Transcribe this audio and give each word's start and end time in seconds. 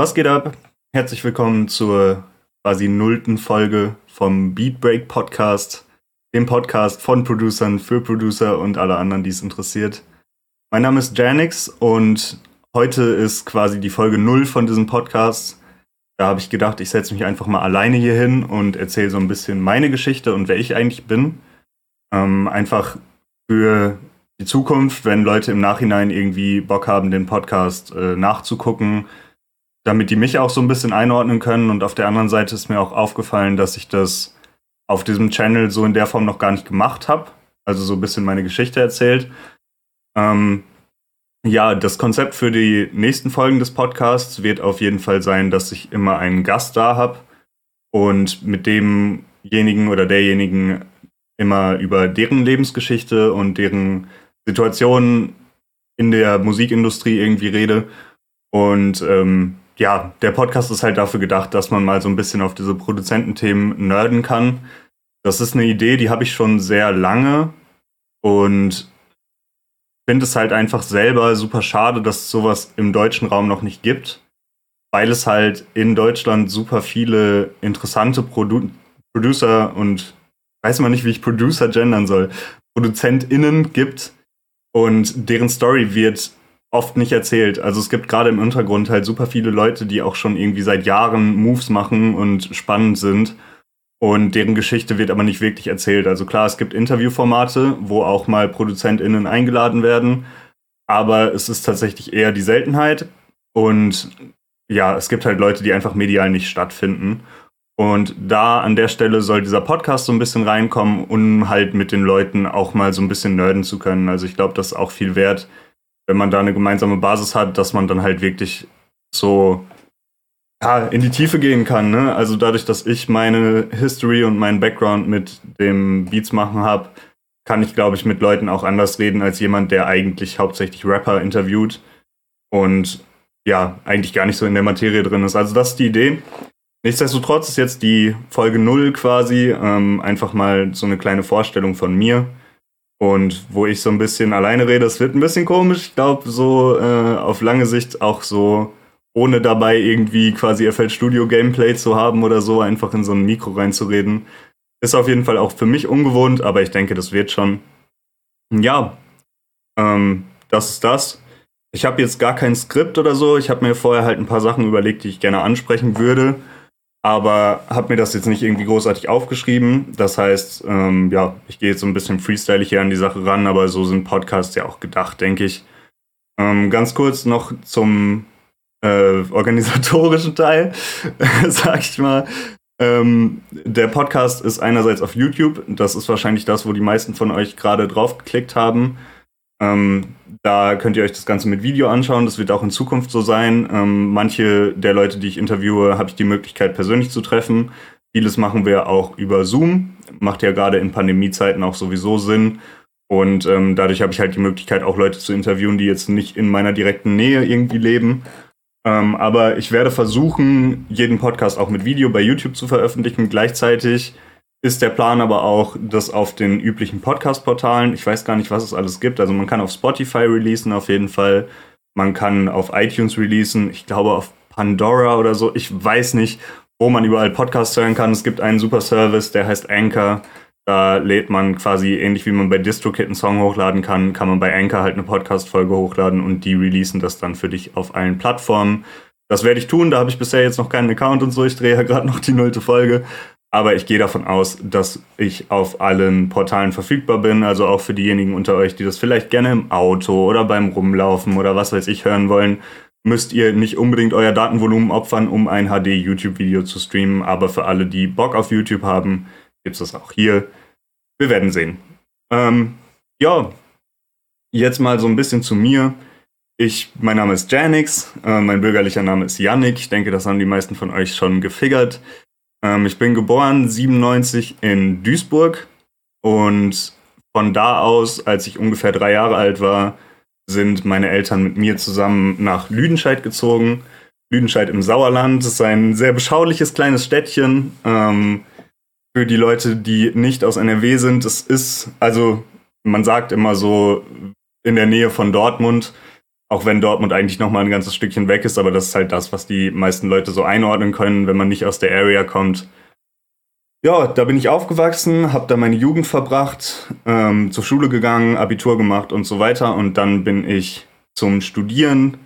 Was 0.00 0.14
geht 0.14 0.26
ab? 0.26 0.56
Herzlich 0.94 1.22
willkommen 1.24 1.68
zur 1.68 2.24
quasi 2.64 2.88
nullten 2.88 3.36
Folge 3.36 3.96
vom 4.06 4.54
Beatbreak 4.54 5.08
Podcast, 5.08 5.84
dem 6.34 6.46
Podcast 6.46 7.02
von 7.02 7.22
Producern 7.22 7.78
für 7.78 8.00
Producer 8.00 8.58
und 8.58 8.78
alle 8.78 8.96
anderen, 8.96 9.24
die 9.24 9.28
es 9.28 9.42
interessiert. 9.42 10.02
Mein 10.72 10.80
Name 10.80 11.00
ist 11.00 11.18
Janix 11.18 11.68
und 11.68 12.38
heute 12.74 13.02
ist 13.02 13.44
quasi 13.44 13.78
die 13.78 13.90
Folge 13.90 14.16
null 14.16 14.46
von 14.46 14.66
diesem 14.66 14.86
Podcast. 14.86 15.60
Da 16.16 16.28
habe 16.28 16.40
ich 16.40 16.48
gedacht, 16.48 16.80
ich 16.80 16.88
setze 16.88 17.12
mich 17.12 17.26
einfach 17.26 17.46
mal 17.46 17.60
alleine 17.60 17.98
hier 17.98 18.14
hin 18.14 18.42
und 18.42 18.76
erzähle 18.76 19.10
so 19.10 19.18
ein 19.18 19.28
bisschen 19.28 19.60
meine 19.60 19.90
Geschichte 19.90 20.32
und 20.34 20.48
wer 20.48 20.56
ich 20.56 20.74
eigentlich 20.74 21.04
bin. 21.04 21.40
Ähm, 22.10 22.48
einfach 22.48 22.96
für 23.50 23.98
die 24.40 24.46
Zukunft, 24.46 25.04
wenn 25.04 25.24
Leute 25.24 25.52
im 25.52 25.60
Nachhinein 25.60 26.08
irgendwie 26.08 26.62
Bock 26.62 26.88
haben, 26.88 27.10
den 27.10 27.26
Podcast 27.26 27.94
äh, 27.94 28.16
nachzugucken, 28.16 29.04
damit 29.84 30.10
die 30.10 30.16
mich 30.16 30.38
auch 30.38 30.50
so 30.50 30.60
ein 30.60 30.68
bisschen 30.68 30.92
einordnen 30.92 31.38
können. 31.38 31.70
Und 31.70 31.82
auf 31.82 31.94
der 31.94 32.06
anderen 32.06 32.28
Seite 32.28 32.54
ist 32.54 32.68
mir 32.68 32.80
auch 32.80 32.92
aufgefallen, 32.92 33.56
dass 33.56 33.76
ich 33.76 33.88
das 33.88 34.36
auf 34.86 35.04
diesem 35.04 35.30
Channel 35.30 35.70
so 35.70 35.84
in 35.84 35.94
der 35.94 36.06
Form 36.06 36.24
noch 36.24 36.38
gar 36.38 36.50
nicht 36.50 36.66
gemacht 36.66 37.08
habe. 37.08 37.30
Also 37.64 37.82
so 37.84 37.94
ein 37.94 38.00
bisschen 38.00 38.24
meine 38.24 38.42
Geschichte 38.42 38.80
erzählt. 38.80 39.30
Ähm, 40.16 40.64
ja, 41.46 41.74
das 41.74 41.96
Konzept 41.96 42.34
für 42.34 42.50
die 42.50 42.90
nächsten 42.92 43.30
Folgen 43.30 43.58
des 43.58 43.70
Podcasts 43.70 44.42
wird 44.42 44.60
auf 44.60 44.80
jeden 44.80 44.98
Fall 44.98 45.22
sein, 45.22 45.50
dass 45.50 45.72
ich 45.72 45.92
immer 45.92 46.18
einen 46.18 46.44
Gast 46.44 46.76
da 46.76 46.96
habe 46.96 47.20
und 47.92 48.42
mit 48.42 48.66
demjenigen 48.66 49.88
oder 49.88 50.04
derjenigen 50.04 50.84
immer 51.38 51.78
über 51.78 52.08
deren 52.08 52.44
Lebensgeschichte 52.44 53.32
und 53.32 53.54
deren 53.54 54.08
Situation 54.46 55.34
in 55.96 56.10
der 56.10 56.38
Musikindustrie 56.38 57.18
irgendwie 57.18 57.48
rede. 57.48 57.88
Und 58.50 59.00
ähm, 59.00 59.59
ja, 59.80 60.12
der 60.20 60.30
Podcast 60.30 60.70
ist 60.70 60.82
halt 60.82 60.98
dafür 60.98 61.18
gedacht, 61.18 61.54
dass 61.54 61.70
man 61.70 61.84
mal 61.84 62.02
so 62.02 62.08
ein 62.08 62.16
bisschen 62.16 62.42
auf 62.42 62.54
diese 62.54 62.74
Produzententhemen 62.74 63.88
nerden 63.88 64.20
kann. 64.20 64.60
Das 65.24 65.40
ist 65.40 65.54
eine 65.54 65.64
Idee, 65.64 65.96
die 65.96 66.10
habe 66.10 66.22
ich 66.22 66.32
schon 66.32 66.60
sehr 66.60 66.92
lange 66.92 67.52
und 68.22 68.90
finde 70.06 70.24
es 70.24 70.36
halt 70.36 70.52
einfach 70.52 70.82
selber 70.82 71.34
super 71.34 71.62
schade, 71.62 72.02
dass 72.02 72.18
es 72.18 72.30
sowas 72.30 72.74
im 72.76 72.92
deutschen 72.92 73.28
Raum 73.28 73.48
noch 73.48 73.62
nicht 73.62 73.82
gibt, 73.82 74.22
weil 74.92 75.10
es 75.10 75.26
halt 75.26 75.64
in 75.72 75.94
Deutschland 75.94 76.50
super 76.50 76.82
viele 76.82 77.54
interessante 77.62 78.22
Produ 78.22 78.70
Producer 79.14 79.74
und 79.74 80.14
weiß 80.62 80.80
man 80.80 80.92
nicht, 80.92 81.04
wie 81.04 81.10
ich 81.10 81.22
Producer 81.22 81.68
gendern 81.68 82.06
soll, 82.06 82.30
ProduzentInnen 82.74 83.72
gibt 83.72 84.12
und 84.72 85.28
deren 85.28 85.48
Story 85.48 85.94
wird 85.94 86.32
oft 86.70 86.96
nicht 86.96 87.12
erzählt. 87.12 87.58
Also 87.58 87.80
es 87.80 87.90
gibt 87.90 88.08
gerade 88.08 88.30
im 88.30 88.38
Untergrund 88.38 88.90
halt 88.90 89.04
super 89.04 89.26
viele 89.26 89.50
Leute, 89.50 89.86
die 89.86 90.02
auch 90.02 90.14
schon 90.14 90.36
irgendwie 90.36 90.62
seit 90.62 90.86
Jahren 90.86 91.34
Moves 91.34 91.68
machen 91.68 92.14
und 92.14 92.54
spannend 92.54 92.98
sind. 92.98 93.36
Und 94.02 94.34
deren 94.34 94.54
Geschichte 94.54 94.96
wird 94.96 95.10
aber 95.10 95.24
nicht 95.24 95.40
wirklich 95.40 95.66
erzählt. 95.66 96.06
Also 96.06 96.24
klar, 96.24 96.46
es 96.46 96.56
gibt 96.56 96.72
Interviewformate, 96.72 97.76
wo 97.80 98.02
auch 98.02 98.28
mal 98.28 98.48
ProduzentInnen 98.48 99.26
eingeladen 99.26 99.82
werden. 99.82 100.24
Aber 100.86 101.34
es 101.34 101.48
ist 101.48 101.62
tatsächlich 101.64 102.12
eher 102.12 102.32
die 102.32 102.40
Seltenheit. 102.40 103.08
Und 103.52 104.10
ja, 104.70 104.96
es 104.96 105.08
gibt 105.08 105.26
halt 105.26 105.38
Leute, 105.38 105.62
die 105.62 105.72
einfach 105.72 105.94
medial 105.94 106.30
nicht 106.30 106.48
stattfinden. 106.48 107.20
Und 107.76 108.14
da 108.18 108.60
an 108.60 108.76
der 108.76 108.88
Stelle 108.88 109.20
soll 109.20 109.42
dieser 109.42 109.60
Podcast 109.60 110.06
so 110.06 110.12
ein 110.12 110.18
bisschen 110.18 110.44
reinkommen, 110.44 111.04
um 111.04 111.48
halt 111.48 111.74
mit 111.74 111.92
den 111.92 112.02
Leuten 112.02 112.46
auch 112.46 112.74
mal 112.74 112.92
so 112.92 113.02
ein 113.02 113.08
bisschen 113.08 113.36
nerden 113.36 113.64
zu 113.64 113.78
können. 113.78 114.08
Also 114.08 114.26
ich 114.26 114.36
glaube, 114.36 114.54
das 114.54 114.68
ist 114.68 114.72
auch 114.74 114.90
viel 114.90 115.14
wert, 115.14 115.48
wenn 116.10 116.16
man 116.16 116.32
da 116.32 116.40
eine 116.40 116.52
gemeinsame 116.52 116.96
Basis 116.96 117.36
hat, 117.36 117.56
dass 117.56 117.72
man 117.72 117.86
dann 117.86 118.02
halt 118.02 118.20
wirklich 118.20 118.66
so 119.14 119.64
ja, 120.60 120.88
in 120.88 121.02
die 121.02 121.10
Tiefe 121.10 121.38
gehen 121.38 121.64
kann. 121.64 121.92
Ne? 121.92 122.12
Also 122.16 122.34
dadurch, 122.34 122.64
dass 122.64 122.84
ich 122.84 123.08
meine 123.08 123.68
History 123.70 124.24
und 124.24 124.36
meinen 124.36 124.58
Background 124.58 125.06
mit 125.06 125.40
dem 125.60 126.06
Beats 126.06 126.32
machen 126.32 126.62
habe, 126.62 126.88
kann 127.44 127.62
ich, 127.62 127.76
glaube 127.76 127.94
ich, 127.94 128.04
mit 128.04 128.20
Leuten 128.20 128.48
auch 128.48 128.64
anders 128.64 128.98
reden 128.98 129.22
als 129.22 129.38
jemand, 129.38 129.70
der 129.70 129.86
eigentlich 129.86 130.40
hauptsächlich 130.40 130.84
Rapper 130.84 131.22
interviewt 131.22 131.80
und 132.52 133.04
ja, 133.46 133.78
eigentlich 133.84 134.12
gar 134.12 134.26
nicht 134.26 134.36
so 134.36 134.46
in 134.46 134.54
der 134.54 134.64
Materie 134.64 135.04
drin 135.04 135.22
ist. 135.22 135.36
Also 135.36 135.54
das 135.54 135.70
ist 135.70 135.78
die 135.78 135.86
Idee. 135.86 136.22
Nichtsdestotrotz 136.84 137.48
ist 137.48 137.56
jetzt 137.56 137.84
die 137.84 138.16
Folge 138.30 138.58
0 138.58 138.92
quasi 138.94 139.50
ähm, 139.50 140.00
einfach 140.00 140.32
mal 140.32 140.74
so 140.74 140.86
eine 140.86 140.98
kleine 140.98 141.22
Vorstellung 141.22 141.76
von 141.76 141.94
mir. 141.94 142.26
Und 143.02 143.46
wo 143.48 143.66
ich 143.66 143.80
so 143.80 143.90
ein 143.90 143.98
bisschen 143.98 144.34
alleine 144.34 144.66
rede, 144.66 144.80
das 144.80 145.00
wird 145.00 145.14
ein 145.14 145.20
bisschen 145.20 145.46
komisch. 145.46 145.86
Ich 145.86 145.94
glaube, 145.94 146.28
so 146.28 146.78
äh, 146.78 147.16
auf 147.16 147.40
lange 147.40 147.64
Sicht 147.64 148.02
auch 148.02 148.22
so, 148.22 148.74
ohne 149.14 149.40
dabei 149.40 149.78
irgendwie 149.78 150.32
quasi 150.32 150.70
FL 150.70 150.90
Studio 150.90 151.26
Gameplay 151.26 151.74
zu 151.74 151.96
haben 151.96 152.22
oder 152.22 152.42
so, 152.42 152.60
einfach 152.60 152.92
in 152.92 153.02
so 153.02 153.12
ein 153.12 153.24
Mikro 153.24 153.52
reinzureden. 153.52 154.26
Ist 154.82 154.94
auf 154.94 155.08
jeden 155.08 155.24
Fall 155.24 155.38
auch 155.38 155.52
für 155.52 155.66
mich 155.66 155.88
ungewohnt, 155.88 156.42
aber 156.42 156.60
ich 156.60 156.70
denke, 156.70 156.94
das 156.94 157.10
wird 157.10 157.30
schon. 157.30 157.60
Ja, 158.52 158.98
ähm, 159.78 160.24
das 160.50 160.70
ist 160.70 160.84
das. 160.84 161.22
Ich 161.72 161.86
habe 161.86 162.02
jetzt 162.02 162.18
gar 162.18 162.34
kein 162.34 162.54
Skript 162.54 162.98
oder 162.98 163.14
so. 163.14 163.38
Ich 163.38 163.48
habe 163.48 163.64
mir 163.64 163.74
vorher 163.74 164.04
halt 164.04 164.18
ein 164.18 164.26
paar 164.26 164.40
Sachen 164.40 164.66
überlegt, 164.66 165.04
die 165.04 165.08
ich 165.08 165.20
gerne 165.20 165.40
ansprechen 165.40 165.96
würde 165.96 166.34
aber 167.02 167.64
habe 167.68 167.92
mir 167.92 167.96
das 167.96 168.12
jetzt 168.12 168.26
nicht 168.26 168.42
irgendwie 168.42 168.64
großartig 168.64 169.08
aufgeschrieben. 169.08 169.92
Das 169.96 170.18
heißt, 170.18 170.64
ähm, 170.66 171.10
ja, 171.10 171.34
ich 171.48 171.58
gehe 171.58 171.70
jetzt 171.70 171.80
so 171.80 171.86
ein 171.86 171.94
bisschen 171.94 172.20
freestylig 172.20 172.68
hier 172.68 172.80
an 172.80 172.90
die 172.90 172.96
Sache 172.96 173.24
ran, 173.24 173.46
aber 173.46 173.68
so 173.68 173.84
sind 173.84 174.04
Podcasts 174.04 174.54
ja 174.54 174.66
auch 174.66 174.80
gedacht, 174.80 175.20
denke 175.20 175.44
ich. 175.44 175.64
Ähm, 176.38 176.70
ganz 176.70 176.94
kurz 176.94 177.24
noch 177.24 177.52
zum 177.62 178.26
äh, 178.82 179.22
organisatorischen 179.30 180.34
Teil, 180.34 180.72
sag 181.48 181.80
ich 181.80 181.98
mal. 181.98 182.26
Ähm, 182.80 183.42
der 183.50 183.88
Podcast 183.88 184.42
ist 184.42 184.58
einerseits 184.58 185.02
auf 185.02 185.14
YouTube. 185.14 185.62
Das 185.68 185.94
ist 185.94 186.08
wahrscheinlich 186.08 186.46
das, 186.46 186.66
wo 186.66 186.72
die 186.72 186.80
meisten 186.80 187.14
von 187.14 187.30
euch 187.30 187.56
gerade 187.56 187.88
drauf 187.88 188.18
geklickt 188.18 188.56
haben. 188.56 188.96
Ähm, 189.60 190.04
da 190.42 190.74
könnt 190.74 190.96
ihr 190.96 191.04
euch 191.04 191.12
das 191.12 191.26
Ganze 191.26 191.48
mit 191.48 191.62
Video 191.62 191.88
anschauen. 191.88 192.24
Das 192.24 192.38
wird 192.38 192.50
auch 192.50 192.62
in 192.62 192.70
Zukunft 192.70 193.10
so 193.10 193.20
sein. 193.20 193.68
Ähm, 193.72 194.12
manche 194.12 194.72
der 194.72 194.94
Leute, 194.94 195.18
die 195.18 195.28
ich 195.28 195.38
interviewe, 195.38 195.98
habe 195.98 196.08
ich 196.08 196.14
die 196.14 196.24
Möglichkeit, 196.24 196.74
persönlich 196.74 197.10
zu 197.10 197.20
treffen. 197.20 197.70
Vieles 198.14 198.36
machen 198.36 198.64
wir 198.64 198.88
auch 198.88 199.18
über 199.18 199.44
Zoom. 199.44 199.96
Macht 200.18 200.42
ja 200.42 200.52
gerade 200.52 200.78
in 200.78 200.92
Pandemiezeiten 200.92 201.62
auch 201.62 201.74
sowieso 201.74 202.18
Sinn. 202.18 202.60
Und 203.08 203.44
ähm, 203.46 203.76
dadurch 203.76 204.02
habe 204.02 204.12
ich 204.12 204.20
halt 204.20 204.34
die 204.34 204.40
Möglichkeit, 204.40 204.82
auch 204.82 204.96
Leute 204.96 205.18
zu 205.18 205.32
interviewen, 205.32 205.78
die 205.78 205.84
jetzt 205.84 206.08
nicht 206.08 206.36
in 206.36 206.48
meiner 206.48 206.72
direkten 206.72 207.16
Nähe 207.16 207.44
irgendwie 207.44 207.78
leben. 207.78 208.22
Ähm, 208.86 209.14
aber 209.16 209.58
ich 209.58 209.72
werde 209.72 209.90
versuchen, 209.90 210.86
jeden 210.88 211.18
Podcast 211.18 211.58
auch 211.58 211.70
mit 211.70 211.84
Video 211.84 212.08
bei 212.08 212.20
YouTube 212.20 212.56
zu 212.56 212.66
veröffentlichen. 212.66 213.28
Gleichzeitig 213.28 214.14
ist 214.62 214.82
der 214.82 214.90
Plan 214.90 215.20
aber 215.20 215.42
auch, 215.42 215.76
das 215.80 216.10
auf 216.10 216.34
den 216.34 216.60
üblichen 216.60 217.00
Podcast-Portalen, 217.00 217.94
ich 217.94 218.06
weiß 218.06 218.24
gar 218.24 218.36
nicht, 218.36 218.50
was 218.50 218.62
es 218.62 218.74
alles 218.74 219.00
gibt. 219.00 219.18
Also 219.20 219.32
man 219.32 219.46
kann 219.46 219.60
auf 219.60 219.70
Spotify 219.70 220.18
releasen 220.18 220.72
auf 220.72 220.88
jeden 220.88 221.08
Fall. 221.08 221.48
Man 221.94 222.12
kann 222.12 222.48
auf 222.48 222.70
iTunes 222.74 223.16
releasen. 223.16 223.70
Ich 223.70 223.86
glaube 223.86 224.12
auf 224.12 224.32
Pandora 224.50 225.16
oder 225.16 225.34
so. 225.34 225.54
Ich 225.54 225.72
weiß 225.72 226.14
nicht, 226.14 226.40
wo 226.78 226.90
man 226.90 227.04
überall 227.04 227.30
Podcasts 227.30 227.76
hören 227.76 227.94
kann. 227.94 228.12
Es 228.12 228.22
gibt 228.22 228.40
einen 228.40 228.58
super 228.58 228.80
Service, 228.80 229.32
der 229.32 229.46
heißt 229.46 229.70
Anchor. 229.70 230.22
Da 230.66 230.98
lädt 230.98 231.30
man 231.30 231.56
quasi, 231.56 231.94
ähnlich 231.94 232.26
wie 232.26 232.32
man 232.32 232.50
bei 232.50 232.58
DistroKit 232.58 233.06
einen 233.06 233.14
Song 233.14 233.40
hochladen 233.40 233.82
kann, 233.82 234.12
kann 234.12 234.28
man 234.28 234.40
bei 234.40 234.54
Anchor 234.54 234.82
halt 234.82 234.92
eine 234.92 235.02
Podcast-Folge 235.02 235.74
hochladen 235.74 236.20
und 236.20 236.44
die 236.44 236.54
releasen 236.54 237.00
das 237.00 237.18
dann 237.18 237.34
für 237.34 237.48
dich 237.48 237.76
auf 237.76 237.94
allen 237.94 238.18
Plattformen. 238.18 238.84
Das 239.28 239.42
werde 239.42 239.58
ich 239.58 239.68
tun, 239.68 239.90
da 239.90 239.98
habe 239.98 240.10
ich 240.10 240.18
bisher 240.18 240.42
jetzt 240.42 240.58
noch 240.58 240.68
keinen 240.68 240.90
Account 240.90 241.22
und 241.22 241.30
so. 241.30 241.44
Ich 241.44 241.56
drehe 241.56 241.74
ja 241.74 241.82
gerade 241.82 242.06
noch 242.06 242.20
die 242.20 242.32
nullte 242.32 242.60
Folge. 242.60 243.04
Aber 243.52 243.74
ich 243.74 243.86
gehe 243.86 243.98
davon 243.98 244.26
aus, 244.26 244.58
dass 244.62 245.02
ich 245.16 245.50
auf 245.50 245.80
allen 245.80 246.28
Portalen 246.28 246.72
verfügbar 246.72 247.18
bin. 247.18 247.42
Also 247.42 247.66
auch 247.66 247.80
für 247.80 247.94
diejenigen 247.94 248.34
unter 248.34 248.54
euch, 248.54 248.76
die 248.76 248.84
das 248.84 248.98
vielleicht 248.98 249.30
gerne 249.30 249.50
im 249.50 249.70
Auto 249.72 250.28
oder 250.28 250.44
beim 250.44 250.68
Rumlaufen 250.68 251.36
oder 251.36 251.56
was 251.56 251.72
weiß 251.72 251.88
ich 251.88 252.04
hören 252.04 252.28
wollen, 252.28 252.58
müsst 253.02 253.32
ihr 253.32 253.52
nicht 253.52 253.76
unbedingt 253.76 254.12
euer 254.12 254.32
Datenvolumen 254.32 254.92
opfern, 254.92 255.26
um 255.26 255.48
ein 255.48 255.68
HD-YouTube-Video 255.68 256.62
zu 256.62 256.78
streamen. 256.78 257.22
Aber 257.22 257.48
für 257.48 257.64
alle, 257.64 257.86
die 257.86 258.06
Bock 258.06 258.36
auf 258.36 258.52
YouTube 258.52 258.82
haben, 258.82 259.26
gibt 259.64 259.74
es 259.74 259.80
das 259.80 259.94
auch 259.94 260.12
hier. 260.12 260.46
Wir 261.18 261.28
werden 261.28 261.50
sehen. 261.50 261.78
Ähm, 262.32 262.74
ja, 263.20 263.50
jetzt 264.52 264.78
mal 264.78 265.00
so 265.00 265.08
ein 265.08 265.16
bisschen 265.16 265.42
zu 265.42 265.56
mir. 265.56 265.94
Ich, 266.56 266.92
mein 267.00 267.16
Name 267.16 267.32
ist 267.32 267.50
Janix, 267.50 268.12
äh, 268.24 268.40
mein 268.40 268.60
bürgerlicher 268.60 269.02
Name 269.02 269.24
ist 269.24 269.38
Yannick. 269.38 269.78
Ich 269.78 269.88
denke, 269.88 270.10
das 270.10 270.26
haben 270.26 270.38
die 270.38 270.44
meisten 270.44 270.74
von 270.74 270.90
euch 270.90 271.14
schon 271.14 271.40
gefigert. 271.40 272.00
Ähm, 272.62 272.86
ich 272.86 272.98
bin 272.98 273.14
geboren 273.14 273.68
97 273.68 274.56
in 274.60 275.02
Duisburg 275.02 275.66
und 276.22 276.92
von 277.34 277.52
da 277.54 277.80
aus, 277.80 278.26
als 278.26 278.46
ich 278.46 278.58
ungefähr 278.58 278.92
drei 278.92 279.12
Jahre 279.12 279.36
alt 279.36 279.60
war, 279.60 279.96
sind 280.48 280.84
meine 280.84 281.08
Eltern 281.08 281.42
mit 281.42 281.56
mir 281.56 281.76
zusammen 281.76 282.36
nach 282.42 282.70
Lüdenscheid 282.70 283.22
gezogen. 283.22 283.82
Lüdenscheid 284.32 284.68
im 284.68 284.82
Sauerland 284.82 285.44
ist 285.44 285.60
ein 285.60 285.94
sehr 285.94 286.12
beschauliches 286.12 286.74
kleines 286.74 287.04
Städtchen. 287.04 287.76
Ähm, 287.84 288.44
für 289.16 289.26
die 289.26 289.36
Leute, 289.36 289.76
die 289.76 290.12
nicht 290.14 290.44
aus 290.44 290.56
NRW 290.56 290.96
sind, 290.96 291.24
es 291.24 291.40
ist, 291.40 291.90
also 291.98 292.44
man 292.84 293.04
sagt 293.04 293.32
immer 293.32 293.54
so 293.54 294.04
in 294.62 294.76
der 294.76 294.86
Nähe 294.86 295.10
von 295.10 295.32
Dortmund, 295.32 295.92
Auch 296.52 296.64
wenn 296.64 296.80
Dortmund 296.80 297.12
eigentlich 297.12 297.38
nochmal 297.38 297.64
ein 297.64 297.70
ganzes 297.70 297.94
Stückchen 297.94 298.26
weg 298.26 298.44
ist, 298.44 298.58
aber 298.58 298.72
das 298.72 298.88
ist 298.88 298.94
halt 298.94 299.12
das, 299.12 299.32
was 299.32 299.46
die 299.46 299.70
meisten 299.70 300.08
Leute 300.08 300.32
so 300.32 300.42
einordnen 300.42 300.92
können, 300.92 301.26
wenn 301.26 301.36
man 301.36 301.48
nicht 301.48 301.64
aus 301.64 301.78
der 301.78 301.92
Area 301.92 302.24
kommt. 302.24 302.68
Ja, 303.82 304.08
da 304.08 304.24
bin 304.24 304.36
ich 304.36 304.48
aufgewachsen, 304.48 305.32
habe 305.32 305.46
da 305.46 305.56
meine 305.56 305.76
Jugend 305.76 306.06
verbracht, 306.06 306.92
ähm, 307.06 307.50
zur 307.50 307.64
Schule 307.64 307.88
gegangen, 307.88 308.36
Abitur 308.36 308.76
gemacht 308.76 309.12
und 309.12 309.24
so 309.24 309.38
weiter. 309.38 309.74
Und 309.74 309.96
dann 309.96 310.24
bin 310.24 310.46
ich 310.46 310.86
zum 311.14 311.40
Studieren 311.40 312.18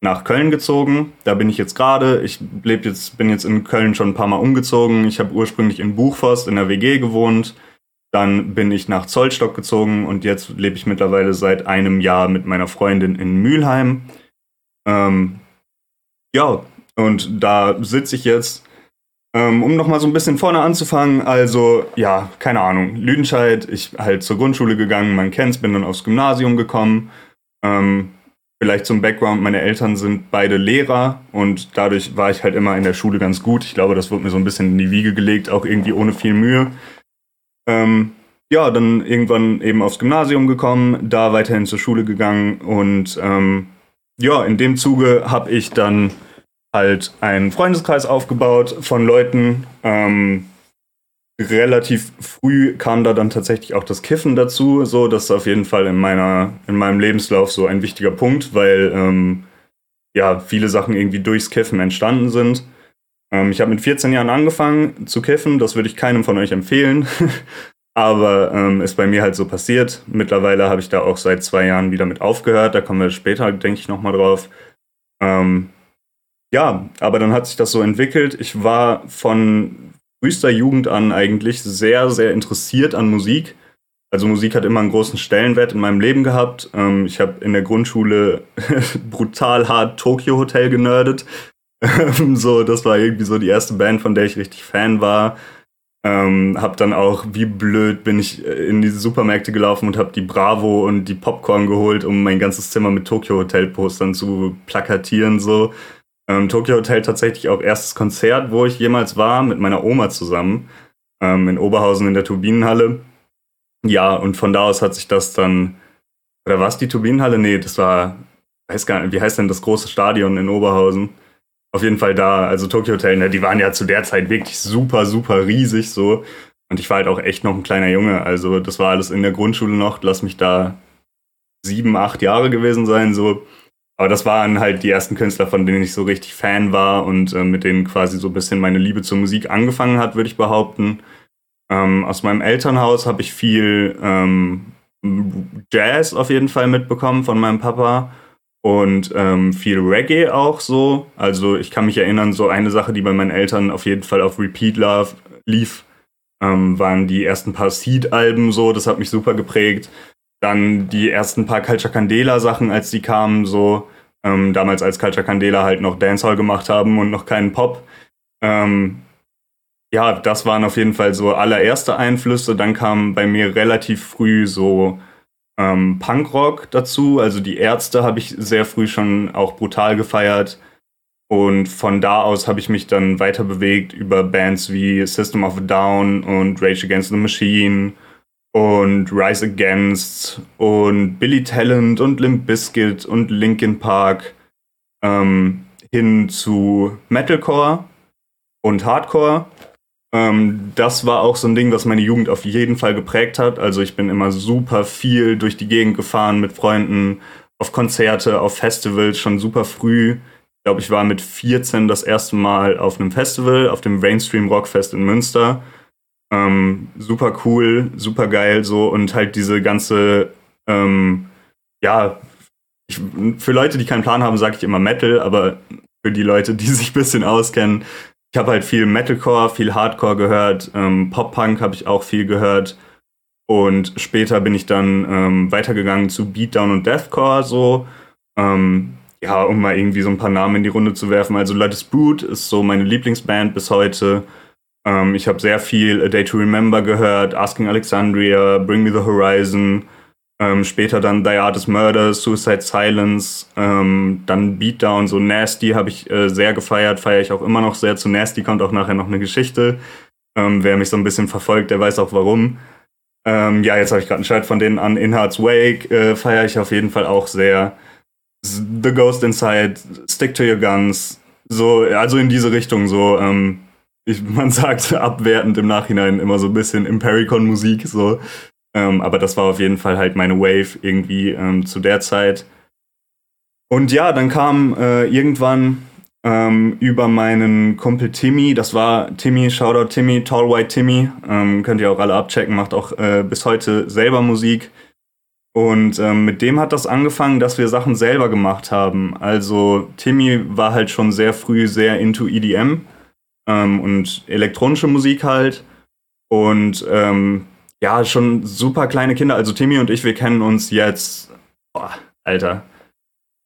nach 0.00 0.24
Köln 0.24 0.50
gezogen. 0.50 1.12
Da 1.24 1.34
bin 1.34 1.50
ich 1.50 1.58
jetzt 1.58 1.74
gerade. 1.74 2.22
Ich 2.22 2.40
lebe 2.62 2.88
jetzt, 2.88 3.18
bin 3.18 3.30
jetzt 3.30 3.44
in 3.44 3.64
Köln 3.64 3.94
schon 3.94 4.10
ein 4.10 4.14
paar 4.14 4.26
Mal 4.26 4.36
umgezogen. 4.36 5.06
Ich 5.06 5.20
habe 5.20 5.32
ursprünglich 5.32 5.80
in 5.80 5.96
Buchforst 5.96 6.48
in 6.48 6.56
der 6.56 6.68
WG 6.68 6.98
gewohnt. 6.98 7.54
Dann 8.12 8.54
bin 8.54 8.70
ich 8.70 8.88
nach 8.88 9.06
Zollstock 9.06 9.54
gezogen 9.54 10.06
und 10.06 10.24
jetzt 10.24 10.50
lebe 10.58 10.76
ich 10.76 10.86
mittlerweile 10.86 11.32
seit 11.32 11.66
einem 11.66 12.00
Jahr 12.00 12.28
mit 12.28 12.44
meiner 12.44 12.68
Freundin 12.68 13.16
in 13.16 13.36
Mülheim. 13.36 14.02
Ähm, 14.86 15.40
ja, 16.34 16.62
und 16.96 17.42
da 17.42 17.82
sitze 17.82 18.16
ich 18.16 18.24
jetzt, 18.24 18.64
ähm, 19.34 19.62
um 19.62 19.76
nochmal 19.76 20.00
so 20.00 20.06
ein 20.06 20.12
bisschen 20.12 20.36
vorne 20.36 20.60
anzufangen. 20.60 21.22
Also, 21.22 21.86
ja, 21.96 22.28
keine 22.38 22.60
Ahnung, 22.60 22.96
Lüdenscheid, 22.96 23.66
ich 23.70 23.92
halt 23.98 24.22
zur 24.22 24.36
Grundschule 24.36 24.76
gegangen, 24.76 25.16
man 25.16 25.30
kennt's, 25.30 25.58
bin 25.58 25.72
dann 25.72 25.84
aufs 25.84 26.04
Gymnasium 26.04 26.58
gekommen. 26.58 27.10
Ähm, 27.64 28.10
vielleicht 28.62 28.84
zum 28.84 29.00
Background, 29.00 29.42
meine 29.42 29.62
Eltern 29.62 29.96
sind 29.96 30.30
beide 30.30 30.58
Lehrer 30.58 31.22
und 31.32 31.76
dadurch 31.78 32.16
war 32.16 32.30
ich 32.30 32.44
halt 32.44 32.54
immer 32.54 32.76
in 32.76 32.84
der 32.84 32.92
Schule 32.92 33.18
ganz 33.18 33.42
gut. 33.42 33.64
Ich 33.64 33.74
glaube, 33.74 33.94
das 33.94 34.10
wurde 34.10 34.24
mir 34.24 34.30
so 34.30 34.36
ein 34.36 34.44
bisschen 34.44 34.72
in 34.72 34.78
die 34.78 34.90
Wiege 34.90 35.14
gelegt, 35.14 35.48
auch 35.48 35.64
irgendwie 35.64 35.92
ohne 35.92 36.12
viel 36.12 36.34
Mühe. 36.34 36.70
Ähm, 37.66 38.12
ja, 38.50 38.70
dann 38.70 39.04
irgendwann 39.04 39.60
eben 39.62 39.82
aufs 39.82 39.98
Gymnasium 39.98 40.46
gekommen, 40.46 41.08
da 41.08 41.32
weiterhin 41.32 41.66
zur 41.66 41.78
Schule 41.78 42.04
gegangen 42.04 42.60
und 42.60 43.18
ähm, 43.22 43.68
ja, 44.20 44.44
in 44.44 44.58
dem 44.58 44.76
Zuge 44.76 45.24
habe 45.26 45.50
ich 45.50 45.70
dann 45.70 46.10
halt 46.74 47.12
einen 47.20 47.50
Freundeskreis 47.50 48.06
aufgebaut 48.06 48.76
von 48.80 49.06
Leuten. 49.06 49.66
Ähm, 49.82 50.46
relativ 51.40 52.12
früh 52.20 52.76
kam 52.76 53.04
da 53.04 53.14
dann 53.14 53.30
tatsächlich 53.30 53.74
auch 53.74 53.84
das 53.84 54.02
Kiffen 54.02 54.36
dazu. 54.36 54.84
So, 54.84 55.08
das 55.08 55.24
ist 55.24 55.30
auf 55.30 55.46
jeden 55.46 55.64
Fall 55.64 55.86
in 55.86 55.96
meiner, 55.96 56.52
in 56.66 56.76
meinem 56.76 57.00
Lebenslauf 57.00 57.50
so 57.50 57.66
ein 57.66 57.82
wichtiger 57.82 58.10
Punkt, 58.10 58.54
weil 58.54 58.92
ähm, 58.94 59.44
ja 60.14 60.40
viele 60.40 60.68
Sachen 60.68 60.94
irgendwie 60.94 61.20
durchs 61.20 61.50
Kiffen 61.50 61.80
entstanden 61.80 62.30
sind. 62.30 62.64
Ähm, 63.32 63.50
ich 63.50 63.60
habe 63.60 63.70
mit 63.70 63.80
14 63.80 64.12
Jahren 64.12 64.30
angefangen 64.30 65.06
zu 65.06 65.22
kiffen, 65.22 65.58
das 65.58 65.74
würde 65.74 65.88
ich 65.88 65.96
keinem 65.96 66.22
von 66.22 66.38
euch 66.38 66.52
empfehlen. 66.52 67.06
Aber 67.94 68.52
ähm, 68.54 68.80
ist 68.80 68.94
bei 68.94 69.06
mir 69.06 69.20
halt 69.20 69.34
so 69.34 69.46
passiert. 69.46 70.02
Mittlerweile 70.06 70.70
habe 70.70 70.80
ich 70.80 70.88
da 70.88 71.00
auch 71.00 71.18
seit 71.18 71.44
zwei 71.44 71.66
Jahren 71.66 71.90
wieder 71.90 72.06
mit 72.06 72.22
aufgehört. 72.22 72.74
Da 72.74 72.80
kommen 72.80 73.00
wir 73.00 73.10
später, 73.10 73.52
denke 73.52 73.80
ich, 73.80 73.88
nochmal 73.88 74.14
drauf. 74.14 74.48
Ähm, 75.22 75.68
ja, 76.54 76.88
aber 77.00 77.18
dann 77.18 77.32
hat 77.32 77.46
sich 77.46 77.56
das 77.56 77.70
so 77.70 77.82
entwickelt. 77.82 78.36
Ich 78.38 78.62
war 78.62 79.06
von 79.08 79.92
frühester 80.22 80.50
Jugend 80.50 80.88
an 80.88 81.12
eigentlich 81.12 81.62
sehr, 81.62 82.10
sehr 82.10 82.32
interessiert 82.32 82.94
an 82.94 83.10
Musik. 83.10 83.56
Also 84.10 84.26
Musik 84.26 84.54
hat 84.54 84.66
immer 84.66 84.80
einen 84.80 84.90
großen 84.90 85.18
Stellenwert 85.18 85.72
in 85.72 85.80
meinem 85.80 86.00
Leben 86.00 86.24
gehabt. 86.24 86.70
Ähm, 86.74 87.06
ich 87.06 87.20
habe 87.20 87.42
in 87.42 87.54
der 87.54 87.62
Grundschule 87.62 88.44
brutal 89.10 89.68
hart 89.68 89.98
Tokyo 89.98 90.36
Hotel 90.36 90.68
genördet. 90.68 91.24
So, 92.34 92.62
das 92.62 92.84
war 92.84 92.98
irgendwie 92.98 93.24
so 93.24 93.38
die 93.38 93.48
erste 93.48 93.74
Band, 93.74 94.00
von 94.00 94.14
der 94.14 94.24
ich 94.24 94.36
richtig 94.36 94.62
Fan 94.62 95.00
war. 95.00 95.36
Ähm, 96.04 96.58
hab 96.60 96.76
dann 96.76 96.92
auch, 96.92 97.26
wie 97.32 97.44
blöd, 97.44 98.02
bin 98.02 98.18
ich 98.18 98.44
äh, 98.44 98.68
in 98.68 98.82
diese 98.82 98.98
Supermärkte 98.98 99.52
gelaufen 99.52 99.86
und 99.86 99.96
hab 99.96 100.12
die 100.12 100.20
Bravo 100.20 100.86
und 100.86 101.04
die 101.04 101.14
Popcorn 101.14 101.68
geholt, 101.68 102.04
um 102.04 102.24
mein 102.24 102.40
ganzes 102.40 102.70
Zimmer 102.70 102.90
mit 102.90 103.06
Tokyo 103.06 103.36
Hotel 103.36 103.68
Postern 103.68 104.14
zu 104.14 104.56
plakatieren. 104.66 105.38
So. 105.38 105.72
Ähm, 106.28 106.48
Tokyo 106.48 106.76
Hotel 106.76 107.02
tatsächlich 107.02 107.48
auch 107.48 107.62
erstes 107.62 107.94
Konzert, 107.94 108.50
wo 108.50 108.66
ich 108.66 108.78
jemals 108.80 109.16
war, 109.16 109.42
mit 109.44 109.60
meiner 109.60 109.84
Oma 109.84 110.10
zusammen. 110.10 110.68
Ähm, 111.22 111.48
in 111.48 111.58
Oberhausen 111.58 112.08
in 112.08 112.14
der 112.14 112.24
Turbinenhalle. 112.24 113.00
Ja, 113.86 114.14
und 114.14 114.36
von 114.36 114.52
da 114.52 114.64
aus 114.64 114.82
hat 114.82 114.94
sich 114.94 115.08
das 115.08 115.34
dann. 115.34 115.76
Oder 116.46 116.58
war 116.58 116.68
es 116.68 116.78
die 116.78 116.88
Turbinenhalle? 116.88 117.38
Nee, 117.38 117.58
das 117.58 117.78
war. 117.78 118.16
Weiß 118.68 118.86
gar 118.86 119.00
nicht, 119.00 119.12
wie 119.12 119.20
heißt 119.20 119.38
denn 119.38 119.48
das 119.48 119.62
große 119.62 119.88
Stadion 119.88 120.36
in 120.36 120.48
Oberhausen? 120.48 121.10
Auf 121.72 121.82
jeden 121.82 121.98
Fall 121.98 122.14
da. 122.14 122.46
Also 122.46 122.66
Tokyo 122.66 122.94
Hotel, 122.94 123.16
ne, 123.16 123.30
die 123.30 123.42
waren 123.42 123.58
ja 123.58 123.72
zu 123.72 123.84
der 123.84 124.02
Zeit 124.04 124.28
wirklich 124.30 124.58
super, 124.58 125.06
super 125.06 125.46
riesig 125.46 125.90
so. 125.90 126.24
Und 126.70 126.80
ich 126.80 126.88
war 126.88 126.98
halt 126.98 127.08
auch 127.08 127.18
echt 127.18 127.44
noch 127.44 127.54
ein 127.54 127.62
kleiner 127.62 127.88
Junge. 127.88 128.22
Also 128.22 128.60
das 128.60 128.78
war 128.78 128.90
alles 128.90 129.10
in 129.10 129.22
der 129.22 129.32
Grundschule 129.32 129.74
noch. 129.74 130.02
Lass 130.02 130.22
mich 130.22 130.36
da 130.36 130.78
sieben, 131.64 131.96
acht 131.96 132.22
Jahre 132.22 132.50
gewesen 132.50 132.86
sein 132.86 133.14
so. 133.14 133.46
Aber 133.98 134.08
das 134.08 134.24
waren 134.26 134.58
halt 134.58 134.82
die 134.82 134.90
ersten 134.90 135.14
Künstler, 135.14 135.46
von 135.46 135.66
denen 135.66 135.82
ich 135.82 135.92
so 135.92 136.02
richtig 136.02 136.34
Fan 136.34 136.72
war 136.72 137.04
und 137.04 137.34
äh, 137.34 137.44
mit 137.44 137.62
denen 137.62 137.84
quasi 137.84 138.18
so 138.18 138.28
ein 138.28 138.32
bisschen 138.32 138.58
meine 138.58 138.78
Liebe 138.78 139.02
zur 139.02 139.18
Musik 139.18 139.50
angefangen 139.50 139.98
hat, 139.98 140.16
würde 140.16 140.28
ich 140.28 140.36
behaupten. 140.36 141.00
Ähm, 141.70 142.04
aus 142.04 142.22
meinem 142.22 142.40
Elternhaus 142.40 143.06
habe 143.06 143.22
ich 143.22 143.32
viel 143.32 143.96
ähm, 144.02 144.72
Jazz 145.72 146.14
auf 146.14 146.30
jeden 146.30 146.48
Fall 146.48 146.66
mitbekommen 146.66 147.24
von 147.24 147.38
meinem 147.38 147.60
Papa 147.60 148.12
und 148.62 149.12
ähm, 149.14 149.52
viel 149.52 149.80
Reggae 149.80 150.28
auch 150.30 150.60
so. 150.60 151.06
Also 151.16 151.56
ich 151.56 151.70
kann 151.70 151.86
mich 151.86 151.98
erinnern, 151.98 152.32
so 152.32 152.48
eine 152.48 152.70
Sache, 152.70 152.92
die 152.92 153.02
bei 153.02 153.12
meinen 153.12 153.30
Eltern 153.30 153.70
auf 153.70 153.86
jeden 153.86 154.04
Fall 154.04 154.22
auf 154.22 154.38
Repeat 154.38 154.76
Love 154.76 155.14
lief, 155.46 155.84
ähm, 156.42 156.78
waren 156.78 157.06
die 157.06 157.24
ersten 157.24 157.52
paar 157.52 157.70
Seed-Alben 157.70 158.52
so. 158.52 158.72
Das 158.72 158.86
hat 158.86 158.98
mich 158.98 159.10
super 159.10 159.34
geprägt. 159.34 159.90
Dann 160.40 160.88
die 160.88 161.10
ersten 161.10 161.46
paar 161.46 161.60
Culture 161.60 161.92
Candela 161.92 162.40
Sachen, 162.40 162.70
als 162.70 162.90
die 162.90 163.02
kamen 163.02 163.46
so. 163.46 163.88
Ähm, 164.24 164.52
damals 164.52 164.82
als 164.82 165.00
Culture 165.00 165.24
Candela 165.24 165.64
halt 165.64 165.80
noch 165.80 165.98
Dancehall 165.98 166.36
gemacht 166.36 166.68
haben 166.68 166.98
und 166.98 167.10
noch 167.10 167.26
keinen 167.26 167.52
Pop. 167.52 167.82
Ähm, 168.42 169.02
ja, 169.92 170.12
das 170.20 170.46
waren 170.46 170.64
auf 170.64 170.76
jeden 170.76 170.94
Fall 170.94 171.14
so 171.14 171.34
allererste 171.34 171.96
Einflüsse. 171.96 172.56
Dann 172.56 172.74
kam 172.74 173.14
bei 173.14 173.26
mir 173.26 173.54
relativ 173.56 174.04
früh 174.04 174.46
so 174.46 175.00
ähm, 175.58 175.98
Punkrock 175.98 176.70
dazu. 176.70 177.20
Also 177.20 177.40
die 177.40 177.56
Ärzte 177.56 178.02
habe 178.02 178.18
ich 178.18 178.30
sehr 178.30 178.64
früh 178.64 178.86
schon 178.86 179.34
auch 179.34 179.56
brutal 179.56 179.96
gefeiert. 179.96 180.58
Und 181.28 181.66
von 181.66 182.02
da 182.02 182.22
aus 182.22 182.46
habe 182.46 182.60
ich 182.60 182.68
mich 182.68 182.86
dann 182.86 183.18
weiter 183.18 183.44
bewegt 183.44 183.94
über 183.94 184.22
Bands 184.22 184.70
wie 184.70 185.06
System 185.06 185.44
of 185.44 185.56
a 185.56 185.60
Down 185.60 186.24
und 186.24 186.60
Rage 186.60 186.84
Against 186.84 187.08
the 187.08 187.16
Machine 187.16 187.94
und 188.52 189.10
Rise 189.10 189.46
Against 189.46 190.42
und 190.58 191.18
Billy 191.18 191.42
Talent 191.42 192.00
und 192.00 192.20
Limp 192.20 192.46
Bizkit 192.46 193.06
und 193.06 193.30
Linkin 193.30 193.78
Park 193.78 194.34
ähm, 195.02 195.64
hin 195.90 196.28
zu 196.28 196.98
Metalcore 197.08 197.84
und 198.62 198.84
Hardcore. 198.84 199.46
Ähm, 200.14 200.72
das 200.74 201.06
war 201.06 201.20
auch 201.20 201.36
so 201.36 201.48
ein 201.48 201.54
Ding, 201.54 201.72
was 201.72 201.84
meine 201.84 202.02
Jugend 202.02 202.28
auf 202.28 202.44
jeden 202.44 202.76
Fall 202.76 202.94
geprägt 202.94 203.38
hat. 203.38 203.58
Also 203.58 203.80
ich 203.80 203.96
bin 203.96 204.10
immer 204.10 204.30
super 204.30 204.84
viel 204.84 205.36
durch 205.36 205.56
die 205.56 205.68
Gegend 205.68 205.96
gefahren 205.96 206.40
mit 206.40 206.52
Freunden, 206.52 207.20
auf 207.58 207.72
Konzerte, 207.72 208.40
auf 208.40 208.58
Festivals, 208.58 209.18
schon 209.18 209.38
super 209.38 209.64
früh. 209.64 210.12
Ich 210.12 210.64
glaube, 210.64 210.80
ich 210.80 210.90
war 210.90 211.04
mit 211.04 211.20
14 211.20 211.88
das 211.88 212.02
erste 212.02 212.36
Mal 212.36 212.78
auf 212.78 213.00
einem 213.00 213.10
Festival, 213.10 213.68
auf 213.68 213.80
dem 213.80 214.00
Mainstream 214.00 214.48
Rockfest 214.48 214.94
in 214.94 215.04
Münster. 215.04 215.62
Ähm, 216.32 216.88
super 216.98 217.40
cool, 217.44 217.90
super 217.96 218.26
geil 218.26 218.64
so 218.64 218.88
und 218.88 219.14
halt 219.14 219.36
diese 219.36 219.62
ganze, 219.62 220.32
ähm, 220.66 221.26
ja, 221.82 222.20
ich, 222.88 223.00
für 223.38 223.52
Leute, 223.52 223.78
die 223.78 223.86
keinen 223.86 224.02
Plan 224.02 224.22
haben, 224.22 224.38
sage 224.38 224.56
ich 224.56 224.62
immer 224.62 224.78
Metal, 224.78 225.20
aber 225.20 225.58
für 226.04 226.12
die 226.12 226.22
Leute, 226.22 226.54
die 226.54 226.66
sich 226.66 226.90
ein 226.90 226.94
bisschen 226.94 227.24
auskennen, 227.24 227.84
ich 228.32 228.38
habe 228.38 228.52
halt 228.52 228.64
viel 228.64 228.86
Metalcore, 228.86 229.50
viel 229.50 229.74
Hardcore 229.74 230.16
gehört, 230.16 230.70
ähm, 230.74 231.10
Pop-Punk 231.10 231.60
habe 231.60 231.74
ich 231.74 231.86
auch 231.86 232.02
viel 232.02 232.26
gehört. 232.26 232.78
Und 233.46 233.92
später 233.96 234.40
bin 234.40 234.54
ich 234.54 234.64
dann 234.64 235.04
ähm, 235.08 235.52
weitergegangen 235.52 236.08
zu 236.08 236.32
Beatdown 236.32 236.70
und 236.70 236.86
Deathcore, 236.86 237.42
so. 237.42 237.86
Ähm, 238.38 238.94
ja, 239.22 239.42
um 239.42 239.60
mal 239.60 239.76
irgendwie 239.76 240.00
so 240.00 240.08
ein 240.08 240.16
paar 240.16 240.30
Namen 240.30 240.56
in 240.56 240.62
die 240.62 240.70
Runde 240.70 240.94
zu 240.94 241.10
werfen. 241.10 241.36
Also 241.36 241.52
Let 241.52 241.72
Us 241.72 241.84
Boot 241.84 242.22
ist 242.22 242.48
so 242.48 242.62
meine 242.62 242.84
Lieblingsband 242.84 243.52
bis 243.52 243.70
heute. 243.70 244.24
Ähm, 244.86 245.14
ich 245.14 245.28
habe 245.28 245.38
sehr 245.38 245.58
viel 245.58 246.02
A 246.02 246.08
Day 246.08 246.24
to 246.24 246.38
Remember 246.38 246.80
gehört, 246.80 247.34
Asking 247.34 247.68
Alexandria, 247.68 248.58
Bring 248.58 248.82
Me 248.82 248.90
the 248.90 249.04
Horizon, 249.04 249.84
ähm, 250.42 250.64
später 250.64 251.00
dann 251.00 251.22
Die 251.22 251.30
Art 251.30 251.56
is 251.56 251.68
Murder, 251.68 252.12
Suicide 252.12 252.62
Silence, 252.62 253.46
ähm, 253.56 254.24
dann 254.26 254.58
Beatdown, 254.58 255.06
so 255.06 255.20
Nasty 255.20 255.68
habe 255.68 255.88
ich 255.88 256.10
äh, 256.10 256.28
sehr 256.28 256.52
gefeiert, 256.52 256.98
feiere 256.98 257.20
ich 257.20 257.30
auch 257.30 257.42
immer 257.42 257.60
noch 257.60 257.76
sehr. 257.76 257.94
Zu 257.94 258.08
Nasty 258.08 258.42
kommt 258.42 258.60
auch 258.60 258.72
nachher 258.72 258.94
noch 258.94 259.06
eine 259.06 259.20
Geschichte. 259.20 259.78
Ähm, 260.36 260.64
wer 260.64 260.76
mich 260.76 260.88
so 260.88 260.96
ein 260.96 261.04
bisschen 261.04 261.28
verfolgt, 261.28 261.70
der 261.70 261.78
weiß 261.78 262.00
auch 262.00 262.12
warum. 262.12 262.58
Ähm, 263.24 263.62
ja, 263.62 263.76
jetzt 263.76 263.92
habe 263.92 264.02
ich 264.02 264.08
gerade 264.08 264.22
ein 264.22 264.24
Shirt 264.24 264.44
von 264.44 264.58
denen 264.58 264.80
an. 264.80 264.96
In 264.96 265.14
Heart's 265.14 265.38
Wake 265.38 265.88
äh, 265.92 266.16
feiere 266.16 266.44
ich 266.44 266.58
auf 266.58 266.72
jeden 266.72 266.90
Fall 266.90 267.06
auch 267.06 267.28
sehr. 267.28 267.76
The 268.44 268.92
Ghost 268.92 269.22
Inside, 269.22 269.74
Stick 270.10 270.34
to 270.34 270.42
Your 270.42 270.56
Guns, 270.56 271.20
so, 271.48 271.82
also 271.82 272.18
in 272.18 272.28
diese 272.28 272.50
Richtung 272.50 272.88
so. 272.88 273.16
Ähm, 273.18 273.60
ich, 274.04 274.20
man 274.28 274.50
sagt 274.50 274.92
abwertend 274.92 275.56
im 275.58 275.68
Nachhinein 275.68 276.18
immer 276.18 276.40
so 276.40 276.48
ein 276.48 276.54
bisschen 276.54 276.84
Impericon-Musik, 276.84 277.86
so. 277.86 278.18
Ähm, 278.74 279.00
aber 279.00 279.18
das 279.18 279.36
war 279.36 279.44
auf 279.44 279.60
jeden 279.60 279.78
Fall 279.78 279.98
halt 279.98 280.16
meine 280.16 280.38
Wave 280.38 280.78
irgendwie 280.82 281.30
ähm, 281.30 281.66
zu 281.66 281.80
der 281.80 282.00
Zeit. 282.00 282.46
Und 283.70 283.92
ja, 283.92 284.12
dann 284.12 284.28
kam 284.28 284.74
äh, 284.78 285.04
irgendwann 285.06 285.82
ähm, 286.24 286.76
über 286.80 287.08
meinen 287.08 287.76
Kumpel 287.76 288.10
Timmy, 288.12 288.54
das 288.54 288.74
war 288.74 289.16
Timmy, 289.16 289.50
Shoutout 289.50 289.88
Timmy, 289.88 290.22
Tall 290.24 290.48
White 290.48 290.68
Timmy, 290.68 291.10
ähm, 291.28 291.62
könnt 291.62 291.80
ihr 291.80 291.90
auch 291.90 291.98
alle 291.98 292.14
abchecken, 292.14 292.54
macht 292.54 292.74
auch 292.74 292.92
äh, 292.98 293.24
bis 293.28 293.44
heute 293.44 293.90
selber 293.90 294.22
Musik. 294.22 294.70
Und 295.54 295.98
ähm, 295.98 296.24
mit 296.24 296.40
dem 296.40 296.58
hat 296.58 296.72
das 296.72 296.86
angefangen, 296.86 297.38
dass 297.38 297.58
wir 297.58 297.68
Sachen 297.68 297.94
selber 297.94 298.30
gemacht 298.30 298.70
haben. 298.70 299.16
Also 299.18 299.90
Timmy 299.98 300.40
war 300.56 300.72
halt 300.72 300.88
schon 300.88 301.12
sehr 301.12 301.34
früh 301.34 301.68
sehr 301.68 301.98
into 301.98 302.26
EDM 302.26 302.86
ähm, 303.46 303.80
und 303.80 304.24
elektronische 304.28 304.86
Musik 304.86 305.24
halt. 305.24 305.62
Und 306.30 306.86
ähm, 306.90 307.46
ja, 307.82 308.04
schon 308.04 308.46
super 308.46 308.86
kleine 308.86 309.16
Kinder. 309.16 309.34
Also 309.34 309.52
Timmy 309.52 309.78
und 309.78 309.90
ich, 309.90 310.04
wir 310.04 310.14
kennen 310.14 310.40
uns 310.40 310.70
jetzt, 310.70 311.30
boah, 311.74 311.90
Alter, 312.22 312.62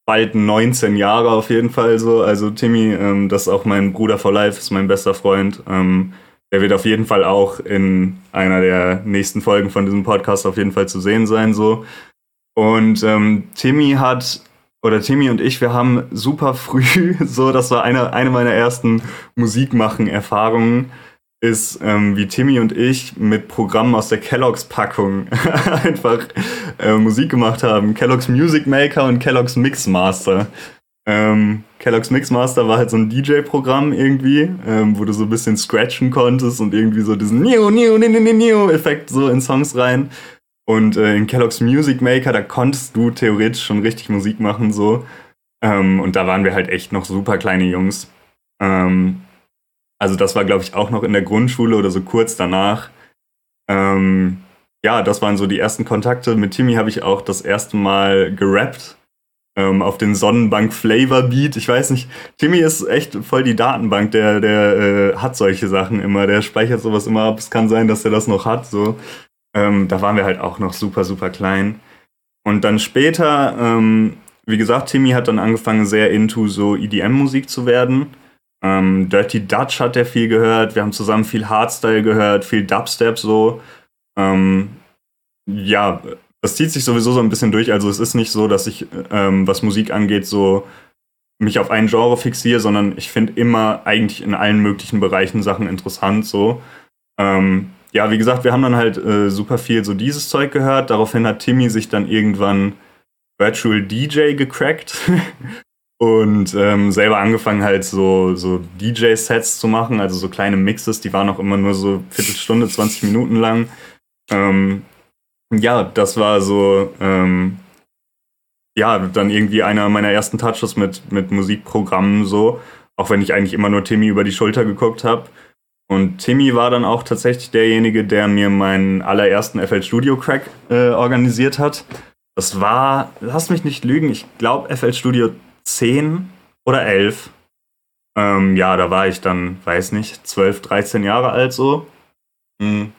bald 0.06 0.34
19 0.34 0.94
Jahre 0.96 1.30
auf 1.30 1.48
jeden 1.48 1.70
Fall 1.70 1.98
so. 1.98 2.22
Also 2.22 2.50
Timmy, 2.50 2.92
ähm, 2.92 3.30
das 3.30 3.42
ist 3.42 3.48
auch 3.48 3.64
mein 3.64 3.94
Bruder 3.94 4.18
for 4.18 4.32
Life, 4.32 4.58
ist 4.58 4.70
mein 4.70 4.88
bester 4.88 5.14
Freund. 5.14 5.62
Ähm, 5.66 6.12
der 6.52 6.60
wird 6.60 6.74
auf 6.74 6.84
jeden 6.84 7.06
Fall 7.06 7.24
auch 7.24 7.60
in 7.60 8.18
einer 8.30 8.60
der 8.60 9.00
nächsten 9.06 9.40
Folgen 9.40 9.70
von 9.70 9.86
diesem 9.86 10.04
Podcast 10.04 10.46
auf 10.46 10.58
jeden 10.58 10.72
Fall 10.72 10.86
zu 10.86 11.00
sehen 11.00 11.26
sein 11.26 11.54
so. 11.54 11.86
Und 12.54 13.02
ähm, 13.02 13.44
Timmy 13.54 13.92
hat 13.98 14.42
oder 14.82 15.00
Timmy 15.00 15.30
und 15.30 15.40
ich, 15.40 15.62
wir 15.62 15.72
haben 15.72 16.04
super 16.10 16.52
früh 16.52 17.16
so, 17.20 17.52
das 17.52 17.70
war 17.70 17.84
eine, 17.84 18.12
eine 18.12 18.30
meiner 18.30 18.52
ersten 18.52 19.02
Musikmachen-Erfahrungen 19.34 20.92
ist, 21.40 21.80
ähm, 21.82 22.16
wie 22.16 22.26
Timmy 22.26 22.58
und 22.58 22.72
ich 22.72 23.16
mit 23.16 23.48
Programmen 23.48 23.94
aus 23.94 24.08
der 24.08 24.18
Kellogg's 24.18 24.64
Packung 24.64 25.28
einfach 25.84 26.26
äh, 26.78 26.94
Musik 26.94 27.30
gemacht 27.30 27.62
haben. 27.62 27.94
Kellogg's 27.94 28.28
Music 28.28 28.66
Maker 28.66 29.04
und 29.04 29.18
Kellogg's 29.18 29.56
Mixmaster. 29.56 30.46
Ähm, 31.08 31.62
Kellogg's 31.78 32.10
Mixmaster 32.10 32.66
war 32.66 32.78
halt 32.78 32.90
so 32.90 32.96
ein 32.96 33.08
DJ-Programm 33.08 33.92
irgendwie, 33.92 34.50
ähm, 34.66 34.98
wo 34.98 35.04
du 35.04 35.12
so 35.12 35.24
ein 35.24 35.30
bisschen 35.30 35.56
scratchen 35.56 36.10
konntest 36.10 36.60
und 36.60 36.74
irgendwie 36.74 37.02
so 37.02 37.14
diesen 37.14 37.42
Neo, 37.42 37.70
Neo, 37.70 37.96
Neo, 37.96 38.08
Neo, 38.08 38.32
Neo 38.32 38.70
Effekt 38.70 39.10
so 39.10 39.28
in 39.28 39.40
Songs 39.40 39.76
rein. 39.76 40.10
Und 40.68 40.96
äh, 40.96 41.14
in 41.14 41.28
Kellogg's 41.28 41.60
Music 41.60 42.00
Maker, 42.00 42.32
da 42.32 42.42
konntest 42.42 42.96
du 42.96 43.10
theoretisch 43.10 43.62
schon 43.62 43.82
richtig 43.82 44.08
Musik 44.08 44.40
machen 44.40 44.72
so. 44.72 45.06
Ähm, 45.62 46.00
und 46.00 46.16
da 46.16 46.26
waren 46.26 46.42
wir 46.42 46.54
halt 46.54 46.68
echt 46.68 46.92
noch 46.92 47.04
super 47.04 47.38
kleine 47.38 47.64
Jungs. 47.64 48.10
Ähm, 48.60 49.20
also 49.98 50.16
das 50.16 50.34
war, 50.34 50.44
glaube 50.44 50.62
ich, 50.62 50.74
auch 50.74 50.90
noch 50.90 51.02
in 51.02 51.12
der 51.12 51.22
Grundschule 51.22 51.76
oder 51.76 51.90
so 51.90 52.00
kurz 52.02 52.36
danach. 52.36 52.90
Ähm, 53.68 54.38
ja, 54.84 55.02
das 55.02 55.22
waren 55.22 55.36
so 55.36 55.46
die 55.46 55.58
ersten 55.58 55.84
Kontakte. 55.84 56.36
Mit 56.36 56.52
Timmy 56.52 56.74
habe 56.74 56.88
ich 56.88 57.02
auch 57.02 57.22
das 57.22 57.40
erste 57.40 57.76
Mal 57.76 58.34
gerappt 58.34 58.96
ähm, 59.56 59.82
auf 59.82 59.98
den 59.98 60.14
Sonnenbank 60.14 60.72
Flavor 60.72 61.22
Beat. 61.22 61.56
Ich 61.56 61.66
weiß 61.66 61.90
nicht, 61.90 62.08
Timmy 62.36 62.58
ist 62.58 62.86
echt 62.86 63.14
voll 63.24 63.42
die 63.42 63.56
Datenbank, 63.56 64.12
der, 64.12 64.40
der 64.40 64.76
äh, 64.76 65.16
hat 65.16 65.36
solche 65.36 65.66
Sachen 65.68 66.00
immer, 66.00 66.26
der 66.26 66.42
speichert 66.42 66.80
sowas 66.80 67.06
immer 67.06 67.24
ab. 67.24 67.38
Es 67.38 67.50
kann 67.50 67.68
sein, 67.68 67.88
dass 67.88 68.04
er 68.04 68.10
das 68.10 68.28
noch 68.28 68.44
hat. 68.44 68.66
So. 68.66 68.96
Ähm, 69.56 69.88
da 69.88 70.02
waren 70.02 70.16
wir 70.16 70.24
halt 70.24 70.38
auch 70.38 70.58
noch 70.58 70.74
super, 70.74 71.04
super 71.04 71.30
klein. 71.30 71.80
Und 72.44 72.62
dann 72.62 72.78
später, 72.78 73.56
ähm, 73.58 74.18
wie 74.44 74.58
gesagt, 74.58 74.90
Timmy 74.90 75.10
hat 75.10 75.26
dann 75.26 75.38
angefangen, 75.38 75.86
sehr 75.86 76.10
into 76.12 76.46
so 76.46 76.76
EDM-Musik 76.76 77.48
zu 77.48 77.66
werden. 77.66 78.08
Ähm, 78.66 79.08
Dirty 79.08 79.46
Dutch 79.46 79.78
hat 79.78 79.96
er 79.96 80.04
viel 80.04 80.28
gehört. 80.28 80.75
Wir 80.75 80.82
haben 80.82 80.92
zusammen 80.92 81.25
viel 81.25 81.49
Hardstyle 81.49 82.02
gehört, 82.02 82.44
viel 82.44 82.66
Dubstep 82.66 83.16
so. 83.16 83.61
Ähm, 84.18 84.70
ja, 85.49 86.02
das 86.42 86.56
zieht 86.56 86.73
sich 86.73 86.85
sowieso 86.85 87.12
so 87.12 87.20
ein 87.20 87.28
bisschen 87.28 87.52
durch. 87.52 87.73
Also 87.73 87.88
es 87.88 88.00
ist 88.00 88.14
nicht 88.14 88.32
so, 88.32 88.49
dass 88.49 88.66
ich, 88.66 88.87
ähm, 89.11 89.46
was 89.46 89.62
Musik 89.62 89.92
angeht, 89.92 90.26
so 90.26 90.66
mich 91.38 91.58
auf 91.61 91.70
ein 91.70 91.87
Genre 91.87 92.16
fixiere, 92.16 92.58
sondern 92.58 92.94
ich 92.96 93.11
finde 93.11 93.35
immer 93.37 93.82
eigentlich 93.85 94.23
in 94.23 94.35
allen 94.35 94.58
möglichen 94.61 94.99
Bereichen 94.99 95.42
Sachen 95.42 95.68
interessant 95.68 96.26
so. 96.26 96.61
Ähm, 97.20 97.70
ja, 97.92 98.11
wie 98.11 98.18
gesagt, 98.18 98.42
wir 98.42 98.52
haben 98.52 98.62
dann 98.62 98.76
halt 98.76 98.96
äh, 98.96 99.30
super 99.30 99.58
viel 99.58 99.85
so 99.85 99.94
dieses 99.94 100.28
Zeug 100.28 100.50
gehört. 100.50 100.90
Daraufhin 100.90 101.26
hat 101.26 101.38
Timmy 101.38 101.70
sich 101.70 101.88
dann 101.88 102.08
irgendwann 102.08 102.73
Virtual 103.38 103.82
DJ 103.82 104.35
gecrackt 104.35 104.99
und 105.98 106.54
ähm, 106.54 106.92
selber 106.92 107.18
angefangen 107.18 107.62
halt 107.62 107.84
so, 107.84 108.34
so 108.34 108.62
DJ-Sets 108.80 109.58
zu 109.58 109.66
machen, 109.66 110.00
also 110.00 110.16
so 110.16 110.28
kleine 110.28 110.56
Mixes, 110.56 111.00
die 111.00 111.12
waren 111.12 111.28
auch 111.28 111.38
immer 111.38 111.56
nur 111.56 111.74
so 111.74 112.02
Viertelstunde, 112.10 112.68
20 112.68 113.04
Minuten 113.04 113.36
lang. 113.36 113.68
Ähm, 114.30 114.82
ja, 115.52 115.84
das 115.84 116.18
war 116.18 116.40
so, 116.40 116.92
ähm, 117.00 117.58
ja, 118.76 118.98
dann 118.98 119.30
irgendwie 119.30 119.62
einer 119.62 119.88
meiner 119.88 120.10
ersten 120.10 120.36
Touches 120.36 120.76
mit, 120.76 121.10
mit 121.10 121.30
Musikprogrammen 121.30 122.26
so, 122.26 122.60
auch 122.96 123.08
wenn 123.08 123.22
ich 123.22 123.32
eigentlich 123.32 123.54
immer 123.54 123.70
nur 123.70 123.84
Timmy 123.84 124.08
über 124.08 124.24
die 124.24 124.32
Schulter 124.32 124.64
geguckt 124.64 125.04
habe. 125.04 125.28
Und 125.88 126.18
Timmy 126.18 126.54
war 126.54 126.70
dann 126.70 126.84
auch 126.84 127.04
tatsächlich 127.04 127.52
derjenige, 127.52 128.04
der 128.04 128.26
mir 128.26 128.50
meinen 128.50 129.02
allerersten 129.02 129.64
FL 129.64 129.82
Studio 129.82 130.16
Crack 130.16 130.50
äh, 130.68 130.88
organisiert 130.88 131.58
hat. 131.58 131.84
Das 132.34 132.60
war, 132.60 133.12
lass 133.20 133.48
mich 133.48 133.64
nicht 133.64 133.84
lügen, 133.84 134.10
ich 134.10 134.26
glaube 134.36 134.76
FL 134.76 134.92
Studio 134.92 135.30
10 135.66 136.30
oder 136.64 136.82
11. 136.82 137.30
Ähm, 138.16 138.56
ja, 138.56 138.76
da 138.76 138.90
war 138.90 139.06
ich 139.08 139.20
dann, 139.20 139.58
weiß 139.64 139.92
nicht, 139.92 140.26
12, 140.26 140.62
13 140.62 141.04
Jahre 141.04 141.30
alt 141.30 141.52
so. 141.52 141.87
Mhm. 142.62 142.92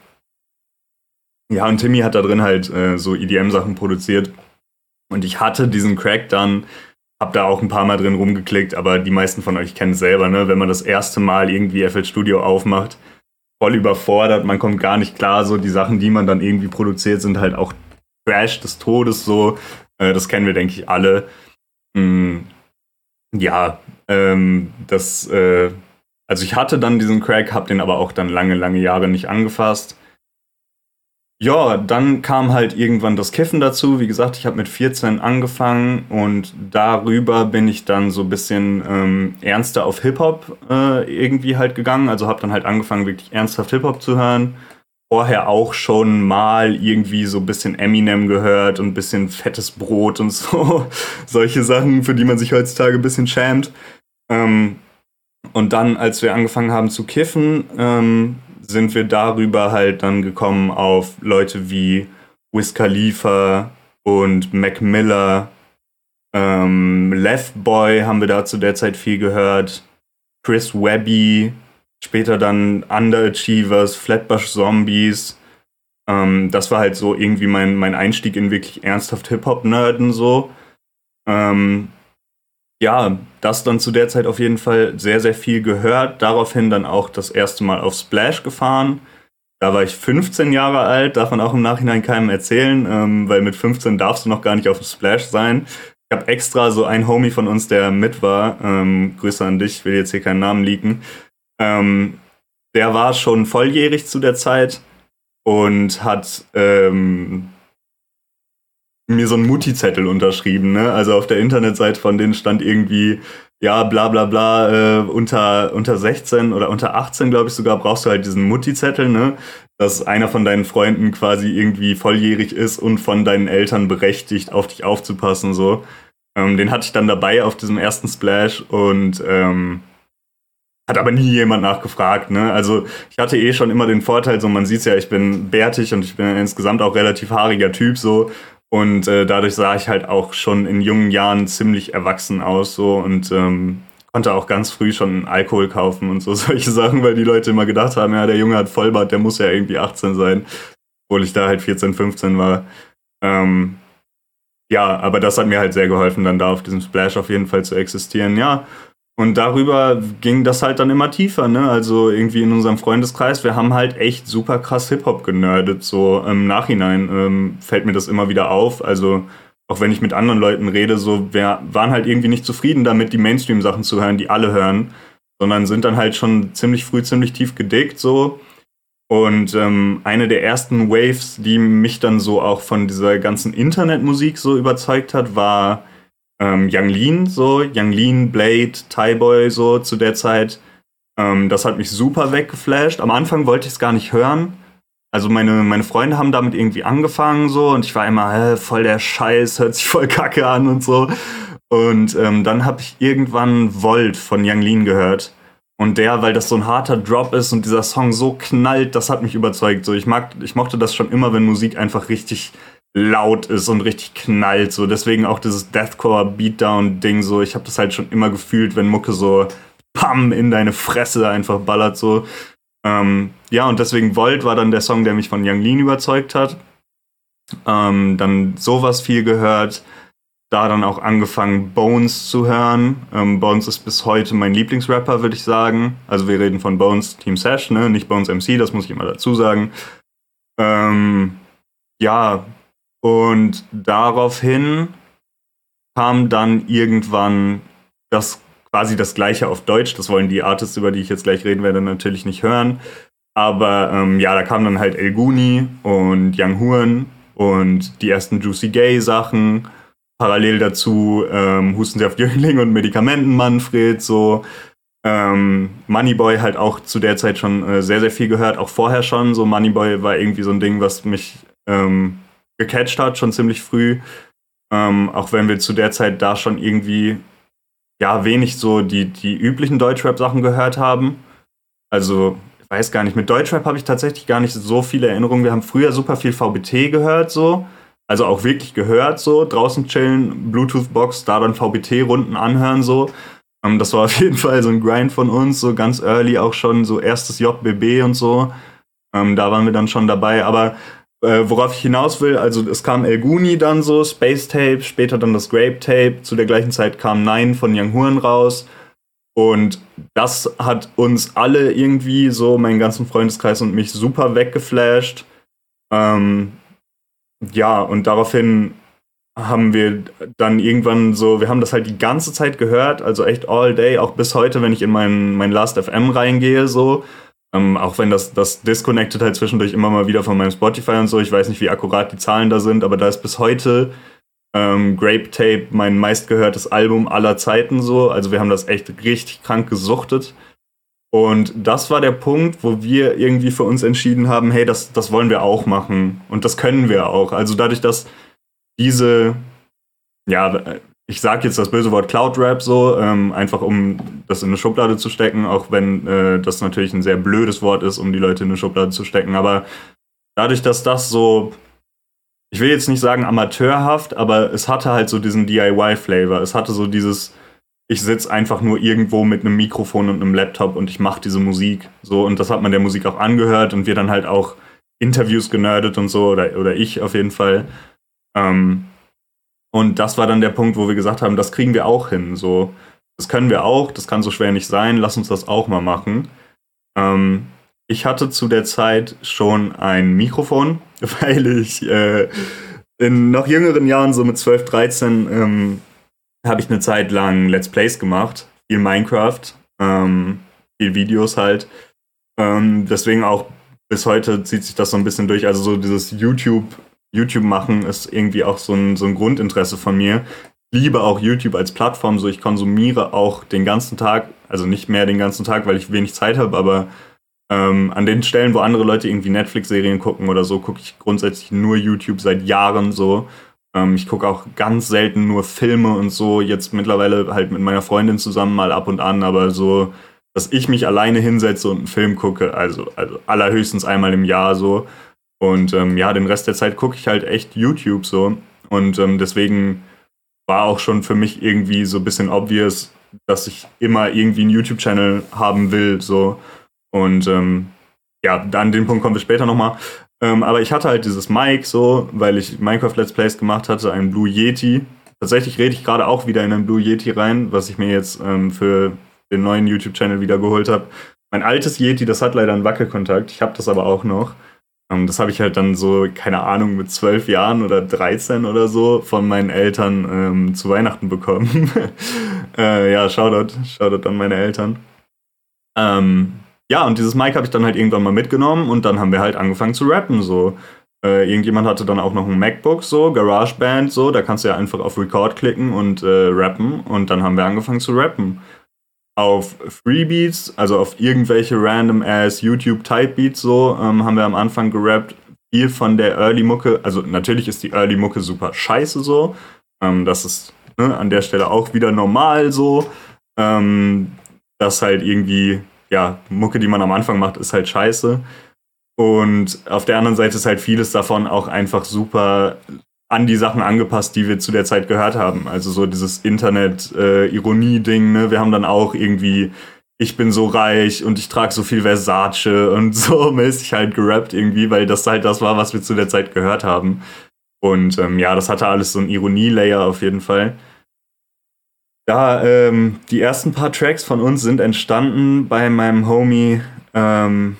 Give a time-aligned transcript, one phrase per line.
[1.52, 4.32] Ja, und Timmy hat da drin halt äh, so EDM-Sachen produziert.
[5.10, 6.66] Und ich hatte diesen Crack dann,
[7.20, 10.00] hab da auch ein paar Mal drin rumgeklickt, aber die meisten von euch kennen es
[10.00, 10.48] selber, ne?
[10.50, 12.98] Wenn man das erste Mal irgendwie FL Studio aufmacht,
[13.64, 17.22] voll überfordert, man kommt gar nicht klar, so die Sachen, die man dann irgendwie produziert,
[17.22, 17.74] sind halt auch
[18.28, 19.58] Trash des Todes, so.
[19.98, 21.30] Äh, das kennen wir, denke ich, alle.
[21.96, 22.46] Mhm
[23.36, 25.72] ja, ähm, das, äh,
[26.28, 29.30] also ich hatte dann diesen Crack, hab den aber auch dann lange, lange Jahre nicht
[29.30, 29.98] angefasst.
[31.40, 34.00] Ja, dann kam halt irgendwann das Kiffen dazu.
[34.00, 38.84] Wie gesagt, ich habe mit 14 angefangen und darüber bin ich dann so ein bisschen
[38.88, 42.10] ähm, ernster auf Hip-Hop äh, irgendwie halt gegangen.
[42.10, 44.56] Also habe dann halt angefangen, wirklich ernsthaft Hip-Hop zu hören
[45.12, 50.20] vorher auch schon mal irgendwie so ein bisschen Eminem gehört und ein bisschen fettes Brot
[50.20, 50.88] und so.
[51.26, 53.72] Solche Sachen, für die man sich heutzutage ein bisschen schämt.
[54.30, 54.78] Ähm,
[55.54, 60.72] und dann, als wir angefangen haben zu kiffen, ähm, sind wir darüber halt dann gekommen
[60.72, 62.08] auf Leute wie
[62.52, 63.72] Wiz Khalifa
[64.04, 65.50] und Mac Miller.
[66.36, 69.84] Ähm, Left Boy haben wir da zu der Zeit viel gehört.
[70.44, 71.54] Chris Webby,
[72.04, 75.39] Später dann Underachievers, Flatbush Zombies.
[76.08, 80.51] Ähm, das war halt so irgendwie mein, mein Einstieg in wirklich ernsthaft Hip-Hop-Nerden so.
[81.27, 81.89] Ähm,
[82.82, 86.22] ja, das dann zu der Zeit auf jeden Fall sehr, sehr viel gehört.
[86.22, 89.01] Daraufhin dann auch das erste Mal auf Splash gefahren.
[89.60, 93.42] Da war ich 15 Jahre alt, darf man auch im Nachhinein keinem erzählen, ähm, weil
[93.42, 95.66] mit 15 darfst du noch gar nicht auf dem Splash sein.
[96.10, 99.84] Ich habe extra so einen Homie von uns, der mit war, ähm, Grüße an dich,
[99.84, 101.01] will jetzt hier keinen Namen leaken,
[101.60, 102.20] ähm,
[102.76, 104.82] der war schon volljährig zu der Zeit
[105.44, 107.50] und hat ähm,
[109.10, 110.74] mir so einen Mutti-Zettel unterschrieben.
[110.74, 110.92] Ne?
[110.92, 113.22] Also auf der Internetseite von denen stand irgendwie,
[113.62, 118.06] ja, bla bla bla, äh, unter, unter 16 oder unter 18, glaube ich sogar, brauchst
[118.06, 119.38] du halt diesen Mutti-Zettel, ne?
[119.80, 124.68] dass einer von deinen Freunden quasi irgendwie volljährig ist und von deinen Eltern berechtigt, auf
[124.68, 125.54] dich aufzupassen.
[125.54, 125.86] so.
[126.38, 129.82] Ähm, den hatte ich dann dabei auf diesem ersten Splash und ähm,
[130.88, 132.32] hat aber nie jemand nachgefragt.
[132.32, 132.51] Ne?
[132.51, 135.94] Also ich hatte eh schon immer den Vorteil, so man sieht ja, ich bin bärtig
[135.94, 138.32] und ich bin insgesamt auch relativ haariger Typ so.
[138.70, 142.98] Und äh, dadurch sah ich halt auch schon in jungen Jahren ziemlich erwachsen aus so
[142.98, 147.24] und ähm, konnte auch ganz früh schon Alkohol kaufen und so solche Sachen, weil die
[147.24, 150.46] Leute immer gedacht haben, ja, der Junge hat Vollbart, der muss ja irgendwie 18 sein,
[151.08, 152.65] obwohl ich da halt 14, 15 war.
[153.24, 153.77] Ähm,
[154.70, 157.48] ja, aber das hat mir halt sehr geholfen, dann da auf diesem Splash auf jeden
[157.48, 158.36] Fall zu existieren.
[158.36, 158.67] Ja,
[159.20, 161.68] und darüber ging das halt dann immer tiefer, ne?
[161.70, 165.84] Also irgendwie in unserem Freundeskreis, wir haben halt echt super krass Hip-Hop genördet.
[165.84, 168.86] So im Nachhinein ähm, fällt mir das immer wieder auf.
[168.86, 169.24] Also
[169.68, 173.12] auch wenn ich mit anderen Leuten rede, so wir waren halt irgendwie nicht zufrieden damit,
[173.12, 174.94] die Mainstream-Sachen zu hören, die alle hören,
[175.42, 178.40] sondern sind dann halt schon ziemlich früh, ziemlich tief gedickt so.
[179.10, 184.38] Und ähm, eine der ersten Waves, die mich dann so auch von dieser ganzen Internetmusik
[184.38, 185.84] so überzeugt hat, war
[186.39, 190.60] ähm, Young Lean, so, Young Lean, Blade, Thai so zu der Zeit.
[191.20, 193.00] Ähm, das hat mich super weggeflasht.
[193.01, 194.53] Am Anfang wollte ich es gar nicht hören.
[195.12, 198.84] Also meine, meine Freunde haben damit irgendwie angefangen so und ich war immer, hä, voll
[198.84, 201.10] der Scheiß, hört sich voll kacke an und so.
[201.70, 205.34] Und ähm, dann habe ich irgendwann Volt von Young Lean gehört.
[205.79, 209.10] Und der, weil das so ein harter Drop ist und dieser Song so knallt, das
[209.10, 209.86] hat mich überzeugt.
[209.86, 212.51] So, ich mag, ich mochte das schon immer, wenn Musik einfach richtig
[212.98, 214.74] laut ist und richtig knallt.
[214.74, 217.22] So deswegen auch dieses Deathcore Beatdown Ding.
[217.22, 219.48] So ich habe das halt schon immer gefühlt, wenn Mucke so
[219.94, 222.27] pam in deine Fresse einfach ballert so.
[222.84, 226.34] Ähm, ja und deswegen Volt war dann der Song, der mich von Young Lean überzeugt
[226.34, 226.58] hat.
[227.66, 229.84] Ähm, dann sowas viel gehört.
[230.50, 232.96] Da dann auch angefangen, Bones zu hören.
[233.13, 235.98] Ähm, Bones ist bis heute mein Lieblingsrapper, würde ich sagen.
[236.08, 237.89] Also wir reden von Bones Team Sash, ne?
[237.89, 239.72] Nicht Bones MC, das muss ich immer dazu sagen.
[240.58, 241.38] Ähm,
[242.01, 242.46] ja,
[243.08, 244.90] und daraufhin
[245.96, 247.62] kam dann irgendwann
[248.10, 249.94] das quasi das gleiche auf Deutsch.
[249.96, 252.82] Das wollen die Artists, über die ich jetzt gleich reden werde, natürlich nicht hören.
[253.34, 258.41] Aber ähm, ja, da kamen dann halt El Guni und Young Huren und die ersten
[258.41, 259.70] Juicy Gay Sachen.
[260.17, 264.43] Parallel dazu ähm, Husten Sie auf Jüngling und Medikamenten Manfred, so.
[265.06, 269.04] Ähm, Moneyboy halt auch zu der Zeit schon äh, sehr, sehr viel gehört, auch vorher
[269.04, 269.34] schon.
[269.34, 271.38] So Moneyboy war irgendwie so ein Ding, was mich
[271.70, 272.20] ähm,
[272.58, 274.00] gecatcht hat, schon ziemlich früh.
[274.72, 277.17] Ähm, auch wenn wir zu der Zeit da schon irgendwie
[278.02, 281.24] ja wenig so die, die üblichen Deutschrap-Sachen gehört haben.
[281.89, 285.43] Also, ich weiß gar nicht, mit Deutschrap habe ich tatsächlich gar nicht so viele Erinnerungen.
[285.43, 287.65] Wir haben früher super viel VBT gehört, so.
[288.10, 289.46] Also auch wirklich gehört, so.
[289.46, 293.10] Draußen chillen, Bluetooth-Box, da dann VBT-Runden anhören, so.
[293.65, 296.54] Ähm, das war auf jeden Fall so ein Grind von uns, so ganz early auch
[296.54, 298.54] schon, so erstes JBB und so.
[299.15, 300.43] Ähm, da waren wir dann schon dabei.
[300.43, 300.76] Aber
[301.23, 305.17] äh, worauf ich hinaus will, also es kam El Guni dann so, Space Tape, später
[305.17, 308.67] dann das Grape Tape, zu der gleichen Zeit kam Nine von Young Huren raus.
[309.36, 309.80] Und
[310.15, 315.25] das hat uns alle irgendwie so, meinen ganzen Freundeskreis und mich super weggeflasht.
[315.93, 316.53] Ähm,
[317.51, 318.73] ja, und daraufhin
[319.38, 320.03] haben wir
[320.38, 323.99] dann irgendwann so, wir haben das halt die ganze Zeit gehört, also echt all day,
[323.99, 327.03] auch bis heute, wenn ich in mein, mein Last FM reingehe, so,
[327.58, 331.08] ähm, auch wenn das, das disconnected halt zwischendurch immer mal wieder von meinem Spotify und
[331.08, 331.20] so.
[331.20, 333.91] Ich weiß nicht, wie akkurat die Zahlen da sind, aber da ist bis heute
[334.56, 338.10] ähm, Grape Tape mein meistgehörtes Album aller Zeiten so.
[338.10, 340.34] Also wir haben das echt richtig krank gesuchtet.
[341.10, 345.12] Und das war der Punkt, wo wir irgendwie für uns entschieden haben, hey, das, das
[345.12, 346.22] wollen wir auch machen.
[346.30, 347.32] Und das können wir auch.
[347.32, 348.08] Also dadurch, dass
[348.80, 349.36] diese,
[350.30, 354.50] ja, ich sage jetzt das böse Wort Cloud Rap so, ähm, einfach um das in
[354.50, 358.12] eine Schublade zu stecken, auch wenn äh, das natürlich ein sehr blödes Wort ist, um
[358.12, 359.36] die Leute in eine Schublade zu stecken.
[359.36, 359.65] Aber
[360.36, 361.54] dadurch, dass das so,
[362.52, 366.41] ich will jetzt nicht sagen amateurhaft, aber es hatte halt so diesen DIY-Flavor.
[366.41, 367.34] Es hatte so dieses,
[367.89, 371.39] ich sitze einfach nur irgendwo mit einem Mikrofon und einem Laptop und ich mache diese
[371.39, 371.89] Musik.
[372.02, 374.56] So, und das hat man der Musik auch angehört und wir dann halt auch
[375.00, 377.65] Interviews genördet und so, oder, oder ich auf jeden Fall.
[378.36, 378.87] Ähm,
[379.78, 382.36] und das war dann der Punkt, wo wir gesagt haben, das kriegen wir auch hin.
[382.36, 382.74] So,
[383.16, 385.82] das können wir auch, das kann so schwer nicht sein, lass uns das auch mal
[385.82, 386.30] machen.
[386.98, 387.46] Ähm,
[387.88, 390.82] ich hatte zu der Zeit schon ein Mikrofon,
[391.22, 392.28] weil ich äh,
[392.98, 395.82] in noch jüngeren Jahren, so mit 12, 13, ähm,
[396.44, 398.48] habe ich eine Zeit lang Let's Plays gemacht.
[398.72, 399.42] Viel Minecraft,
[399.80, 400.40] ähm,
[400.82, 401.68] viel Videos halt.
[402.40, 403.46] Ähm, deswegen auch
[403.90, 405.46] bis heute zieht sich das so ein bisschen durch.
[405.46, 406.66] Also so dieses YouTube
[407.12, 410.26] YouTube machen ist irgendwie auch so ein, so ein Grundinteresse von mir.
[410.72, 414.89] Ich liebe auch YouTube als Plattform, so ich konsumiere auch den ganzen Tag, also nicht
[414.89, 416.88] mehr den ganzen Tag, weil ich wenig Zeit habe, aber
[417.50, 421.52] ähm, an den Stellen, wo andere Leute irgendwie Netflix-Serien gucken oder so, gucke ich grundsätzlich
[421.52, 423.30] nur YouTube seit Jahren so.
[423.74, 426.41] Ähm, ich gucke auch ganz selten nur Filme und so.
[426.41, 429.93] Jetzt mittlerweile halt mit meiner Freundin zusammen mal ab und an, aber so,
[430.34, 434.56] dass ich mich alleine hinsetze und einen Film gucke, also, also allerhöchstens einmal im Jahr
[434.56, 434.88] so.
[435.39, 438.38] Und ähm, ja, den Rest der Zeit gucke ich halt echt YouTube so.
[438.69, 439.84] Und ähm, deswegen
[440.47, 442.91] war auch schon für mich irgendwie so ein bisschen obvious,
[443.28, 446.02] dass ich immer irgendwie einen YouTube-Channel haben will.
[446.02, 446.39] So.
[446.91, 447.67] Und ähm,
[448.23, 449.78] ja, an den Punkt kommen wir später nochmal.
[450.21, 453.91] Ähm, aber ich hatte halt dieses Mic so, weil ich Minecraft Let's Plays gemacht hatte,
[453.91, 454.86] ein Blue Yeti.
[455.19, 458.19] Tatsächlich rede ich gerade auch wieder in einen Blue Yeti rein, was ich mir jetzt
[458.23, 458.93] ähm, für
[459.32, 460.88] den neuen YouTube-Channel wieder geholt habe.
[461.32, 463.32] Mein altes Yeti, das hat leider einen Wackelkontakt.
[463.32, 464.34] Ich habe das aber auch noch.
[464.91, 468.67] Ähm, das habe ich halt dann so, keine Ahnung, mit zwölf Jahren oder 13 oder
[468.67, 471.71] so von meinen Eltern ähm, zu Weihnachten bekommen.
[472.58, 474.78] äh, ja, Shoutout, Shoutout an meine Eltern.
[475.78, 476.34] Ähm,
[476.69, 479.19] ja, und dieses Mic habe ich dann halt irgendwann mal mitgenommen und dann haben wir
[479.19, 480.58] halt angefangen zu rappen, so.
[481.06, 484.58] Äh, irgendjemand hatte dann auch noch ein MacBook, so, GarageBand, so, da kannst du ja
[484.58, 488.41] einfach auf Record klicken und äh, rappen und dann haben wir angefangen zu rappen.
[489.17, 494.36] Auf Freebeats, also auf irgendwelche random ass YouTube Type Beats, so, ähm, haben wir am
[494.36, 495.15] Anfang gerappt.
[495.53, 499.36] Viel von der Early Mucke, also natürlich ist die Early Mucke super scheiße, so.
[499.82, 502.89] Ähm, das ist ne, an der Stelle auch wieder normal, so.
[503.39, 504.12] Ähm,
[504.60, 508.19] dass halt irgendwie ja, Mucke, die man am Anfang macht, ist halt scheiße.
[508.99, 512.58] Und auf der anderen Seite ist halt vieles davon auch einfach super
[513.10, 515.48] an die Sachen angepasst, die wir zu der Zeit gehört haben.
[515.48, 518.32] Also so dieses Internet-Ironie-Ding, äh, ne?
[518.32, 519.52] Wir haben dann auch irgendwie,
[519.98, 524.34] ich bin so reich und ich trage so viel Versace und so mäßig halt gerappt
[524.34, 527.02] irgendwie, weil das halt das war, was wir zu der Zeit gehört haben.
[527.62, 530.56] Und ähm, ja, das hatte alles so ein Ironie-Layer auf jeden Fall.
[532.10, 536.62] Ja, ähm, die ersten paar Tracks von uns sind entstanden bei meinem Homie.
[536.93, 537.58] Ähm,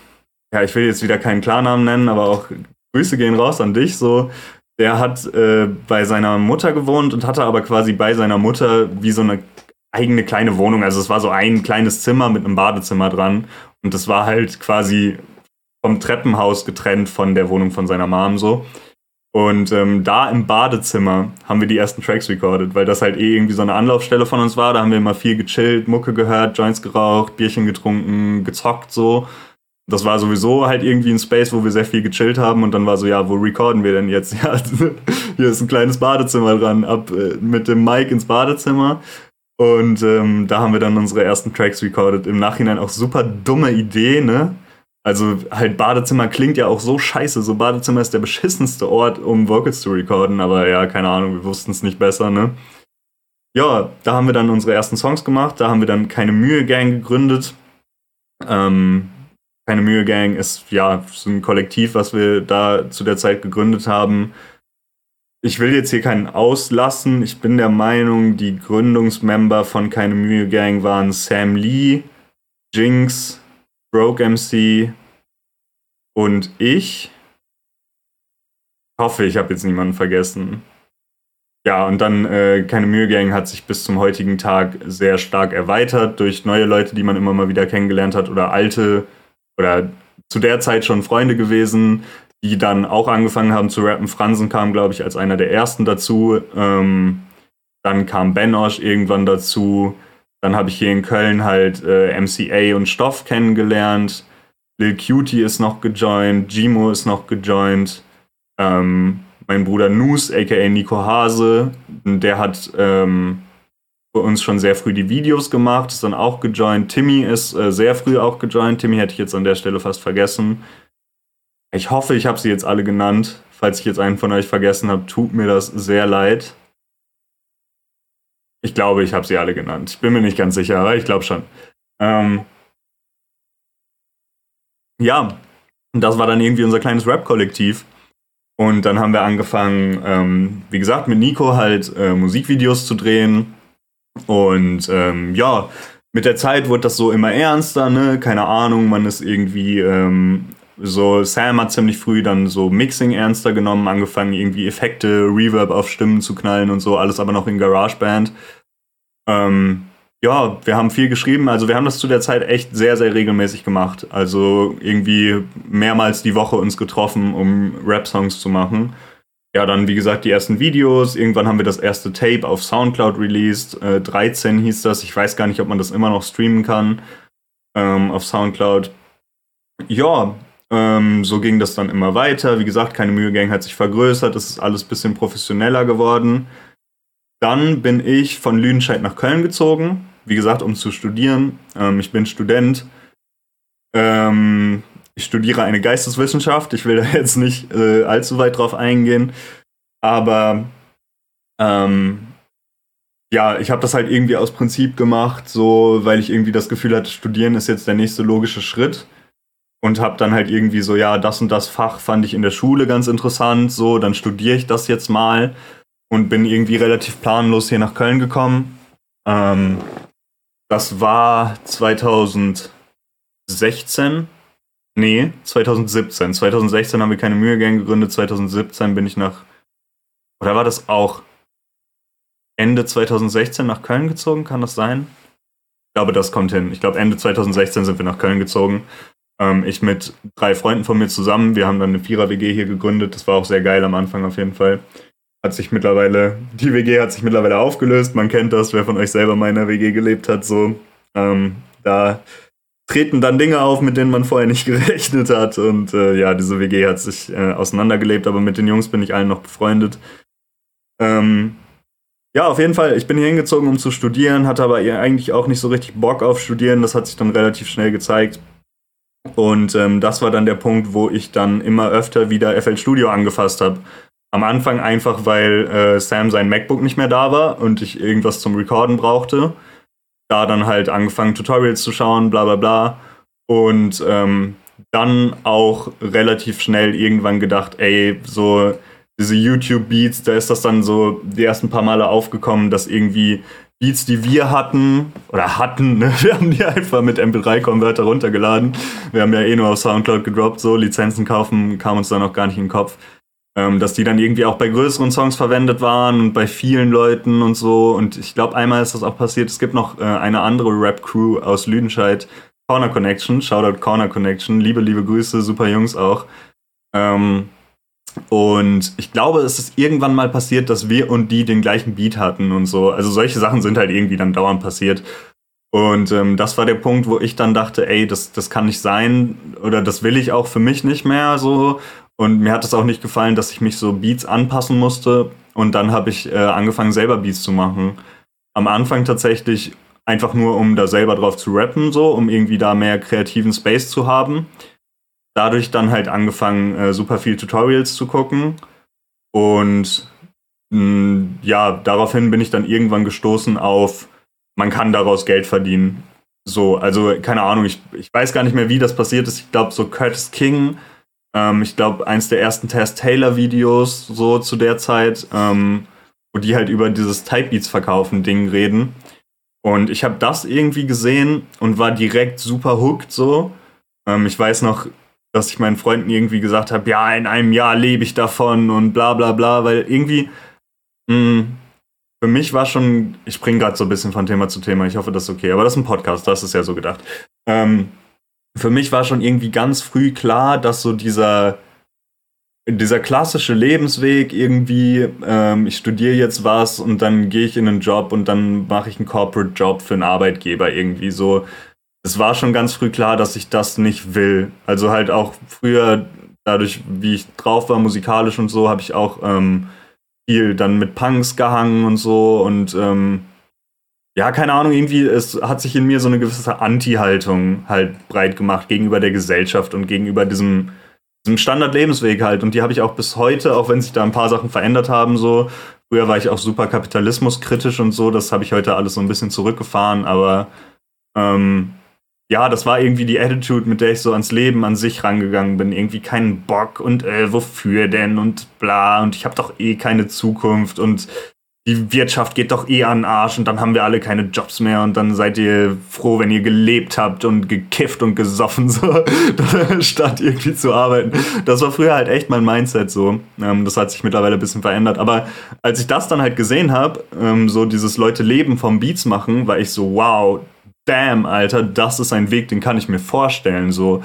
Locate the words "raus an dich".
3.36-3.98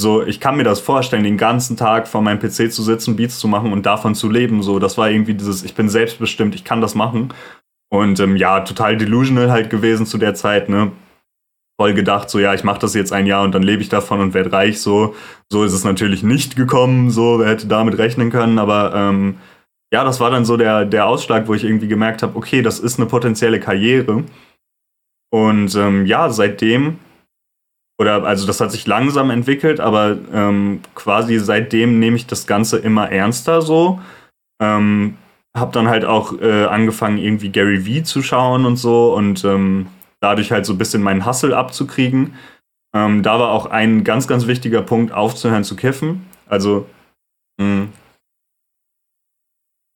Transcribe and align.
so, 0.00 0.22
ich 0.24 0.40
kann 0.40 0.56
mir 0.56 0.64
das 0.64 0.80
vorstellen, 0.80 1.24
den 1.24 1.36
ganzen 1.36 1.76
Tag 1.76 2.08
vor 2.08 2.22
meinem 2.22 2.38
PC 2.38 2.72
zu 2.72 2.82
sitzen, 2.82 3.16
Beats 3.16 3.38
zu 3.38 3.48
machen 3.48 3.72
und 3.72 3.86
davon 3.86 4.14
zu 4.14 4.30
leben. 4.30 4.62
So, 4.62 4.78
das 4.78 4.98
war 4.98 5.10
irgendwie 5.10 5.34
dieses, 5.34 5.62
ich 5.62 5.74
bin 5.74 5.88
selbstbestimmt, 5.88 6.54
ich 6.54 6.64
kann 6.64 6.80
das 6.80 6.94
machen. 6.94 7.32
Und 7.92 8.20
ähm, 8.20 8.36
ja, 8.36 8.60
total 8.60 8.96
delusional 8.96 9.50
halt 9.50 9.70
gewesen 9.70 10.06
zu 10.06 10.18
der 10.18 10.34
Zeit, 10.34 10.68
ne? 10.68 10.92
voll 11.80 11.94
gedacht, 11.94 12.28
so 12.28 12.38
ja, 12.38 12.52
ich 12.52 12.62
mache 12.62 12.80
das 12.80 12.92
jetzt 12.92 13.10
ein 13.10 13.24
Jahr 13.24 13.42
und 13.42 13.54
dann 13.54 13.62
lebe 13.62 13.80
ich 13.80 13.88
davon 13.88 14.20
und 14.20 14.34
werde 14.34 14.52
reich. 14.52 14.82
So, 14.82 15.14
so 15.50 15.64
ist 15.64 15.72
es 15.72 15.82
natürlich 15.82 16.22
nicht 16.22 16.54
gekommen. 16.54 17.10
So, 17.10 17.38
wer 17.38 17.48
hätte 17.48 17.68
damit 17.68 17.96
rechnen 17.96 18.28
können, 18.28 18.58
aber 18.58 18.92
ähm, 18.94 19.38
ja, 19.90 20.04
das 20.04 20.20
war 20.20 20.30
dann 20.30 20.44
so 20.44 20.58
der, 20.58 20.84
der 20.84 21.06
Ausschlag, 21.06 21.48
wo 21.48 21.54
ich 21.54 21.64
irgendwie 21.64 21.88
gemerkt 21.88 22.22
habe, 22.22 22.36
okay, 22.36 22.60
das 22.60 22.80
ist 22.80 22.98
eine 22.98 23.08
potenzielle 23.08 23.60
Karriere. 23.60 24.24
Und 25.30 25.74
ähm, 25.74 26.04
ja, 26.04 26.28
seitdem, 26.28 26.98
oder 28.00 28.24
also 28.24 28.46
das 28.46 28.62
hat 28.62 28.72
sich 28.72 28.86
langsam 28.86 29.28
entwickelt, 29.28 29.78
aber 29.78 30.16
ähm, 30.32 30.80
quasi 30.94 31.38
seitdem 31.38 31.98
nehme 31.98 32.16
ich 32.16 32.26
das 32.26 32.46
Ganze 32.46 32.78
immer 32.78 33.12
ernster 33.12 33.60
so. 33.60 34.00
Ähm, 34.58 35.18
hab 35.54 35.74
dann 35.74 35.88
halt 35.88 36.06
auch 36.06 36.40
äh, 36.40 36.64
angefangen, 36.64 37.18
irgendwie 37.18 37.50
Gary 37.50 37.84
Vee 37.84 38.02
zu 38.02 38.22
schauen 38.22 38.64
und 38.64 38.76
so 38.76 39.14
und 39.14 39.44
ähm, 39.44 39.88
dadurch 40.20 40.50
halt 40.50 40.64
so 40.64 40.72
ein 40.72 40.78
bisschen 40.78 41.02
meinen 41.02 41.26
Hustle 41.26 41.54
abzukriegen. 41.54 42.36
Ähm, 42.94 43.22
da 43.22 43.38
war 43.38 43.50
auch 43.50 43.66
ein 43.66 44.02
ganz, 44.02 44.26
ganz 44.26 44.46
wichtiger 44.46 44.80
Punkt, 44.80 45.12
aufzuhören 45.12 45.64
zu 45.64 45.76
kiffen. 45.76 46.24
Also, 46.46 46.86
mh, 47.60 47.66
hm, 47.66 47.92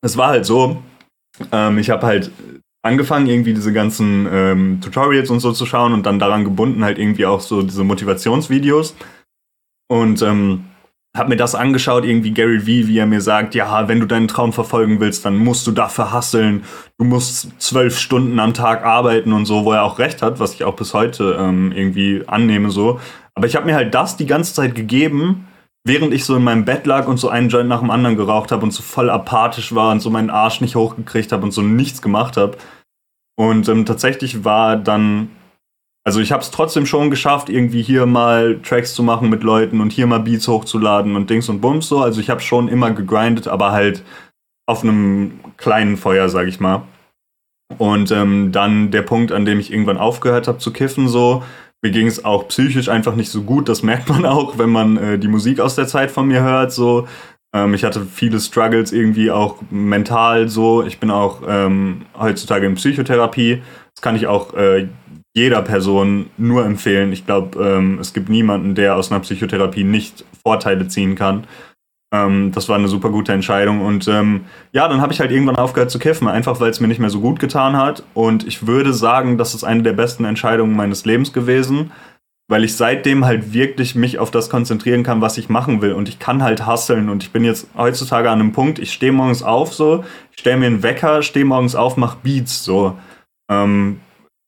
es 0.03 0.19
war 0.19 0.29
halt 0.29 0.45
so, 0.45 0.83
ähm, 1.53 1.79
ich 1.79 1.89
habe 1.89 2.07
halt 2.07 2.31
angefangen, 2.85 3.27
irgendwie 3.27 3.55
diese 3.55 3.73
ganzen 3.73 4.29
ähm, 4.31 4.81
Tutorials 4.81 5.31
und 5.31 5.41
so 5.41 5.53
zu 5.53 5.65
schauen 5.65 5.95
und 5.95 6.05
dann 6.05 6.19
daran 6.19 6.45
gebunden 6.45 6.85
halt 6.85 6.99
irgendwie 6.99 7.27
auch 7.27 7.41
so 7.41 7.63
diese 7.63 7.83
Motivationsvideos. 7.83 8.95
Und 9.89 10.23
ähm, 10.23 10.65
habe 11.17 11.31
mir 11.31 11.37
das 11.37 11.55
angeschaut, 11.55 12.05
irgendwie 12.05 12.33
Gary 12.33 12.67
Vee, 12.67 12.87
wie 12.87 12.99
er 12.99 13.07
mir 13.07 13.21
sagt, 13.21 13.55
ja, 13.55 13.89
wenn 13.89 14.01
du 14.01 14.07
deinen 14.07 14.29
Traum 14.29 14.53
verfolgen 14.53 15.01
willst, 15.01 15.25
dann 15.25 15.37
musst 15.37 15.67
du 15.67 15.71
dafür 15.71 16.13
hasseln, 16.13 16.65
du 16.99 17.05
musst 17.05 17.59
zwölf 17.61 17.99
Stunden 17.99 18.39
am 18.39 18.53
Tag 18.53 18.85
arbeiten 18.85 19.33
und 19.33 19.47
so, 19.47 19.65
wo 19.65 19.73
er 19.73 19.85
auch 19.85 19.99
recht 19.99 20.23
hat, 20.23 20.39
was 20.41 20.55
ich 20.55 20.65
auch 20.65 20.77
bis 20.77 20.93
heute 20.93 21.39
ähm, 21.41 21.73
irgendwie 21.73 22.25
annehme 22.27 22.71
so. 22.71 23.01
Aber 23.35 23.47
ich 23.47 23.57
habe 23.57 23.67
mir 23.67 23.77
halt 23.77 23.95
das 23.95 24.17
die 24.17 24.27
ganze 24.27 24.55
Zeit 24.55 24.75
gegeben, 24.75 25.47
während 25.85 26.15
ich 26.15 26.25
so 26.25 26.37
in 26.37 26.45
meinem 26.45 26.65
Bett 26.65 26.87
lag 26.87 27.07
und 27.07 27.19
so 27.19 27.29
einen 27.29 27.49
Joint 27.49 27.69
nach 27.69 27.81
dem 27.81 27.91
anderen 27.91 28.17
geraucht 28.17 28.53
habe 28.53 28.63
und 28.63 28.73
so 28.73 28.83
voll 28.83 29.11
apathisch 29.11 29.75
war 29.75 29.93
und 29.93 30.01
so 30.01 30.11
meinen 30.11 30.31
Arsch 30.31 30.61
nicht 30.61 30.77
hochgekriegt 30.77 31.33
habe 31.33 31.43
und 31.43 31.53
so 31.53 31.63
nichts 31.63 32.03
gemacht 32.03 32.37
habe. 32.37 32.57
Und 33.37 33.69
ähm, 33.69 33.85
tatsächlich 33.85 34.45
war 34.45 34.77
dann 34.77 35.31
also 36.07 36.21
ich 36.21 36.33
habe 36.33 36.43
es 36.43 36.51
trotzdem 36.51 36.85
schon 36.85 37.09
geschafft, 37.09 37.49
irgendwie 37.49 37.83
hier 37.83 38.05
mal 38.05 38.61
Tracks 38.63 38.93
zu 38.95 39.03
machen 39.03 39.31
mit 39.31 39.43
Leuten 39.43 39.81
und 39.81 39.91
hier 39.91 40.07
mal 40.07 40.21
Beats 40.21 40.47
hochzuladen 40.47 41.17
und 41.17 41.31
Dings 41.31 41.49
und 41.49 41.63
Bums 41.63 41.89
so. 41.89 42.01
Also 42.01 42.21
ich 42.21 42.29
habe 42.29 42.41
schon 42.41 42.69
immer 42.69 42.91
gegrindet, 42.91 43.49
aber 43.49 43.73
halt 43.73 44.05
auf 44.67 44.83
einem 44.83 45.41
kleinen 45.57 45.97
Feuer, 45.97 46.29
sag 46.29 46.47
ich 46.47 46.61
mal. 46.61 46.83
Und 47.79 48.11
ähm, 48.11 48.53
dann 48.53 48.91
der 48.91 49.01
Punkt, 49.01 49.33
an 49.33 49.47
dem 49.47 49.59
ich 49.59 49.73
irgendwann 49.73 49.97
aufgehört 49.97 50.47
habe 50.47 50.59
zu 50.59 50.75
kiffen, 50.75 51.09
so, 51.09 51.43
mir 51.85 51.91
ging 51.91 52.07
es 52.07 52.25
auch 52.25 52.49
psychisch 52.49 52.89
einfach 52.89 53.15
nicht 53.15 53.31
so 53.31 53.43
gut. 53.43 53.69
Das 53.69 53.83
merkt 53.83 54.09
man 54.09 54.25
auch, 54.25 54.59
wenn 54.59 54.71
man 54.71 54.97
äh, 54.97 55.19
die 55.19 55.29
Musik 55.29 55.61
aus 55.61 55.77
der 55.77 55.87
Zeit 55.87 56.11
von 56.11 56.27
mir 56.27 56.43
hört. 56.43 56.73
So, 56.73 57.07
ähm, 57.55 57.75
ich 57.75 57.85
hatte 57.85 58.07
viele 58.07 58.41
Struggles 58.41 58.91
irgendwie 58.91 59.31
auch 59.31 59.57
mental. 59.71 60.49
So, 60.49 60.83
ich 60.83 60.99
bin 60.99 61.11
auch 61.11 61.43
ähm, 61.47 62.07
heutzutage 62.19 62.67
in 62.67 62.75
Psychotherapie. 62.77 63.63
Das 63.95 64.01
kann 64.01 64.17
ich 64.17 64.27
auch 64.27 64.55
äh, 64.55 64.89
jeder 65.35 65.61
Person 65.61 66.31
nur 66.39 66.65
empfehlen. 66.65 67.13
Ich 67.13 67.27
glaube, 67.27 67.63
ähm, 67.63 67.99
es 68.01 68.15
gibt 68.15 68.31
niemanden, 68.31 68.75
der 68.75 68.97
aus 68.97 69.13
einer 69.13 69.21
Psychotherapie 69.21 69.85
nicht 69.85 70.25
Vorteile 70.43 70.89
ziehen 70.89 71.17
kann. 71.17 71.47
Ähm, 72.15 72.53
das 72.53 72.69
war 72.69 72.77
eine 72.77 72.87
super 72.87 73.11
gute 73.11 73.33
Entscheidung. 73.33 73.81
Und 73.81 74.07
ähm, 74.07 74.45
ja, 74.73 74.87
dann 74.87 75.01
habe 75.01 75.13
ich 75.13 75.19
halt 75.19 75.33
irgendwann 75.33 75.57
aufgehört 75.57 75.91
zu 75.91 75.99
kiffen, 75.99 76.29
einfach 76.29 76.61
weil 76.61 76.71
es 76.71 76.79
mir 76.79 76.87
nicht 76.87 77.01
mehr 77.01 77.11
so 77.11 77.21
gut 77.21 77.41
getan 77.41 77.77
hat. 77.77 78.05
Und 78.15 78.47
ich 78.47 78.69
würde 78.69 78.93
sagen, 78.93 79.37
das 79.37 79.55
ist 79.55 79.65
eine 79.65 79.83
der 79.83 79.95
besten 79.95 80.25
Entscheidungen 80.25 80.77
meines 80.77 81.05
Lebens 81.05 81.33
gewesen, 81.33 81.91
weil 82.49 82.63
ich 82.63 82.77
seitdem 82.77 83.25
halt 83.25 83.53
wirklich 83.53 83.97
mich 83.97 84.21
auf 84.21 84.31
das 84.31 84.49
konzentrieren 84.49 85.03
kann, 85.03 85.23
was 85.23 85.39
ich 85.39 85.49
machen 85.49 85.83
will. 85.83 85.93
Und 85.93 86.09
ich 86.09 86.21
kann 86.21 86.45
halt 86.45 86.65
hasseln. 86.65 87.09
Und 87.09 87.25
ich 87.25 87.33
bin 87.33 87.43
jetzt 87.43 87.67
heutzutage 87.77 88.31
an 88.31 88.41
einem 88.41 88.53
Punkt, 88.53 88.79
ich 88.79 88.93
stehe 88.93 89.13
morgens 89.13 89.43
auf 89.43 89.75
so, 89.75 90.05
ich 90.31 90.39
stelle 90.39 90.59
mir 90.59 90.67
einen 90.67 90.85
Wecker, 90.85 91.23
stehe 91.23 91.45
morgens 91.45 91.75
auf, 91.75 91.97
mache 91.97 92.19
Beats 92.23 92.63
so. 92.65 92.97
Ähm, 93.51 93.99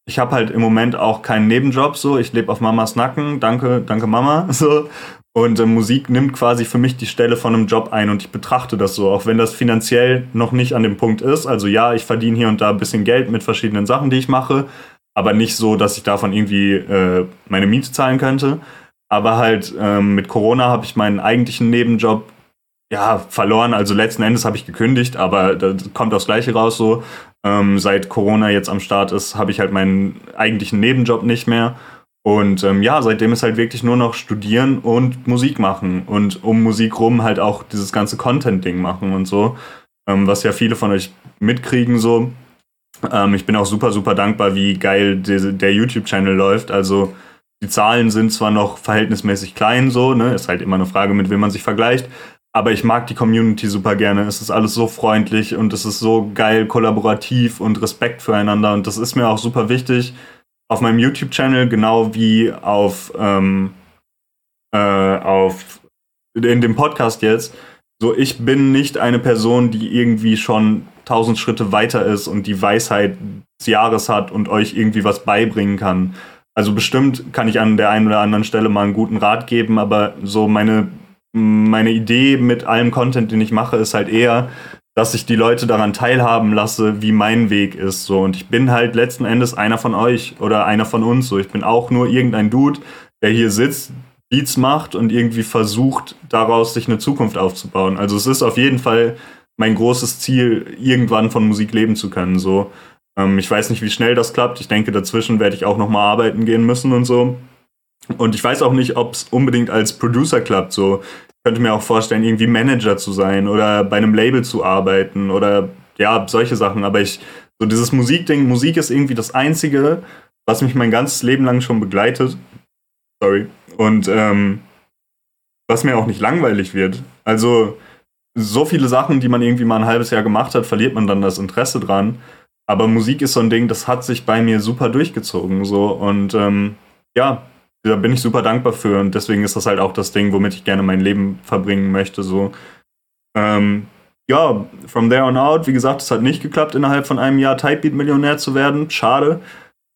ich 0.09 0.21
habe 0.21 0.31
halt 0.37 0.53
im 0.53 0.61
Moment 0.61 0.95
auch 0.95 1.23
keinen 1.23 1.49
Nebenjob, 1.49 1.97
so 1.97 2.17
ich 2.17 2.33
lebe 2.33 2.53
auf 2.53 2.61
Mamas 2.61 2.95
Nacken, 2.95 3.41
danke, 3.41 3.83
danke 3.85 4.07
Mama, 4.07 4.47
so. 4.53 4.89
Und 5.37 5.61
äh, 5.61 5.67
Musik 5.67 6.09
nimmt 6.09 6.33
quasi 6.33 6.65
für 6.65 6.79
mich 6.79 6.97
die 6.97 7.05
Stelle 7.05 7.37
von 7.37 7.55
einem 7.55 7.67
Job 7.67 7.93
ein 7.93 8.09
und 8.09 8.23
ich 8.23 8.31
betrachte 8.31 8.79
das 8.79 8.95
so, 8.95 9.11
auch 9.11 9.27
wenn 9.27 9.37
das 9.37 9.53
finanziell 9.53 10.27
noch 10.33 10.51
nicht 10.51 10.73
an 10.73 10.83
dem 10.83 10.97
Punkt 10.97 11.21
ist. 11.21 11.45
Also 11.45 11.67
ja, 11.67 11.93
ich 11.93 12.07
verdiene 12.07 12.39
hier 12.39 12.49
und 12.49 12.63
da 12.63 12.71
ein 12.71 12.79
bisschen 12.79 13.05
Geld 13.05 13.31
mit 13.31 13.43
verschiedenen 13.43 13.85
Sachen, 13.85 14.09
die 14.09 14.17
ich 14.17 14.29
mache, 14.29 14.65
aber 15.15 15.35
nicht 15.35 15.55
so, 15.55 15.77
dass 15.77 15.99
ich 15.99 16.05
davon 16.05 16.33
irgendwie 16.33 16.77
äh, 16.77 17.27
meine 17.51 17.67
Miete 17.67 17.93
zahlen 17.93 18.17
könnte. 18.17 18.61
Aber 19.11 19.37
halt 19.37 19.75
ähm, 19.79 20.15
mit 20.15 20.29
Corona 20.29 20.69
habe 20.69 20.87
ich 20.87 20.97
meinen 20.97 21.21
eigentlichen 21.21 21.69
Nebenjob 21.69 22.25
ja, 22.91 23.19
verloren. 23.19 23.75
Also 23.75 23.93
letzten 23.93 24.23
Endes 24.23 24.47
habe 24.47 24.57
ich 24.57 24.65
gekündigt, 24.65 25.19
aber 25.19 25.55
da 25.55 25.75
kommt 25.93 26.15
das 26.15 26.25
Gleiche 26.25 26.55
raus 26.55 26.79
so. 26.79 27.03
Ähm, 27.45 27.79
seit 27.79 28.09
Corona 28.09 28.49
jetzt 28.49 28.71
am 28.71 28.81
Start 28.81 29.13
ist, 29.13 29.35
habe 29.35 29.51
ich 29.51 29.61
halt 29.61 29.71
meinen 29.71 30.19
eigentlichen 30.35 30.81
Nebenjob 30.81 31.25
nicht 31.25 31.47
mehr. 31.47 31.77
Und 32.27 32.65
ähm, 32.65 32.83
ja, 32.83 33.03
seitdem 33.03 33.33
ist 33.33 33.45
halt 33.45 33.57
wirklich 33.57 33.85
nur 33.85 33.97
noch 33.97 34.15
studieren 34.15 34.81
und 34.81 35.29
Musik 35.29 35.61
machen 35.61 36.03
und 36.07 36.43
um 36.43 36.61
Musik 36.61 36.99
rum 36.99 37.23
halt 37.23 37.39
auch 37.39 37.63
dieses 37.63 37.93
ganze 37.93 38.17
Content-Ding 38.17 38.83
machen 38.83 39.13
und 39.13 39.27
so, 39.27 39.57
ähm, 40.09 40.27
was 40.27 40.43
ja 40.43 40.51
viele 40.51 40.75
von 40.75 40.91
euch 40.91 41.13
mitkriegen 41.39 42.01
so. 42.01 42.33
Ähm, 43.13 43.35
ich 43.35 43.47
bin 43.47 43.55
auch 43.55 43.65
super, 43.65 43.93
super 43.93 44.17
dankbar, 44.17 44.57
wie 44.57 44.75
geil 44.75 45.19
die, 45.19 45.53
der 45.57 45.73
YouTube-Channel 45.73 46.35
läuft. 46.35 46.73
Also 46.73 47.15
die 47.63 47.69
Zahlen 47.69 48.11
sind 48.11 48.33
zwar 48.33 48.51
noch 48.51 48.79
verhältnismäßig 48.79 49.55
klein 49.55 49.93
so, 49.93 50.15
ne, 50.15 50.35
ist 50.35 50.49
halt 50.49 50.63
immer 50.63 50.75
eine 50.75 50.87
Frage, 50.87 51.15
mit 51.15 51.31
wem 51.31 51.39
man 51.39 51.53
sich 51.53 51.63
vergleicht, 51.63 52.09
aber 52.53 52.73
ich 52.73 52.83
mag 52.83 53.07
die 53.07 53.15
Community 53.15 53.69
super 53.69 53.95
gerne. 53.95 54.23
Es 54.23 54.41
ist 54.41 54.51
alles 54.51 54.75
so 54.75 54.89
freundlich 54.89 55.55
und 55.55 55.73
es 55.73 55.85
ist 55.85 56.01
so 56.01 56.29
geil 56.35 56.67
kollaborativ 56.67 57.61
und 57.61 57.81
Respekt 57.81 58.21
füreinander. 58.21 58.75
Und 58.75 58.89
das 58.89 58.99
ist 58.99 59.15
mir 59.15 59.29
auch 59.29 59.39
super 59.39 59.69
wichtig 59.69 60.13
auf 60.69 60.81
meinem 60.81 60.99
YouTube-Channel, 60.99 61.69
genau 61.69 62.15
wie 62.15 62.53
auf, 62.53 63.13
ähm, 63.19 63.75
äh, 64.75 64.79
auf 64.79 65.81
in 66.35 66.61
dem 66.61 66.77
Podcast 66.77 67.23
jetzt. 67.23 67.55
So, 68.01 68.15
ich 68.15 68.45
bin 68.45 68.73
nicht 68.73 68.99
eine 68.99 69.19
Person, 69.19 69.71
die 69.71 69.97
irgendwie 69.97 70.37
schon 70.37 70.87
tausend 71.07 71.39
Schritte 71.39 71.73
weiter 71.73 72.05
ist 72.05 72.29
und 72.29 72.47
die 72.47 72.61
Weisheit 72.61 73.17
des 73.59 73.69
Jahres 73.69 74.09
hat 74.09 74.31
und 74.31 74.49
euch 74.49 74.75
irgendwie 74.77 75.05
was 75.05 75.25
beibringen 75.25 75.79
kann. 75.79 76.15
Also 76.55 76.75
bestimmt 76.75 77.33
kann 77.33 77.49
ich 77.49 77.61
an 77.61 77.77
der 77.77 77.91
einen 77.91 78.07
oder 78.07 78.21
anderen 78.21 78.45
Stelle 78.45 78.69
mal 78.69 78.85
einen 78.85 78.93
guten 78.93 79.17
Rat 79.17 79.47
geben, 79.47 79.79
aber 79.79 80.15
so 80.23 80.49
meine 80.49 80.89
meine 81.37 81.91
Idee 81.91 82.39
mit 82.39 82.65
allem 82.65 82.91
Content, 82.91 83.31
den 83.31 83.43
ich 83.43 83.53
mache, 83.53 83.77
ist 83.77 83.93
halt 83.93 84.09
eher, 84.09 84.49
dass 84.97 85.13
ich 85.13 85.27
die 85.27 85.37
Leute 85.37 85.67
daran 85.67 85.93
teilhaben 85.93 86.55
lasse, 86.55 87.03
wie 87.03 87.13
mein 87.13 87.51
Weg 87.51 87.75
ist. 87.75 88.07
So. 88.07 88.23
Und 88.23 88.35
ich 88.35 88.49
bin 88.49 88.71
halt 88.71 88.97
letzten 88.97 89.27
Endes 89.27 89.53
einer 89.53 89.77
von 89.77 89.95
euch 89.95 90.37
oder 90.41 90.65
einer 90.65 90.87
von 90.87 91.05
uns. 91.05 91.29
So. 91.29 91.39
Ich 91.39 91.51
bin 91.51 91.63
auch 91.63 91.91
nur 91.91 92.09
irgendein 92.09 92.49
Dude, 92.49 92.81
der 93.23 93.31
hier 93.31 93.51
sitzt, 93.51 93.93
Beats 94.31 94.57
macht 94.57 94.95
und 94.95 95.13
irgendwie 95.13 95.43
versucht, 95.43 96.17
daraus 96.31 96.73
sich 96.73 96.89
eine 96.89 96.97
Zukunft 96.97 97.37
aufzubauen. 97.37 97.99
Also 97.99 98.17
es 98.17 98.27
ist 98.27 98.43
auf 98.43 98.57
jeden 98.57 98.79
Fall 98.79 99.17
mein 99.59 99.75
großes 99.75 100.19
Ziel, 100.21 100.75
irgendwann 100.81 101.31
von 101.31 101.47
Musik 101.47 101.75
leben 101.75 101.95
zu 101.95 102.09
können. 102.09 102.39
So. 102.39 102.73
Ähm, 103.19 103.39
ich 103.39 103.51
weiß 103.51 103.69
nicht, 103.69 103.83
wie 103.83 103.91
schnell 103.91 104.15
das 104.15 104.33
klappt. 104.33 104.61
Ich 104.61 104.69
denke, 104.69 104.93
dazwischen 104.93 105.41
werde 105.41 105.57
ich 105.57 105.67
auch 105.67 105.77
nochmal 105.77 106.11
arbeiten 106.11 106.47
gehen 106.47 106.65
müssen 106.65 106.93
und 106.95 107.05
so. 107.05 107.37
Und 108.17 108.35
ich 108.35 108.43
weiß 108.43 108.63
auch 108.63 108.73
nicht, 108.73 108.97
ob 108.97 109.13
es 109.13 109.25
unbedingt 109.25 109.69
als 109.69 109.93
Producer 109.93 110.41
klappt. 110.41 110.73
So, 110.73 111.03
könnte 111.47 111.61
mir 111.61 111.73
auch 111.75 111.83
vorstellen, 111.83 112.25
irgendwie 112.25 112.49
Manager 112.49 112.97
zu 112.97 113.13
sein 113.13 113.47
oder 113.47 113.85
bei 113.85 113.99
einem 113.99 114.15
Label 114.15 114.43
zu 114.43 114.65
arbeiten 114.65 115.31
oder 115.31 115.69
ja, 115.97 116.27
solche 116.27 116.57
Sachen. 116.57 116.83
Aber 116.83 117.01
ich, 117.01 117.21
so 117.61 117.69
dieses 117.69 117.93
Musikding, 117.93 118.49
Musik 118.49 118.77
ist 118.77 118.91
irgendwie 118.91 119.15
das 119.15 119.33
Einzige, 119.33 120.03
was 120.45 120.61
mich 120.61 120.75
mein 120.75 120.91
ganzes 120.91 121.23
Leben 121.23 121.45
lang 121.45 121.61
schon 121.61 121.79
begleitet. 121.79 122.37
Sorry. 123.23 123.47
Und 123.77 124.09
ähm, 124.09 124.63
was 125.69 125.85
mir 125.85 125.97
auch 125.97 126.07
nicht 126.07 126.21
langweilig 126.21 126.75
wird. 126.75 127.01
Also, 127.23 127.79
so 128.37 128.65
viele 128.65 128.89
Sachen, 128.89 129.21
die 129.21 129.29
man 129.29 129.41
irgendwie 129.41 129.65
mal 129.65 129.77
ein 129.77 129.87
halbes 129.87 130.11
Jahr 130.11 130.25
gemacht 130.25 130.53
hat, 130.57 130.67
verliert 130.67 130.95
man 130.95 131.07
dann 131.07 131.23
das 131.23 131.39
Interesse 131.39 131.79
dran. 131.79 132.19
Aber 132.69 132.89
Musik 132.89 133.23
ist 133.23 133.35
so 133.35 133.41
ein 133.41 133.51
Ding, 133.51 133.69
das 133.69 133.87
hat 133.87 134.03
sich 134.03 134.27
bei 134.27 134.43
mir 134.43 134.59
super 134.59 134.89
durchgezogen. 134.89 135.65
So. 135.65 135.93
Und 135.93 136.35
ähm, 136.35 136.75
ja, 137.17 137.45
da 137.89 137.97
bin 137.97 138.13
ich 138.13 138.21
super 138.21 138.43
dankbar 138.43 138.73
für 138.73 139.01
und 139.01 139.15
deswegen 139.15 139.45
ist 139.45 139.57
das 139.57 139.67
halt 139.67 139.79
auch 139.79 139.93
das 139.93 140.13
Ding, 140.13 140.33
womit 140.33 140.55
ich 140.55 140.65
gerne 140.65 140.83
mein 140.83 141.01
Leben 141.01 141.39
verbringen 141.43 141.93
möchte. 141.93 142.23
So. 142.23 142.53
Ähm, 143.37 143.87
ja, 144.29 144.67
from 144.87 145.11
there 145.11 145.25
on 145.25 145.37
out, 145.37 145.67
wie 145.67 145.73
gesagt, 145.73 146.03
es 146.03 146.11
hat 146.11 146.23
nicht 146.23 146.43
geklappt, 146.43 146.75
innerhalb 146.75 147.07
von 147.07 147.19
einem 147.19 147.39
Jahr 147.39 147.57
Typebeat-Millionär 147.57 148.39
zu 148.39 148.55
werden. 148.55 148.91
Schade. 148.91 149.41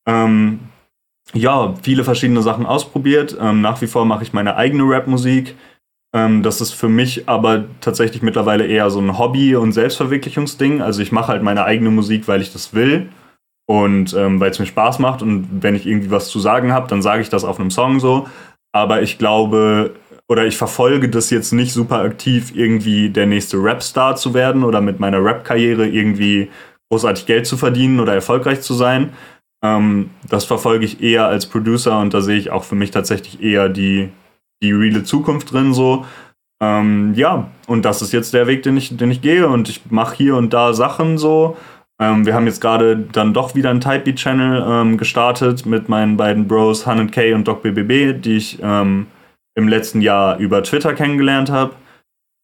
Ähm, 0.06 0.60
ja, 1.32 1.74
viele 1.82 2.04
verschiedene 2.04 2.42
Sachen 2.42 2.66
ausprobiert. 2.66 3.36
Ähm, 3.40 3.60
nach 3.60 3.80
wie 3.80 3.86
vor 3.86 4.04
mache 4.04 4.22
ich 4.22 4.32
meine 4.32 4.56
eigene 4.56 4.84
Rap-Musik. 4.84 5.56
Ähm, 6.12 6.42
das 6.42 6.60
ist 6.60 6.72
für 6.72 6.88
mich 6.88 7.28
aber 7.28 7.64
tatsächlich 7.80 8.22
mittlerweile 8.22 8.66
eher 8.66 8.90
so 8.90 9.00
ein 9.00 9.18
Hobby- 9.18 9.56
und 9.56 9.72
Selbstverwirklichungsding. 9.72 10.82
Also 10.82 11.02
ich 11.02 11.12
mache 11.12 11.28
halt 11.28 11.42
meine 11.42 11.64
eigene 11.64 11.90
Musik, 11.90 12.28
weil 12.28 12.40
ich 12.42 12.52
das 12.52 12.74
will 12.74 13.08
Und 13.70 14.14
ähm, 14.14 14.40
weil 14.40 14.50
es 14.50 14.58
mir 14.58 14.66
Spaß 14.66 14.98
macht 14.98 15.22
und 15.22 15.46
wenn 15.62 15.76
ich 15.76 15.86
irgendwie 15.86 16.10
was 16.10 16.26
zu 16.26 16.40
sagen 16.40 16.72
habe, 16.72 16.88
dann 16.88 17.02
sage 17.02 17.22
ich 17.22 17.28
das 17.28 17.44
auf 17.44 17.60
einem 17.60 17.70
Song 17.70 18.00
so. 18.00 18.26
Aber 18.72 19.00
ich 19.00 19.16
glaube, 19.16 19.94
oder 20.28 20.44
ich 20.44 20.56
verfolge 20.56 21.08
das 21.08 21.30
jetzt 21.30 21.52
nicht 21.52 21.72
super 21.72 22.00
aktiv, 22.00 22.50
irgendwie 22.52 23.10
der 23.10 23.26
nächste 23.26 23.62
Rap-Star 23.62 24.16
zu 24.16 24.34
werden 24.34 24.64
oder 24.64 24.80
mit 24.80 24.98
meiner 24.98 25.24
Rap-Karriere 25.24 25.86
irgendwie 25.86 26.50
großartig 26.90 27.26
Geld 27.26 27.46
zu 27.46 27.56
verdienen 27.56 28.00
oder 28.00 28.12
erfolgreich 28.12 28.60
zu 28.60 28.74
sein. 28.74 29.10
Ähm, 29.62 30.10
das 30.28 30.44
verfolge 30.46 30.84
ich 30.84 31.00
eher 31.00 31.26
als 31.26 31.46
Producer 31.46 32.00
und 32.00 32.12
da 32.12 32.22
sehe 32.22 32.38
ich 32.38 32.50
auch 32.50 32.64
für 32.64 32.74
mich 32.74 32.90
tatsächlich 32.90 33.40
eher 33.40 33.68
die, 33.68 34.08
die 34.64 34.72
reale 34.72 35.04
Zukunft 35.04 35.52
drin 35.52 35.74
so. 35.74 36.04
Ähm, 36.60 37.14
ja, 37.14 37.48
und 37.68 37.84
das 37.84 38.02
ist 38.02 38.12
jetzt 38.12 38.34
der 38.34 38.48
Weg, 38.48 38.64
den 38.64 38.76
ich, 38.76 38.96
den 38.96 39.12
ich 39.12 39.20
gehe 39.20 39.46
und 39.46 39.68
ich 39.68 39.82
mache 39.90 40.16
hier 40.16 40.34
und 40.34 40.52
da 40.52 40.72
Sachen 40.72 41.18
so. 41.18 41.56
Ähm, 42.00 42.24
wir 42.24 42.34
haben 42.34 42.46
jetzt 42.46 42.62
gerade 42.62 42.96
dann 42.96 43.34
doch 43.34 43.54
wieder 43.54 43.68
einen 43.68 43.82
Typebeat-Channel 43.82 44.64
ähm, 44.66 44.96
gestartet 44.96 45.66
mit 45.66 45.90
meinen 45.90 46.16
beiden 46.16 46.48
Bros, 46.48 46.86
Han 46.86 47.10
K 47.10 47.34
und 47.34 47.46
Doc 47.46 47.62
BBB, 47.62 48.20
die 48.20 48.38
ich 48.38 48.58
ähm, 48.62 49.06
im 49.54 49.68
letzten 49.68 50.00
Jahr 50.00 50.38
über 50.38 50.62
Twitter 50.62 50.94
kennengelernt 50.94 51.50
habe. 51.50 51.74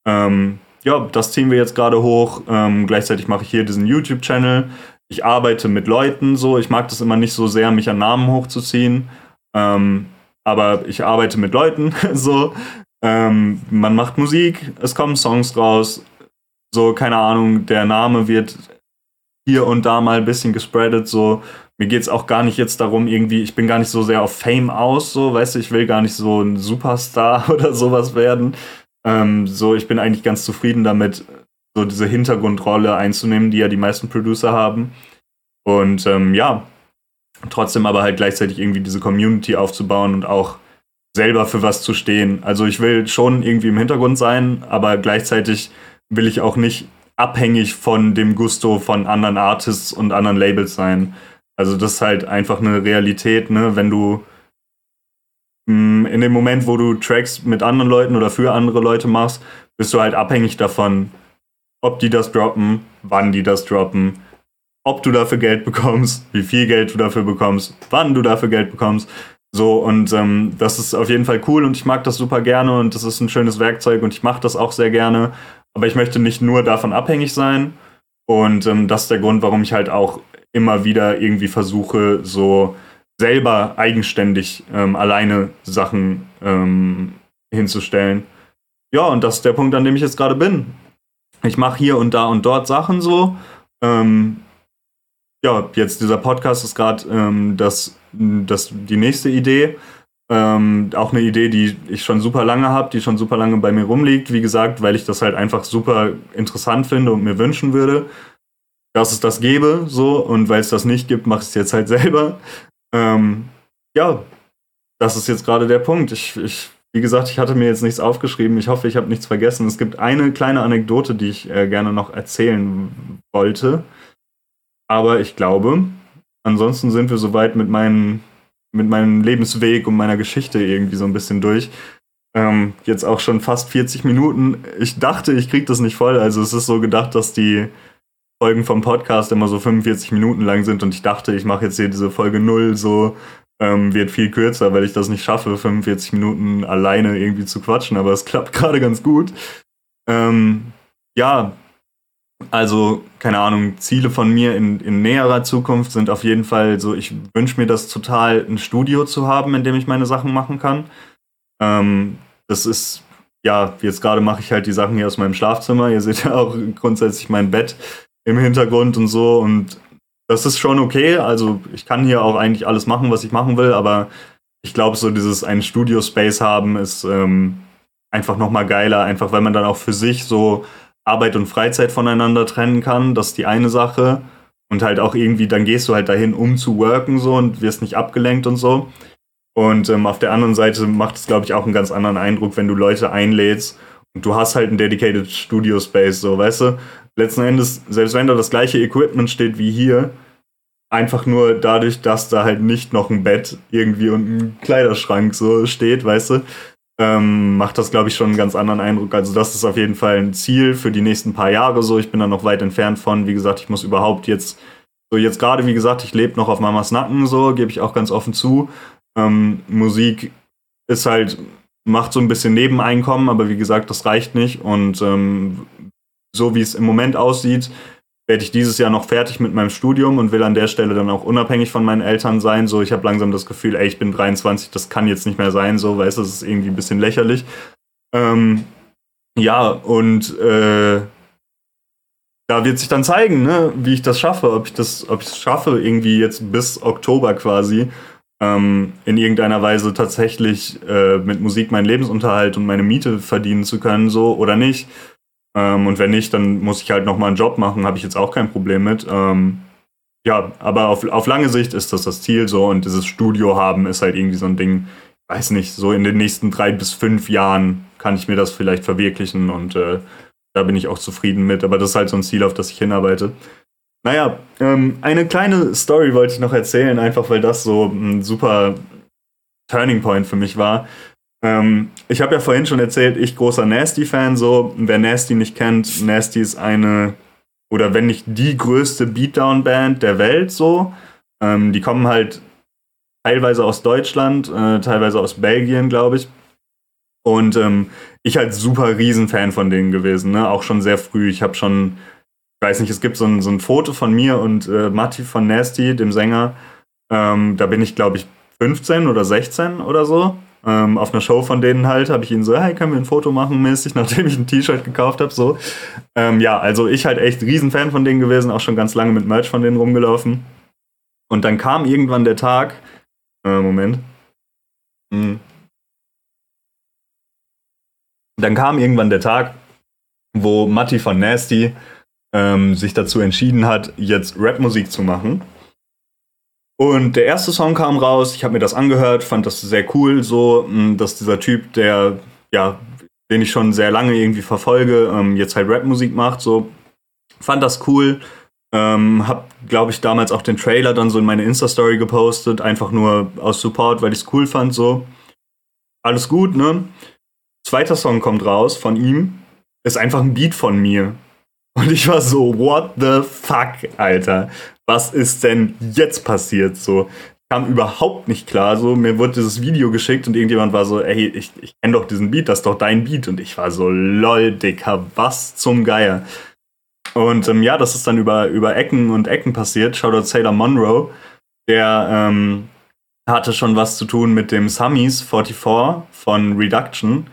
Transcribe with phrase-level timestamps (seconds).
[0.07, 2.43] Ähm, ja, das ziehen wir jetzt gerade hoch.
[2.49, 4.69] Ähm, gleichzeitig mache ich hier diesen YouTube-Channel.
[5.09, 6.59] Ich arbeite mit Leuten so.
[6.59, 9.09] Ich mag das immer nicht so sehr, mich an Namen hochzuziehen.
[9.55, 10.07] Ähm,
[10.45, 12.55] aber ich arbeite mit Leuten so.
[13.03, 16.05] man macht Musik, es kommen Songs raus.
[16.75, 18.57] So, keine Ahnung, der Name wird
[19.47, 21.09] hier und da mal ein bisschen gespreadet.
[21.09, 21.43] So,
[21.79, 24.23] mir geht es auch gar nicht jetzt darum, irgendwie, ich bin gar nicht so sehr
[24.23, 28.15] auf Fame aus, so, weißt du, ich will gar nicht so ein Superstar oder sowas
[28.15, 28.55] werden.
[29.07, 31.25] Ähm, so, ich bin eigentlich ganz zufrieden damit,
[31.77, 34.93] so diese Hintergrundrolle einzunehmen, die ja die meisten Producer haben.
[35.65, 36.67] Und ähm, ja,
[37.51, 40.57] trotzdem aber halt gleichzeitig irgendwie diese Community aufzubauen und auch
[41.15, 42.43] selber für was zu stehen.
[42.45, 45.71] Also ich will schon irgendwie im Hintergrund sein, aber gleichzeitig
[46.09, 51.15] will ich auch nicht abhängig von dem Gusto von anderen Artists und anderen Labels sein.
[51.57, 53.77] Also das ist halt einfach eine Realität, ne?
[53.77, 54.23] Wenn du
[55.67, 59.09] mh, mm, in dem Moment, wo du Tracks mit anderen Leuten oder für andere Leute
[59.09, 59.43] machst,
[59.79, 61.11] bist du halt abhängig davon,
[61.83, 64.19] ob die das droppen, wann die das droppen,
[64.85, 68.71] ob du dafür Geld bekommst, wie viel Geld du dafür bekommst, wann du dafür Geld
[68.71, 69.11] bekommst.
[69.55, 72.79] So, und ähm, das ist auf jeden Fall cool und ich mag das super gerne
[72.79, 75.33] und das ist ein schönes Werkzeug und ich mache das auch sehr gerne.
[75.77, 77.75] Aber ich möchte nicht nur davon abhängig sein.
[78.27, 80.21] Und ähm, das ist der Grund, warum ich halt auch
[80.53, 82.77] immer wieder irgendwie versuche, so
[83.21, 87.13] selber eigenständig ähm, alleine Sachen ähm,
[87.53, 88.23] hinzustellen.
[88.95, 90.73] Ja, und das ist der Punkt, an dem ich jetzt gerade bin.
[91.45, 93.37] Ich mache hier und da und dort Sachen so.
[93.85, 94.39] Ähm,
[95.45, 99.77] ja, jetzt dieser Podcast ist gerade ähm, das, das, die nächste Idee.
[100.29, 103.71] Ähm, auch eine Idee, die ich schon super lange habe, die schon super lange bei
[103.71, 104.33] mir rumliegt.
[104.33, 108.07] Wie gesagt, weil ich das halt einfach super interessant finde und mir wünschen würde,
[108.93, 109.85] dass es das gäbe.
[109.87, 112.41] So und weil es das nicht gibt, mache ich es jetzt halt selber.
[112.93, 113.49] Ähm,
[113.97, 114.25] ja,
[114.99, 116.11] das ist jetzt gerade der Punkt.
[116.11, 118.59] Ich, ich, wie gesagt, ich hatte mir jetzt nichts aufgeschrieben.
[118.59, 119.67] Ich hoffe, ich habe nichts vergessen.
[119.69, 123.85] Es gibt eine kleine Anekdote, die ich äh, gerne noch erzählen wollte.
[124.89, 125.85] Aber ich glaube,
[126.43, 128.25] ansonsten sind wir soweit mit meinen
[128.77, 131.71] mit meinem Lebensweg und meiner Geschichte irgendwie so ein bisschen durch.
[132.37, 134.59] Ähm, jetzt auch schon fast 40 Minuten.
[134.79, 136.19] Ich dachte, ich kriege das nicht voll.
[136.19, 137.69] Also es ist so gedacht, dass die
[138.43, 141.77] Folgen vom Podcast immer so 45 Minuten lang sind und ich dachte, ich mache jetzt
[141.77, 143.17] hier diese Folge 0 so,
[143.61, 147.97] ähm, wird viel kürzer, weil ich das nicht schaffe, 45 Minuten alleine irgendwie zu quatschen,
[147.97, 149.33] aber es klappt gerade ganz gut.
[150.07, 150.73] Ähm,
[151.17, 151.53] ja,
[152.51, 156.95] also, keine Ahnung, Ziele von mir in, in näherer Zukunft sind auf jeden Fall so,
[156.95, 160.59] ich wünsche mir das total, ein Studio zu haben, in dem ich meine Sachen machen
[160.59, 160.85] kann.
[161.63, 163.03] Ähm, das ist,
[163.45, 165.91] ja, jetzt gerade mache ich halt die Sachen hier aus meinem Schlafzimmer.
[165.91, 167.75] Ihr seht ja auch grundsätzlich mein Bett
[168.25, 169.39] im Hintergrund und so.
[169.39, 169.81] Und
[170.29, 171.17] das ist schon okay.
[171.17, 174.09] Also, ich kann hier auch eigentlich alles machen, was ich machen will, aber
[174.63, 177.61] ich glaube, so dieses ein Studio-Space haben ist ähm,
[178.11, 180.65] einfach nochmal geiler, einfach weil man dann auch für sich so
[181.07, 183.15] Arbeit und Freizeit voneinander trennen kann.
[183.15, 184.23] Das ist die eine Sache.
[184.69, 187.83] Und halt auch irgendwie, dann gehst du halt dahin, um zu worken so und wirst
[187.83, 188.89] nicht abgelenkt und so.
[189.55, 192.57] Und ähm, auf der anderen Seite macht es, glaube ich, auch einen ganz anderen Eindruck,
[192.57, 193.79] wenn du Leute einlädst
[194.15, 196.79] und du hast halt einen dedicated Studio Space, so, weißt du?
[197.17, 200.11] Letzten Endes, selbst wenn da das gleiche Equipment steht wie hier,
[200.91, 205.67] einfach nur dadurch, dass da halt nicht noch ein Bett irgendwie und ein Kleiderschrank so
[205.67, 206.43] steht, weißt du,
[206.99, 209.15] ähm, macht das, glaube ich, schon einen ganz anderen Eindruck.
[209.15, 211.99] Also das ist auf jeden Fall ein Ziel für die nächsten paar Jahre so.
[211.99, 213.27] Ich bin da noch weit entfernt von.
[213.27, 214.59] Wie gesagt, ich muss überhaupt jetzt,
[215.13, 217.93] so jetzt gerade, wie gesagt, ich lebe noch auf Mamas Nacken, so, gebe ich auch
[217.93, 218.71] ganz offen zu.
[219.17, 220.33] Ähm, Musik
[220.89, 221.39] ist halt,
[221.85, 224.63] macht so ein bisschen Nebeneinkommen, aber wie gesagt, das reicht nicht.
[224.63, 225.67] Und ähm,
[226.35, 227.71] so wie es im Moment aussieht,
[228.29, 231.11] werde ich dieses Jahr noch fertig mit meinem Studium und will an der Stelle dann
[231.11, 232.67] auch unabhängig von meinen Eltern sein.
[232.67, 235.53] So, ich habe langsam das Gefühl, ey, ich bin 23, das kann jetzt nicht mehr
[235.53, 237.45] sein, so, weißt du, das ist irgendwie ein bisschen lächerlich.
[238.15, 238.65] Ähm,
[239.39, 241.03] ja, und äh,
[242.49, 245.29] da wird sich dann zeigen, ne, wie ich das schaffe, ob ich das, ob ich
[245.29, 247.89] es schaffe, irgendwie jetzt bis Oktober quasi
[248.41, 253.81] ähm, in irgendeiner Weise tatsächlich äh, mit Musik meinen Lebensunterhalt und meine Miete verdienen zu
[253.81, 254.89] können, so oder nicht.
[255.57, 258.17] Ähm, und wenn nicht, dann muss ich halt nochmal einen Job machen, habe ich jetzt
[258.17, 259.07] auch kein Problem mit.
[259.09, 259.63] Ähm,
[260.27, 263.87] ja, aber auf, auf lange Sicht ist das das Ziel so und dieses Studio haben
[263.87, 264.87] ist halt irgendwie so ein Ding,
[265.29, 268.85] weiß nicht, so in den nächsten drei bis fünf Jahren kann ich mir das vielleicht
[268.85, 270.01] verwirklichen und äh,
[270.53, 272.71] da bin ich auch zufrieden mit, aber das ist halt so ein Ziel, auf das
[272.71, 273.33] ich hinarbeite.
[274.05, 278.75] Naja, ähm, eine kleine Story wollte ich noch erzählen, einfach weil das so ein super
[279.71, 280.89] Turning Point für mich war.
[281.47, 286.05] Ähm, ich habe ja vorhin schon erzählt, ich großer Nasty-Fan, so, wer Nasty nicht kennt,
[286.05, 287.15] Nasty ist eine,
[287.73, 290.93] oder wenn nicht die größte Beatdown-Band der Welt, so.
[291.41, 292.41] Ähm, die kommen halt
[293.25, 296.29] teilweise aus Deutschland, äh, teilweise aus Belgien, glaube ich.
[297.25, 297.91] Und ähm,
[298.25, 300.49] ich halt super Riesenfan von denen gewesen, ne?
[300.49, 301.29] Auch schon sehr früh.
[301.29, 301.97] Ich habe schon,
[302.61, 305.23] ich weiß nicht, es gibt so ein, so ein Foto von mir und äh, Matti
[305.23, 306.55] von Nasty, dem Sänger.
[307.13, 308.27] Ähm, da bin ich, glaube ich,
[308.61, 310.37] 15 oder 16 oder so.
[310.65, 313.05] Ähm, auf einer Show von denen halt, habe ich ihnen so, hey, können wir ein
[313.05, 315.59] Foto machen, mäßig, nachdem ich ein T-Shirt gekauft habe, so.
[316.17, 319.27] Ähm, ja, also ich halt echt Riesenfan von denen gewesen, auch schon ganz lange mit
[319.27, 320.45] Merch von denen rumgelaufen.
[321.29, 322.75] Und dann kam irgendwann der Tag,
[323.47, 323.99] äh, Moment.
[325.13, 325.41] Hm.
[328.41, 329.55] Dann kam irgendwann der Tag,
[330.37, 331.75] wo Matti von Nasty
[332.35, 335.43] ähm, sich dazu entschieden hat, jetzt Rapmusik zu machen.
[336.79, 340.23] Und der erste Song kam raus, ich habe mir das angehört, fand das sehr cool,
[340.23, 342.19] so, hm, dass dieser Typ, der,
[342.53, 342.79] ja,
[343.31, 346.69] den ich schon sehr lange irgendwie verfolge, ähm, jetzt halt Rapmusik macht, so,
[347.41, 348.21] fand das cool.
[348.75, 352.91] Ähm, hab, glaube ich, damals auch den Trailer dann so in meine Insta-Story gepostet, einfach
[352.91, 355.07] nur aus Support, weil ich es cool fand, so.
[356.03, 356.85] Alles gut, ne?
[357.67, 359.39] Zweiter Song kommt raus von ihm,
[359.85, 361.15] ist einfach ein Beat von mir.
[361.77, 364.49] Und ich war so, what the fuck, Alter?
[364.87, 366.77] Was ist denn jetzt passiert?
[366.77, 367.11] So,
[367.51, 368.79] kam überhaupt nicht klar.
[368.79, 372.07] So, mir wurde dieses Video geschickt und irgendjemand war so, ey, ich, ich kenne doch
[372.07, 373.29] diesen Beat, das ist doch dein Beat.
[373.29, 376.27] Und ich war so, lol, Dicker, was zum Geier.
[377.13, 379.97] Und ähm, ja, das ist dann über, über Ecken und Ecken passiert.
[379.97, 381.11] Shoutout Sailor Monroe,
[381.69, 382.69] der ähm,
[383.29, 387.27] hatte schon was zu tun mit dem Summies 44 von Reduction.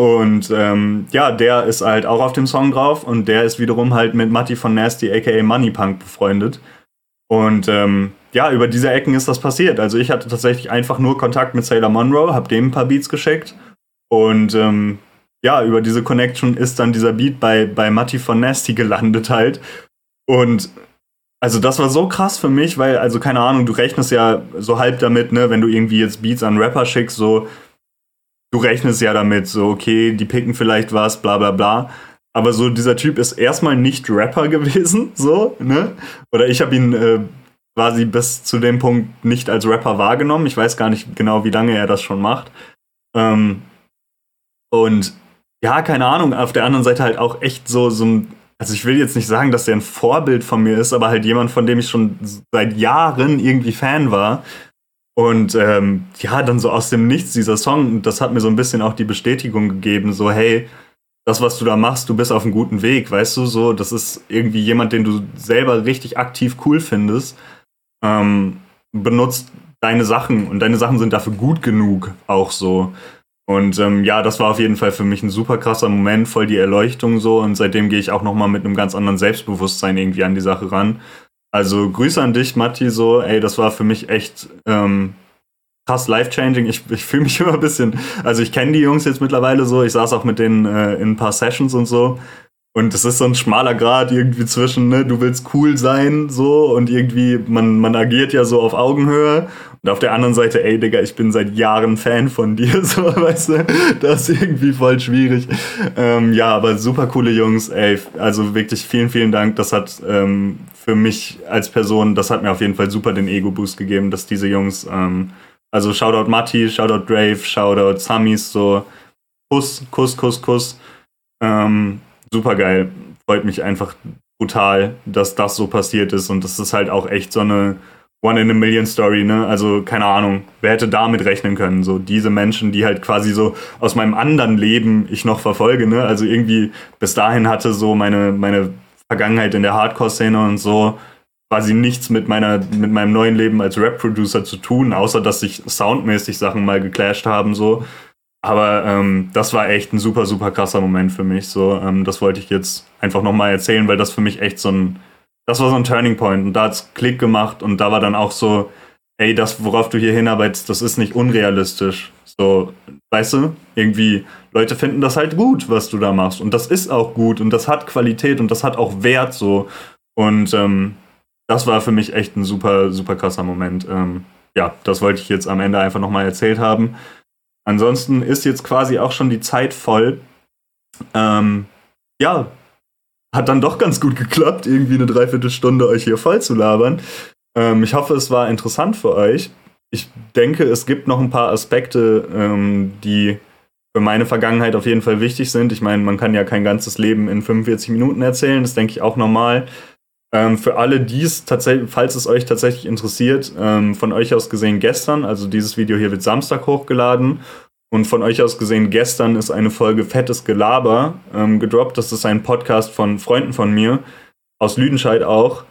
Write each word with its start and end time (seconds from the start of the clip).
Und 0.00 0.50
ähm, 0.50 1.08
ja, 1.12 1.30
der 1.30 1.64
ist 1.64 1.82
halt 1.82 2.06
auch 2.06 2.22
auf 2.22 2.32
dem 2.32 2.46
Song 2.46 2.72
drauf 2.72 3.04
und 3.04 3.28
der 3.28 3.44
ist 3.44 3.58
wiederum 3.58 3.92
halt 3.92 4.14
mit 4.14 4.30
Matti 4.30 4.56
von 4.56 4.72
Nasty 4.72 5.12
aka 5.12 5.42
Moneypunk 5.42 5.98
befreundet. 5.98 6.58
Und 7.28 7.68
ähm, 7.68 8.12
ja, 8.32 8.50
über 8.50 8.66
diese 8.66 8.90
Ecken 8.90 9.12
ist 9.12 9.28
das 9.28 9.40
passiert. 9.40 9.78
Also 9.78 9.98
ich 9.98 10.10
hatte 10.10 10.26
tatsächlich 10.26 10.70
einfach 10.70 10.98
nur 10.98 11.18
Kontakt 11.18 11.54
mit 11.54 11.66
Sailor 11.66 11.90
Monroe, 11.90 12.32
hab 12.32 12.48
dem 12.48 12.68
ein 12.68 12.70
paar 12.70 12.86
Beats 12.86 13.10
geschickt 13.10 13.54
und 14.08 14.54
ähm, 14.54 15.00
ja, 15.44 15.62
über 15.62 15.82
diese 15.82 16.02
Connection 16.02 16.56
ist 16.56 16.78
dann 16.78 16.94
dieser 16.94 17.12
Beat 17.12 17.38
bei, 17.38 17.66
bei 17.66 17.90
Matti 17.90 18.18
von 18.18 18.40
Nasty 18.40 18.72
gelandet 18.72 19.28
halt. 19.28 19.60
Und 20.26 20.70
also 21.40 21.60
das 21.60 21.78
war 21.78 21.90
so 21.90 22.08
krass 22.08 22.38
für 22.38 22.48
mich, 22.48 22.78
weil, 22.78 22.96
also 22.96 23.20
keine 23.20 23.40
Ahnung, 23.40 23.66
du 23.66 23.74
rechnest 23.74 24.12
ja 24.12 24.40
so 24.56 24.78
halb 24.78 24.98
damit, 25.00 25.30
ne, 25.30 25.50
wenn 25.50 25.60
du 25.60 25.68
irgendwie 25.68 26.00
jetzt 26.00 26.22
Beats 26.22 26.42
an 26.42 26.56
Rapper 26.56 26.86
schickst, 26.86 27.18
so 27.18 27.48
du 28.52 28.58
rechnest 28.58 29.00
ja 29.00 29.12
damit, 29.12 29.46
so, 29.46 29.68
okay, 29.68 30.12
die 30.12 30.24
picken 30.24 30.54
vielleicht 30.54 30.92
was, 30.92 31.22
bla 31.22 31.38
bla 31.38 31.50
bla. 31.50 31.90
Aber 32.32 32.52
so, 32.52 32.70
dieser 32.70 32.96
Typ 32.96 33.18
ist 33.18 33.32
erstmal 33.32 33.76
nicht 33.76 34.08
Rapper 34.08 34.48
gewesen, 34.48 35.12
so, 35.14 35.56
ne? 35.58 35.92
Oder 36.32 36.48
ich 36.48 36.60
habe 36.60 36.76
ihn 36.76 36.92
äh, 36.92 37.20
quasi 37.76 38.04
bis 38.04 38.44
zu 38.44 38.58
dem 38.58 38.78
Punkt 38.78 39.24
nicht 39.24 39.50
als 39.50 39.66
Rapper 39.66 39.98
wahrgenommen. 39.98 40.46
Ich 40.46 40.56
weiß 40.56 40.76
gar 40.76 40.90
nicht 40.90 41.16
genau, 41.16 41.44
wie 41.44 41.50
lange 41.50 41.76
er 41.76 41.86
das 41.86 42.02
schon 42.02 42.20
macht. 42.20 42.50
Ähm, 43.16 43.62
und 44.72 45.12
ja, 45.62 45.82
keine 45.82 46.06
Ahnung, 46.06 46.32
auf 46.32 46.52
der 46.52 46.64
anderen 46.64 46.84
Seite 46.84 47.02
halt 47.02 47.18
auch 47.18 47.42
echt 47.42 47.68
so, 47.68 47.90
so 47.90 48.04
ein, 48.04 48.28
also 48.58 48.74
ich 48.74 48.84
will 48.84 48.96
jetzt 48.96 49.16
nicht 49.16 49.26
sagen, 49.26 49.50
dass 49.50 49.64
der 49.64 49.76
ein 49.76 49.80
Vorbild 49.80 50.44
von 50.44 50.62
mir 50.62 50.78
ist, 50.78 50.92
aber 50.92 51.08
halt 51.08 51.24
jemand, 51.24 51.50
von 51.50 51.66
dem 51.66 51.78
ich 51.78 51.88
schon 51.88 52.18
seit 52.52 52.76
Jahren 52.76 53.38
irgendwie 53.38 53.72
Fan 53.72 54.10
war 54.10 54.44
und 55.28 55.54
ähm, 55.54 56.04
ja, 56.18 56.42
dann 56.42 56.60
so 56.60 56.70
aus 56.70 56.90
dem 56.90 57.06
Nichts 57.06 57.32
dieser 57.32 57.56
Song, 57.56 58.02
das 58.02 58.20
hat 58.20 58.32
mir 58.32 58.40
so 58.40 58.48
ein 58.48 58.56
bisschen 58.56 58.82
auch 58.82 58.94
die 58.94 59.04
Bestätigung 59.04 59.68
gegeben, 59.68 60.12
so 60.12 60.30
hey, 60.30 60.68
das, 61.26 61.40
was 61.40 61.58
du 61.58 61.64
da 61.64 61.76
machst, 61.76 62.08
du 62.08 62.16
bist 62.16 62.32
auf 62.32 62.44
einem 62.44 62.52
guten 62.52 62.82
Weg, 62.82 63.10
weißt 63.10 63.36
du, 63.36 63.46
so, 63.46 63.72
das 63.72 63.92
ist 63.92 64.24
irgendwie 64.28 64.60
jemand, 64.60 64.92
den 64.92 65.04
du 65.04 65.22
selber 65.36 65.84
richtig 65.84 66.18
aktiv 66.18 66.56
cool 66.64 66.80
findest, 66.80 67.38
ähm, 68.04 68.58
benutzt 68.92 69.52
deine 69.80 70.04
Sachen 70.04 70.48
und 70.48 70.60
deine 70.60 70.76
Sachen 70.76 70.98
sind 70.98 71.12
dafür 71.12 71.32
gut 71.32 71.62
genug, 71.62 72.12
auch 72.26 72.50
so. 72.50 72.92
Und 73.46 73.78
ähm, 73.78 74.04
ja, 74.04 74.22
das 74.22 74.38
war 74.38 74.50
auf 74.50 74.60
jeden 74.60 74.76
Fall 74.76 74.92
für 74.92 75.04
mich 75.04 75.22
ein 75.22 75.30
super 75.30 75.58
krasser 75.58 75.88
Moment, 75.88 76.28
voll 76.28 76.46
die 76.46 76.56
Erleuchtung 76.56 77.18
so 77.18 77.40
und 77.40 77.56
seitdem 77.56 77.88
gehe 77.88 77.98
ich 77.98 78.12
auch 78.12 78.22
nochmal 78.22 78.48
mit 78.48 78.64
einem 78.64 78.76
ganz 78.76 78.94
anderen 78.94 79.18
Selbstbewusstsein 79.18 79.96
irgendwie 79.96 80.24
an 80.24 80.34
die 80.34 80.40
Sache 80.40 80.70
ran. 80.70 81.00
Also 81.52 81.90
Grüße 81.90 82.22
an 82.22 82.32
dich, 82.32 82.54
Matti, 82.54 82.90
so, 82.90 83.20
ey, 83.20 83.40
das 83.40 83.58
war 83.58 83.70
für 83.72 83.84
mich 83.84 84.08
echt 84.08 84.48
ähm, 84.66 85.14
krass 85.86 86.06
life-changing. 86.06 86.66
Ich, 86.66 86.82
ich 86.90 87.04
fühle 87.04 87.24
mich 87.24 87.40
immer 87.40 87.54
ein 87.54 87.60
bisschen, 87.60 87.98
also 88.22 88.42
ich 88.42 88.52
kenne 88.52 88.72
die 88.72 88.80
Jungs 88.80 89.04
jetzt 89.04 89.20
mittlerweile 89.20 89.66
so, 89.66 89.82
ich 89.82 89.92
saß 89.92 90.12
auch 90.12 90.24
mit 90.24 90.38
denen 90.38 90.66
äh, 90.66 90.94
in 90.94 91.12
ein 91.12 91.16
paar 91.16 91.32
Sessions 91.32 91.74
und 91.74 91.86
so. 91.86 92.18
Und 92.72 92.94
es 92.94 93.04
ist 93.04 93.18
so 93.18 93.24
ein 93.24 93.34
schmaler 93.34 93.74
Grad 93.74 94.12
irgendwie 94.12 94.46
zwischen, 94.46 94.88
ne, 94.88 95.04
du 95.04 95.20
willst 95.20 95.52
cool 95.54 95.76
sein, 95.76 96.28
so, 96.28 96.72
und 96.76 96.88
irgendwie, 96.88 97.36
man, 97.48 97.80
man 97.80 97.96
agiert 97.96 98.32
ja 98.32 98.44
so 98.44 98.60
auf 98.60 98.74
Augenhöhe. 98.74 99.48
Und 99.82 99.90
auf 99.90 99.98
der 99.98 100.12
anderen 100.12 100.34
Seite, 100.34 100.62
ey, 100.62 100.78
Digga, 100.78 101.00
ich 101.00 101.16
bin 101.16 101.32
seit 101.32 101.56
Jahren 101.56 101.96
Fan 101.96 102.28
von 102.28 102.54
dir, 102.54 102.84
so, 102.84 103.02
weißt 103.04 103.48
du, 103.48 103.66
das 104.00 104.28
ist 104.28 104.40
irgendwie 104.40 104.72
voll 104.72 105.00
schwierig. 105.00 105.48
Ähm, 105.96 106.32
ja, 106.32 106.54
aber 106.54 106.78
super 106.78 107.08
coole 107.08 107.32
Jungs, 107.32 107.70
ey, 107.70 107.98
also 108.18 108.54
wirklich 108.54 108.82
vielen, 108.82 109.10
vielen 109.10 109.32
Dank. 109.32 109.56
Das 109.56 109.72
hat 109.72 110.00
ähm, 110.06 110.60
für 110.84 110.94
mich 110.94 111.38
als 111.48 111.68
Person, 111.70 112.14
das 112.14 112.30
hat 112.30 112.42
mir 112.42 112.50
auf 112.50 112.60
jeden 112.60 112.74
Fall 112.74 112.90
super 112.90 113.12
den 113.12 113.28
Ego-Boost 113.28 113.76
gegeben, 113.76 114.10
dass 114.10 114.26
diese 114.26 114.48
Jungs, 114.48 114.88
ähm, 114.90 115.30
also 115.70 115.92
Shoutout 115.92 116.30
Matti, 116.30 116.70
Shoutout 116.70 117.04
Drave, 117.06 117.36
Shoutout 117.36 117.98
Samis, 117.98 118.50
so, 118.50 118.86
Kuss, 119.50 119.84
Kuss, 119.90 120.16
Kuss, 120.16 120.40
Kuss. 120.40 120.80
Ähm, 121.42 122.00
super 122.32 122.54
geil. 122.54 122.90
Freut 123.26 123.44
mich 123.44 123.62
einfach 123.62 123.94
brutal, 124.38 124.94
dass 125.04 125.34
das 125.34 125.56
so 125.56 125.66
passiert 125.66 126.12
ist 126.14 126.30
und 126.30 126.42
das 126.42 126.58
ist 126.58 126.72
halt 126.72 126.88
auch 126.88 127.06
echt 127.08 127.32
so 127.32 127.40
eine 127.40 127.76
One 128.22 128.40
in 128.40 128.50
a 128.50 128.54
Million 128.54 128.86
Story, 128.86 129.24
ne? 129.24 129.46
Also 129.46 129.82
keine 129.82 130.06
Ahnung, 130.06 130.44
wer 130.60 130.72
hätte 130.72 130.88
damit 130.88 131.24
rechnen 131.24 131.56
können? 131.56 131.84
So 131.84 131.98
diese 131.98 132.30
Menschen, 132.30 132.72
die 132.72 132.84
halt 132.84 133.02
quasi 133.02 133.32
so 133.32 133.54
aus 133.80 133.94
meinem 133.94 134.14
anderen 134.14 134.56
Leben 134.56 135.08
ich 135.10 135.24
noch 135.24 135.40
verfolge, 135.40 135.86
ne? 135.86 136.04
Also 136.04 136.24
irgendwie 136.24 136.72
bis 136.98 137.14
dahin 137.14 137.48
hatte 137.48 137.72
so 137.72 137.94
meine 137.94 138.32
meine 138.32 138.70
Vergangenheit 139.10 139.54
in 139.54 139.62
der 139.62 139.74
Hardcore-Szene 139.74 140.40
und 140.40 140.58
so 140.58 140.98
quasi 141.52 141.74
nichts 141.74 142.10
mit 142.10 142.28
meiner 142.28 142.58
mit 142.58 142.92
meinem 142.92 143.12
neuen 143.12 143.34
Leben 143.34 143.60
als 143.60 143.76
Rap-Producer 143.76 144.44
zu 144.44 144.56
tun, 144.56 144.92
außer 144.92 145.20
dass 145.20 145.40
sich 145.40 145.62
soundmäßig 145.66 146.38
Sachen 146.38 146.64
mal 146.64 146.80
geclasht 146.80 147.26
haben 147.26 147.54
so. 147.54 147.84
Aber 148.42 148.84
ähm, 148.86 149.30
das 149.34 149.52
war 149.52 149.68
echt 149.68 149.92
ein 149.92 149.98
super, 149.98 150.26
super 150.26 150.50
krasser 150.50 150.80
Moment 150.80 151.12
für 151.12 151.24
mich. 151.24 151.48
So, 151.48 151.78
ähm, 151.82 152.04
das 152.04 152.22
wollte 152.22 152.40
ich 152.40 152.48
jetzt 152.50 152.86
einfach 153.00 153.22
nochmal 153.22 153.50
erzählen, 153.50 153.86
weil 153.88 153.98
das 153.98 154.12
für 154.12 154.22
mich 154.22 154.40
echt 154.40 154.58
so 154.58 154.70
ein, 154.70 155.00
das 155.46 155.60
war 155.60 155.70
so 155.70 155.76
ein 155.76 155.84
Turning 155.84 156.16
Point. 156.16 156.46
Und 156.46 156.52
da 156.54 156.64
hat's 156.64 156.90
Klick 156.94 157.18
gemacht 157.18 157.62
und 157.62 157.78
da 157.78 157.92
war 157.92 158.00
dann 158.00 158.14
auch 158.14 158.30
so, 158.30 158.70
ey, 159.18 159.34
das, 159.34 159.62
worauf 159.62 159.90
du 159.90 159.98
hier 159.98 160.12
hinarbeitest, 160.14 160.70
das 160.70 160.80
ist 160.80 160.96
nicht 160.96 161.14
unrealistisch. 161.14 162.12
So, 162.24 162.72
weißt 163.10 163.34
du, 163.34 163.56
irgendwie, 163.74 164.24
Leute 164.52 164.76
finden 164.76 165.00
das 165.00 165.16
halt 165.16 165.36
gut, 165.36 165.68
was 165.68 165.88
du 165.88 165.98
da 165.98 166.12
machst. 166.12 166.40
Und 166.40 166.52
das 166.52 166.66
ist 166.66 166.90
auch 166.90 167.14
gut 167.14 167.40
und 167.40 167.50
das 167.50 167.68
hat 167.68 167.86
Qualität 167.86 168.40
und 168.40 168.50
das 168.50 168.64
hat 168.64 168.76
auch 168.76 169.02
Wert 169.02 169.34
so. 169.34 169.68
Und 170.16 170.52
ähm, 170.54 170.96
das 171.48 171.66
war 171.66 171.80
für 171.80 171.92
mich 171.92 172.14
echt 172.14 172.36
ein 172.36 172.44
super, 172.44 172.92
super 172.92 173.16
krasser 173.16 173.42
Moment. 173.42 173.86
Ähm, 173.88 174.24
ja, 174.56 174.74
das 174.84 175.00
wollte 175.00 175.20
ich 175.20 175.28
jetzt 175.28 175.46
am 175.46 175.60
Ende 175.60 175.78
einfach 175.78 176.00
nochmal 176.00 176.24
erzählt 176.24 176.58
haben. 176.58 176.96
Ansonsten 177.64 178.22
ist 178.22 178.44
jetzt 178.44 178.64
quasi 178.64 178.98
auch 178.98 179.12
schon 179.12 179.30
die 179.30 179.40
Zeit 179.40 179.72
voll. 179.74 180.20
Ähm, 181.14 181.66
ja, 182.20 182.48
hat 183.34 183.48
dann 183.48 183.60
doch 183.60 183.78
ganz 183.78 184.00
gut 184.00 184.16
geklappt, 184.16 184.66
irgendwie 184.66 184.94
eine 184.94 185.06
Dreiviertelstunde 185.06 185.86
euch 185.86 186.04
hier 186.04 186.18
voll 186.18 186.42
zu 186.42 186.54
labern. 186.54 187.00
Ähm, 187.56 187.82
ich 187.82 187.94
hoffe, 187.94 188.14
es 188.14 188.30
war 188.30 188.48
interessant 188.48 188.96
für 188.96 189.14
euch. 189.14 189.50
Ich 189.92 190.10
denke, 190.36 190.64
es 190.64 190.86
gibt 190.86 191.08
noch 191.08 191.20
ein 191.20 191.30
paar 191.30 191.50
Aspekte, 191.50 192.28
ähm, 192.32 192.92
die 193.02 193.38
für 193.94 194.00
meine 194.00 194.26
Vergangenheit 194.26 194.76
auf 194.76 194.86
jeden 194.86 195.02
Fall 195.02 195.20
wichtig 195.20 195.50
sind. 195.50 195.72
Ich 195.72 195.82
meine, 195.82 196.02
man 196.02 196.16
kann 196.16 196.34
ja 196.34 196.44
kein 196.44 196.64
ganzes 196.64 196.98
Leben 196.98 197.28
in 197.28 197.42
45 197.42 197.90
Minuten 197.90 198.22
erzählen, 198.22 198.62
das 198.62 198.74
denke 198.74 198.92
ich 198.92 199.02
auch 199.02 199.16
normal. 199.16 199.66
Ähm, 200.32 200.58
für 200.58 200.76
alle, 200.76 201.00
die 201.00 201.22
es 201.22 201.44
tatsächlich, 201.44 201.90
falls 201.90 202.14
es 202.14 202.28
euch 202.28 202.44
tatsächlich 202.44 202.86
interessiert, 202.86 203.52
ähm, 203.58 203.96
von 203.96 204.12
euch 204.12 204.32
aus 204.32 204.48
gesehen 204.48 204.78
gestern, 204.78 205.24
also 205.24 205.48
dieses 205.48 205.76
Video 205.76 205.96
hier 205.96 206.12
wird 206.12 206.22
Samstag 206.22 206.68
hochgeladen 206.68 207.40
und 207.92 208.06
von 208.06 208.22
euch 208.22 208.40
aus 208.40 208.56
gesehen 208.56 208.90
gestern 208.90 209.34
ist 209.34 209.50
eine 209.50 209.70
Folge 209.70 210.04
Fettes 210.04 210.44
Gelaber 210.44 211.14
ähm, 211.34 211.58
gedroppt. 211.58 211.98
Das 211.98 212.12
ist 212.12 212.24
ein 212.24 212.44
Podcast 212.44 212.92
von 212.92 213.18
Freunden 213.18 213.52
von 213.52 213.72
mir, 213.72 213.98
aus 214.60 214.76
Lüdenscheid 214.76 215.24
auch, 215.24 215.64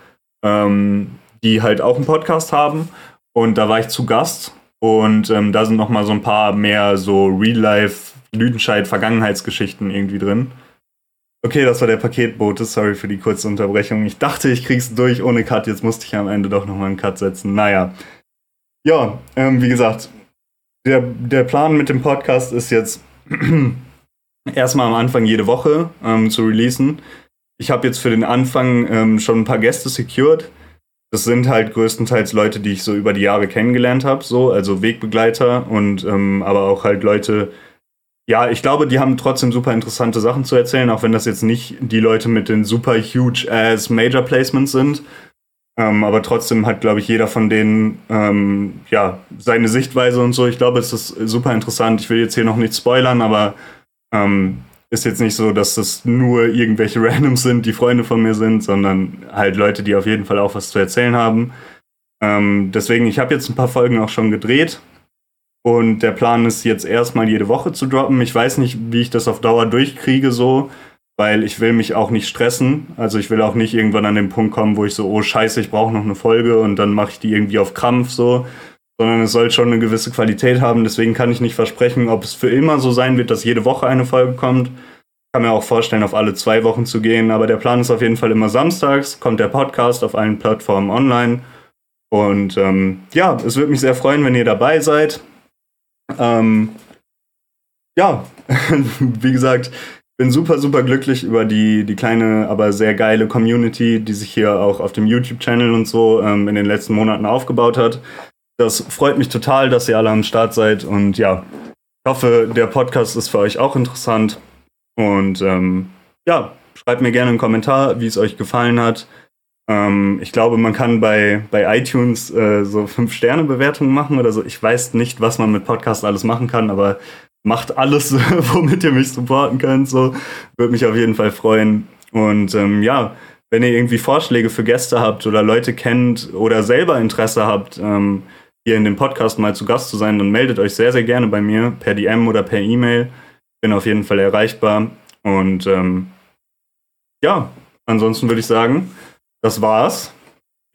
ähm, 0.44 1.12
die 1.42 1.62
halt 1.62 1.80
auch 1.80 1.96
einen 1.96 2.06
Podcast 2.06 2.52
haben 2.52 2.90
und 3.32 3.58
da 3.58 3.70
war 3.70 3.80
ich 3.80 3.88
zu 3.88 4.06
Gast 4.06 4.54
und 4.80 5.30
ähm, 5.30 5.52
da 5.52 5.66
sind 5.66 5.76
noch 5.76 5.90
mal 5.90 6.06
so 6.06 6.12
ein 6.12 6.22
paar 6.22 6.54
mehr 6.54 6.98
so 6.98 7.28
Real-Life 7.28 8.14
Lüdenscheid-Vergangenheitsgeschichten 8.34 9.90
irgendwie 9.90 10.20
drin. 10.20 10.52
Okay, 11.46 11.64
das 11.64 11.80
war 11.82 11.88
der 11.88 11.98
Paketbote. 11.98 12.66
Sorry 12.66 12.96
für 12.96 13.08
die 13.08 13.18
kurze 13.18 13.48
Unterbrechung. 13.48 14.06
Ich 14.06 14.18
dachte, 14.18 14.50
ich 14.50 14.66
krieg's 14.66 14.94
durch 14.94 15.24
ohne 15.24 15.44
Cut. 15.44 15.68
Jetzt 15.68 15.84
musste 15.84 16.06
ich 16.06 16.16
am 16.16 16.28
Ende 16.28 16.50
doch 16.50 16.66
nochmal 16.66 16.88
einen 16.88 16.98
Cut 16.98 17.18
setzen. 17.18 17.56
Naja. 17.56 17.94
Ja, 18.86 19.20
ähm, 19.36 19.62
wie 19.62 19.70
gesagt, 19.70 20.10
der, 20.86 21.02
der 21.02 21.44
Plan 21.44 21.78
mit 21.78 21.90
dem 21.90 22.02
Podcast 22.02 22.54
ist 22.54 22.70
jetzt 22.70 23.02
erstmal 24.54 24.88
am 24.88 24.94
Anfang 24.94 25.26
jede 25.26 25.48
Woche 25.48 25.90
ähm, 26.04 26.30
zu 26.30 26.46
releasen. 26.46 27.02
Ich 27.58 27.72
habe 27.72 27.88
jetzt 27.88 28.00
für 28.00 28.10
den 28.10 28.24
Anfang 28.24 28.88
ähm, 28.90 29.20
schon 29.20 29.42
ein 29.42 29.46
paar 29.46 29.60
Gäste 29.60 29.90
secured. 29.90 30.50
Das 31.12 31.24
sind 31.24 31.48
halt 31.48 31.74
größtenteils 31.74 32.34
Leute, 32.34 32.60
die 32.60 32.74
ich 32.74 32.84
so 32.84 32.94
über 32.94 33.14
die 33.14 33.22
Jahre 33.22 33.48
kennengelernt 33.48 34.06
habe, 34.06 34.24
so, 34.24 34.52
also 34.52 34.82
Wegbegleiter 34.82 35.70
und 35.70 36.04
ähm, 36.06 36.44
aber 36.44 36.64
auch 36.70 36.84
halt 36.84 37.04
Leute, 37.04 37.52
ja, 38.30 38.50
ich 38.52 38.62
glaube, 38.62 38.86
die 38.86 39.00
haben 39.00 39.18
trotzdem 39.18 39.52
super 39.52 39.74
interessante 39.74 40.20
Sachen 40.20 40.46
zu 40.46 40.56
erzählen, 40.56 40.92
auch 40.92 41.02
wenn 41.02 41.12
das 41.12 41.26
jetzt 41.26 41.42
nicht 41.42 41.78
die 41.80 42.00
Leute 42.00 42.30
mit 42.30 42.48
den 42.48 42.64
super 42.64 42.94
huge 43.00 43.48
ass 43.52 43.90
Major 43.90 44.22
Placements 44.22 44.72
sind. 44.72 45.02
Ähm, 45.80 46.04
aber 46.04 46.22
trotzdem 46.22 46.66
hat, 46.66 46.82
glaube 46.82 47.00
ich, 47.00 47.08
jeder 47.08 47.28
von 47.28 47.50
denen 47.50 48.00
ähm, 48.10 48.82
ja 48.92 49.20
seine 49.40 49.70
Sichtweise 49.70 50.22
und 50.22 50.34
so. 50.34 50.46
Ich 50.46 50.58
glaube, 50.58 50.78
es 50.78 50.92
ist 50.92 51.08
super 51.08 51.54
interessant. 51.54 52.02
Ich 52.02 52.10
will 52.10 52.20
jetzt 52.20 52.36
hier 52.36 52.44
noch 52.44 52.58
nicht 52.58 52.76
spoilern, 52.76 53.22
aber 53.22 53.56
ähm, 54.14 54.60
ist 54.92 55.06
jetzt 55.06 55.22
nicht 55.22 55.36
so, 55.36 55.52
dass 55.52 55.76
das 55.76 56.06
nur 56.06 56.48
irgendwelche 56.48 57.02
Randoms 57.04 57.44
sind, 57.44 57.66
die 57.66 57.74
Freunde 57.74 58.04
von 58.04 58.22
mir 58.22 58.36
sind, 58.36 58.64
sondern 58.64 59.26
halt 59.32 59.56
Leute, 59.56 59.84
die 59.84 59.96
auf 59.96 60.06
jeden 60.06 60.26
Fall 60.26 60.40
auch 60.40 60.56
was 60.56 60.72
zu 60.72 60.80
erzählen 60.80 61.16
haben. 61.16 61.52
Ähm, 62.22 62.72
deswegen, 62.74 63.06
ich 63.06 63.20
habe 63.20 63.34
jetzt 63.34 63.50
ein 63.50 63.56
paar 63.56 63.68
Folgen 63.68 64.00
auch 64.00 64.10
schon 64.10 64.32
gedreht. 64.32 64.82
Und 65.62 66.00
der 66.00 66.12
Plan 66.12 66.46
ist 66.46 66.64
jetzt 66.64 66.86
erstmal 66.86 67.28
jede 67.28 67.48
Woche 67.48 67.74
zu 67.74 67.86
droppen. 67.86 68.22
Ich 68.22 68.34
weiß 68.34 68.58
nicht, 68.60 68.78
wie 68.92 69.02
ich 69.02 69.10
das 69.10 69.28
auf 69.28 69.42
Dauer 69.42 69.66
durchkriege, 69.66 70.32
so, 70.32 70.72
weil 71.18 71.44
ich 71.44 71.60
will 71.60 71.74
mich 71.74 71.96
auch 71.96 72.12
nicht 72.12 72.30
stressen. 72.30 72.88
Also 72.96 73.20
ich 73.20 73.30
will 73.30 73.42
auch 73.42 73.56
nicht 73.56 73.74
irgendwann 73.74 74.06
an 74.06 74.16
den 74.16 74.30
Punkt 74.30 74.54
kommen, 74.54 74.78
wo 74.78 74.86
ich 74.86 74.96
so, 74.96 75.10
oh 75.10 75.22
scheiße, 75.22 75.60
ich 75.60 75.70
brauche 75.70 75.94
noch 75.94 76.04
eine 76.04 76.16
Folge 76.16 76.60
und 76.60 76.78
dann 76.78 76.94
mache 76.94 77.12
ich 77.12 77.20
die 77.20 77.34
irgendwie 77.34 77.60
auf 77.60 77.74
Krampf 77.74 78.10
so. 78.10 78.48
Sondern 79.00 79.22
es 79.22 79.32
soll 79.32 79.50
schon 79.50 79.68
eine 79.68 79.80
gewisse 79.80 80.12
Qualität 80.12 80.60
haben. 80.62 80.84
Deswegen 80.84 81.14
kann 81.14 81.32
ich 81.32 81.42
nicht 81.42 81.56
versprechen, 81.56 82.10
ob 82.10 82.24
es 82.24 82.34
für 82.34 82.50
immer 82.50 82.80
so 82.80 82.92
sein 82.92 83.18
wird, 83.18 83.32
dass 83.32 83.44
jede 83.44 83.64
Woche 83.66 83.88
eine 83.88 84.06
Folge 84.06 84.34
kommt. 84.34 84.68
Ich 84.68 85.34
kann 85.34 85.44
mir 85.44 85.52
auch 85.52 85.64
vorstellen, 85.64 86.04
auf 86.04 86.14
alle 86.14 86.34
zwei 86.34 86.64
Wochen 86.64 86.86
zu 86.86 87.02
gehen. 87.02 87.32
Aber 87.32 87.48
der 87.48 87.58
Plan 87.58 87.80
ist 87.80 87.92
auf 87.92 88.02
jeden 88.02 88.18
Fall 88.18 88.32
immer 88.32 88.50
samstags, 88.50 89.20
kommt 89.20 89.40
der 89.40 89.48
Podcast 89.48 90.04
auf 90.04 90.16
allen 90.16 90.38
Plattformen 90.38 90.90
online. 90.90 91.42
Und 92.12 92.58
ähm, 92.58 93.04
ja, 93.14 93.36
es 93.46 93.56
würde 93.56 93.72
mich 93.72 93.80
sehr 93.80 93.96
freuen, 93.96 94.26
wenn 94.26 94.36
ihr 94.36 94.46
dabei 94.46 94.80
seid. 94.80 95.22
Ähm, 96.18 96.70
ja, 97.98 98.26
wie 99.00 99.32
gesagt, 99.32 99.72
bin 100.18 100.32
super, 100.32 100.58
super 100.58 100.84
glücklich 100.84 101.24
über 101.24 101.46
die, 101.46 101.86
die 101.86 101.96
kleine, 101.96 102.48
aber 102.50 102.74
sehr 102.74 102.94
geile 102.94 103.28
Community, 103.28 104.02
die 104.02 104.14
sich 104.14 104.34
hier 104.34 104.60
auch 104.60 104.82
auf 104.82 104.92
dem 104.92 105.08
YouTube-Channel 105.08 105.72
und 105.74 105.86
so 105.86 106.22
ähm, 106.22 106.48
in 106.50 106.56
den 106.56 106.66
letzten 106.66 106.94
Monaten 106.94 107.26
aufgebaut 107.26 107.78
hat. 107.78 108.02
Das 108.60 108.82
freut 108.90 109.18
mich 109.18 109.30
total, 109.30 109.70
dass 109.70 109.88
ihr 109.88 109.98
alle 109.98 110.10
am 110.10 110.22
Start 110.22 110.54
seid 110.54 110.84
und 110.84 111.18
ja, 111.18 111.46
ich 112.06 112.12
hoffe, 112.12 112.52
der 112.54 112.68
Podcast 112.68 113.16
ist 113.16 113.30
für 113.30 113.40
euch 113.40 113.58
auch 113.58 113.78
interessant. 113.78 114.38
Und 114.98 115.42
ähm, 115.42 115.92
ja, 116.28 116.52
schreibt 116.76 117.02
mir 117.02 117.14
gerne 117.14 117.30
einen 117.30 117.38
Kommentar, 117.38 118.02
wie 118.02 118.08
es 118.08 118.18
euch 118.18 118.36
gefallen 118.36 118.82
hat. 118.82 119.08
Ähm, 119.70 120.20
ich 120.22 120.34
glaube, 120.34 120.58
man 120.58 120.74
kann 120.74 121.00
bei, 121.00 121.42
bei 121.52 121.78
iTunes 121.78 122.32
äh, 122.32 122.66
so 122.66 122.84
5-Sterne-Bewertungen 122.84 123.94
machen 123.94 124.20
oder 124.20 124.34
so. 124.34 124.44
Ich 124.44 124.62
weiß 124.62 124.94
nicht, 124.94 125.22
was 125.22 125.38
man 125.38 125.54
mit 125.54 125.64
Podcasts 125.64 126.04
alles 126.04 126.26
machen 126.26 126.48
kann, 126.48 126.70
aber 126.70 127.00
macht 127.44 127.78
alles, 127.78 128.14
womit 128.54 128.84
ihr 128.84 128.92
mich 128.92 129.14
supporten 129.14 129.58
könnt. 129.58 129.88
So 129.88 130.14
würde 130.58 130.74
mich 130.74 130.86
auf 130.86 130.98
jeden 130.98 131.16
Fall 131.16 131.32
freuen. 131.32 131.88
Und 132.12 132.54
ähm, 132.56 132.84
ja, 132.84 133.16
wenn 133.52 133.64
ihr 133.64 133.72
irgendwie 133.72 134.00
Vorschläge 134.00 134.50
für 134.50 134.66
Gäste 134.66 135.00
habt 135.00 135.26
oder 135.26 135.44
Leute 135.44 135.74
kennt 135.74 136.34
oder 136.34 136.62
selber 136.62 137.00
Interesse 137.00 137.46
habt, 137.46 137.78
ähm, 137.78 138.24
hier 138.70 138.78
in 138.78 138.84
dem 138.84 138.98
Podcast 138.98 139.40
mal 139.40 139.56
zu 139.56 139.66
Gast 139.66 139.90
zu 139.90 139.98
sein, 139.98 140.20
dann 140.20 140.30
meldet 140.30 140.60
euch 140.60 140.76
sehr, 140.76 140.92
sehr 140.92 141.04
gerne 141.04 141.26
bei 141.26 141.42
mir 141.42 141.72
per 141.80 141.96
DM 141.96 142.28
oder 142.28 142.44
per 142.44 142.60
E-Mail. 142.60 143.12
Bin 143.62 143.74
auf 143.74 143.88
jeden 143.88 144.04
Fall 144.04 144.20
erreichbar. 144.20 144.92
Und 145.24 145.66
ähm, 145.66 146.12
ja, 147.24 147.50
ansonsten 147.88 148.30
würde 148.30 148.42
ich 148.42 148.46
sagen, 148.46 148.96
das 149.42 149.60
war's. 149.60 150.14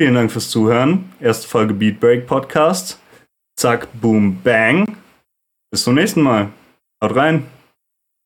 Vielen 0.00 0.14
Dank 0.14 0.32
fürs 0.32 0.50
Zuhören. 0.50 1.12
Erste 1.20 1.46
Folge 1.46 1.72
Beat 1.72 2.00
Break 2.00 2.26
Podcast. 2.26 3.00
Zack, 3.56 3.86
boom, 4.00 4.40
bang. 4.42 4.96
Bis 5.70 5.84
zum 5.84 5.94
nächsten 5.94 6.22
Mal. 6.22 6.48
Haut 7.00 7.14
rein. 7.14 7.53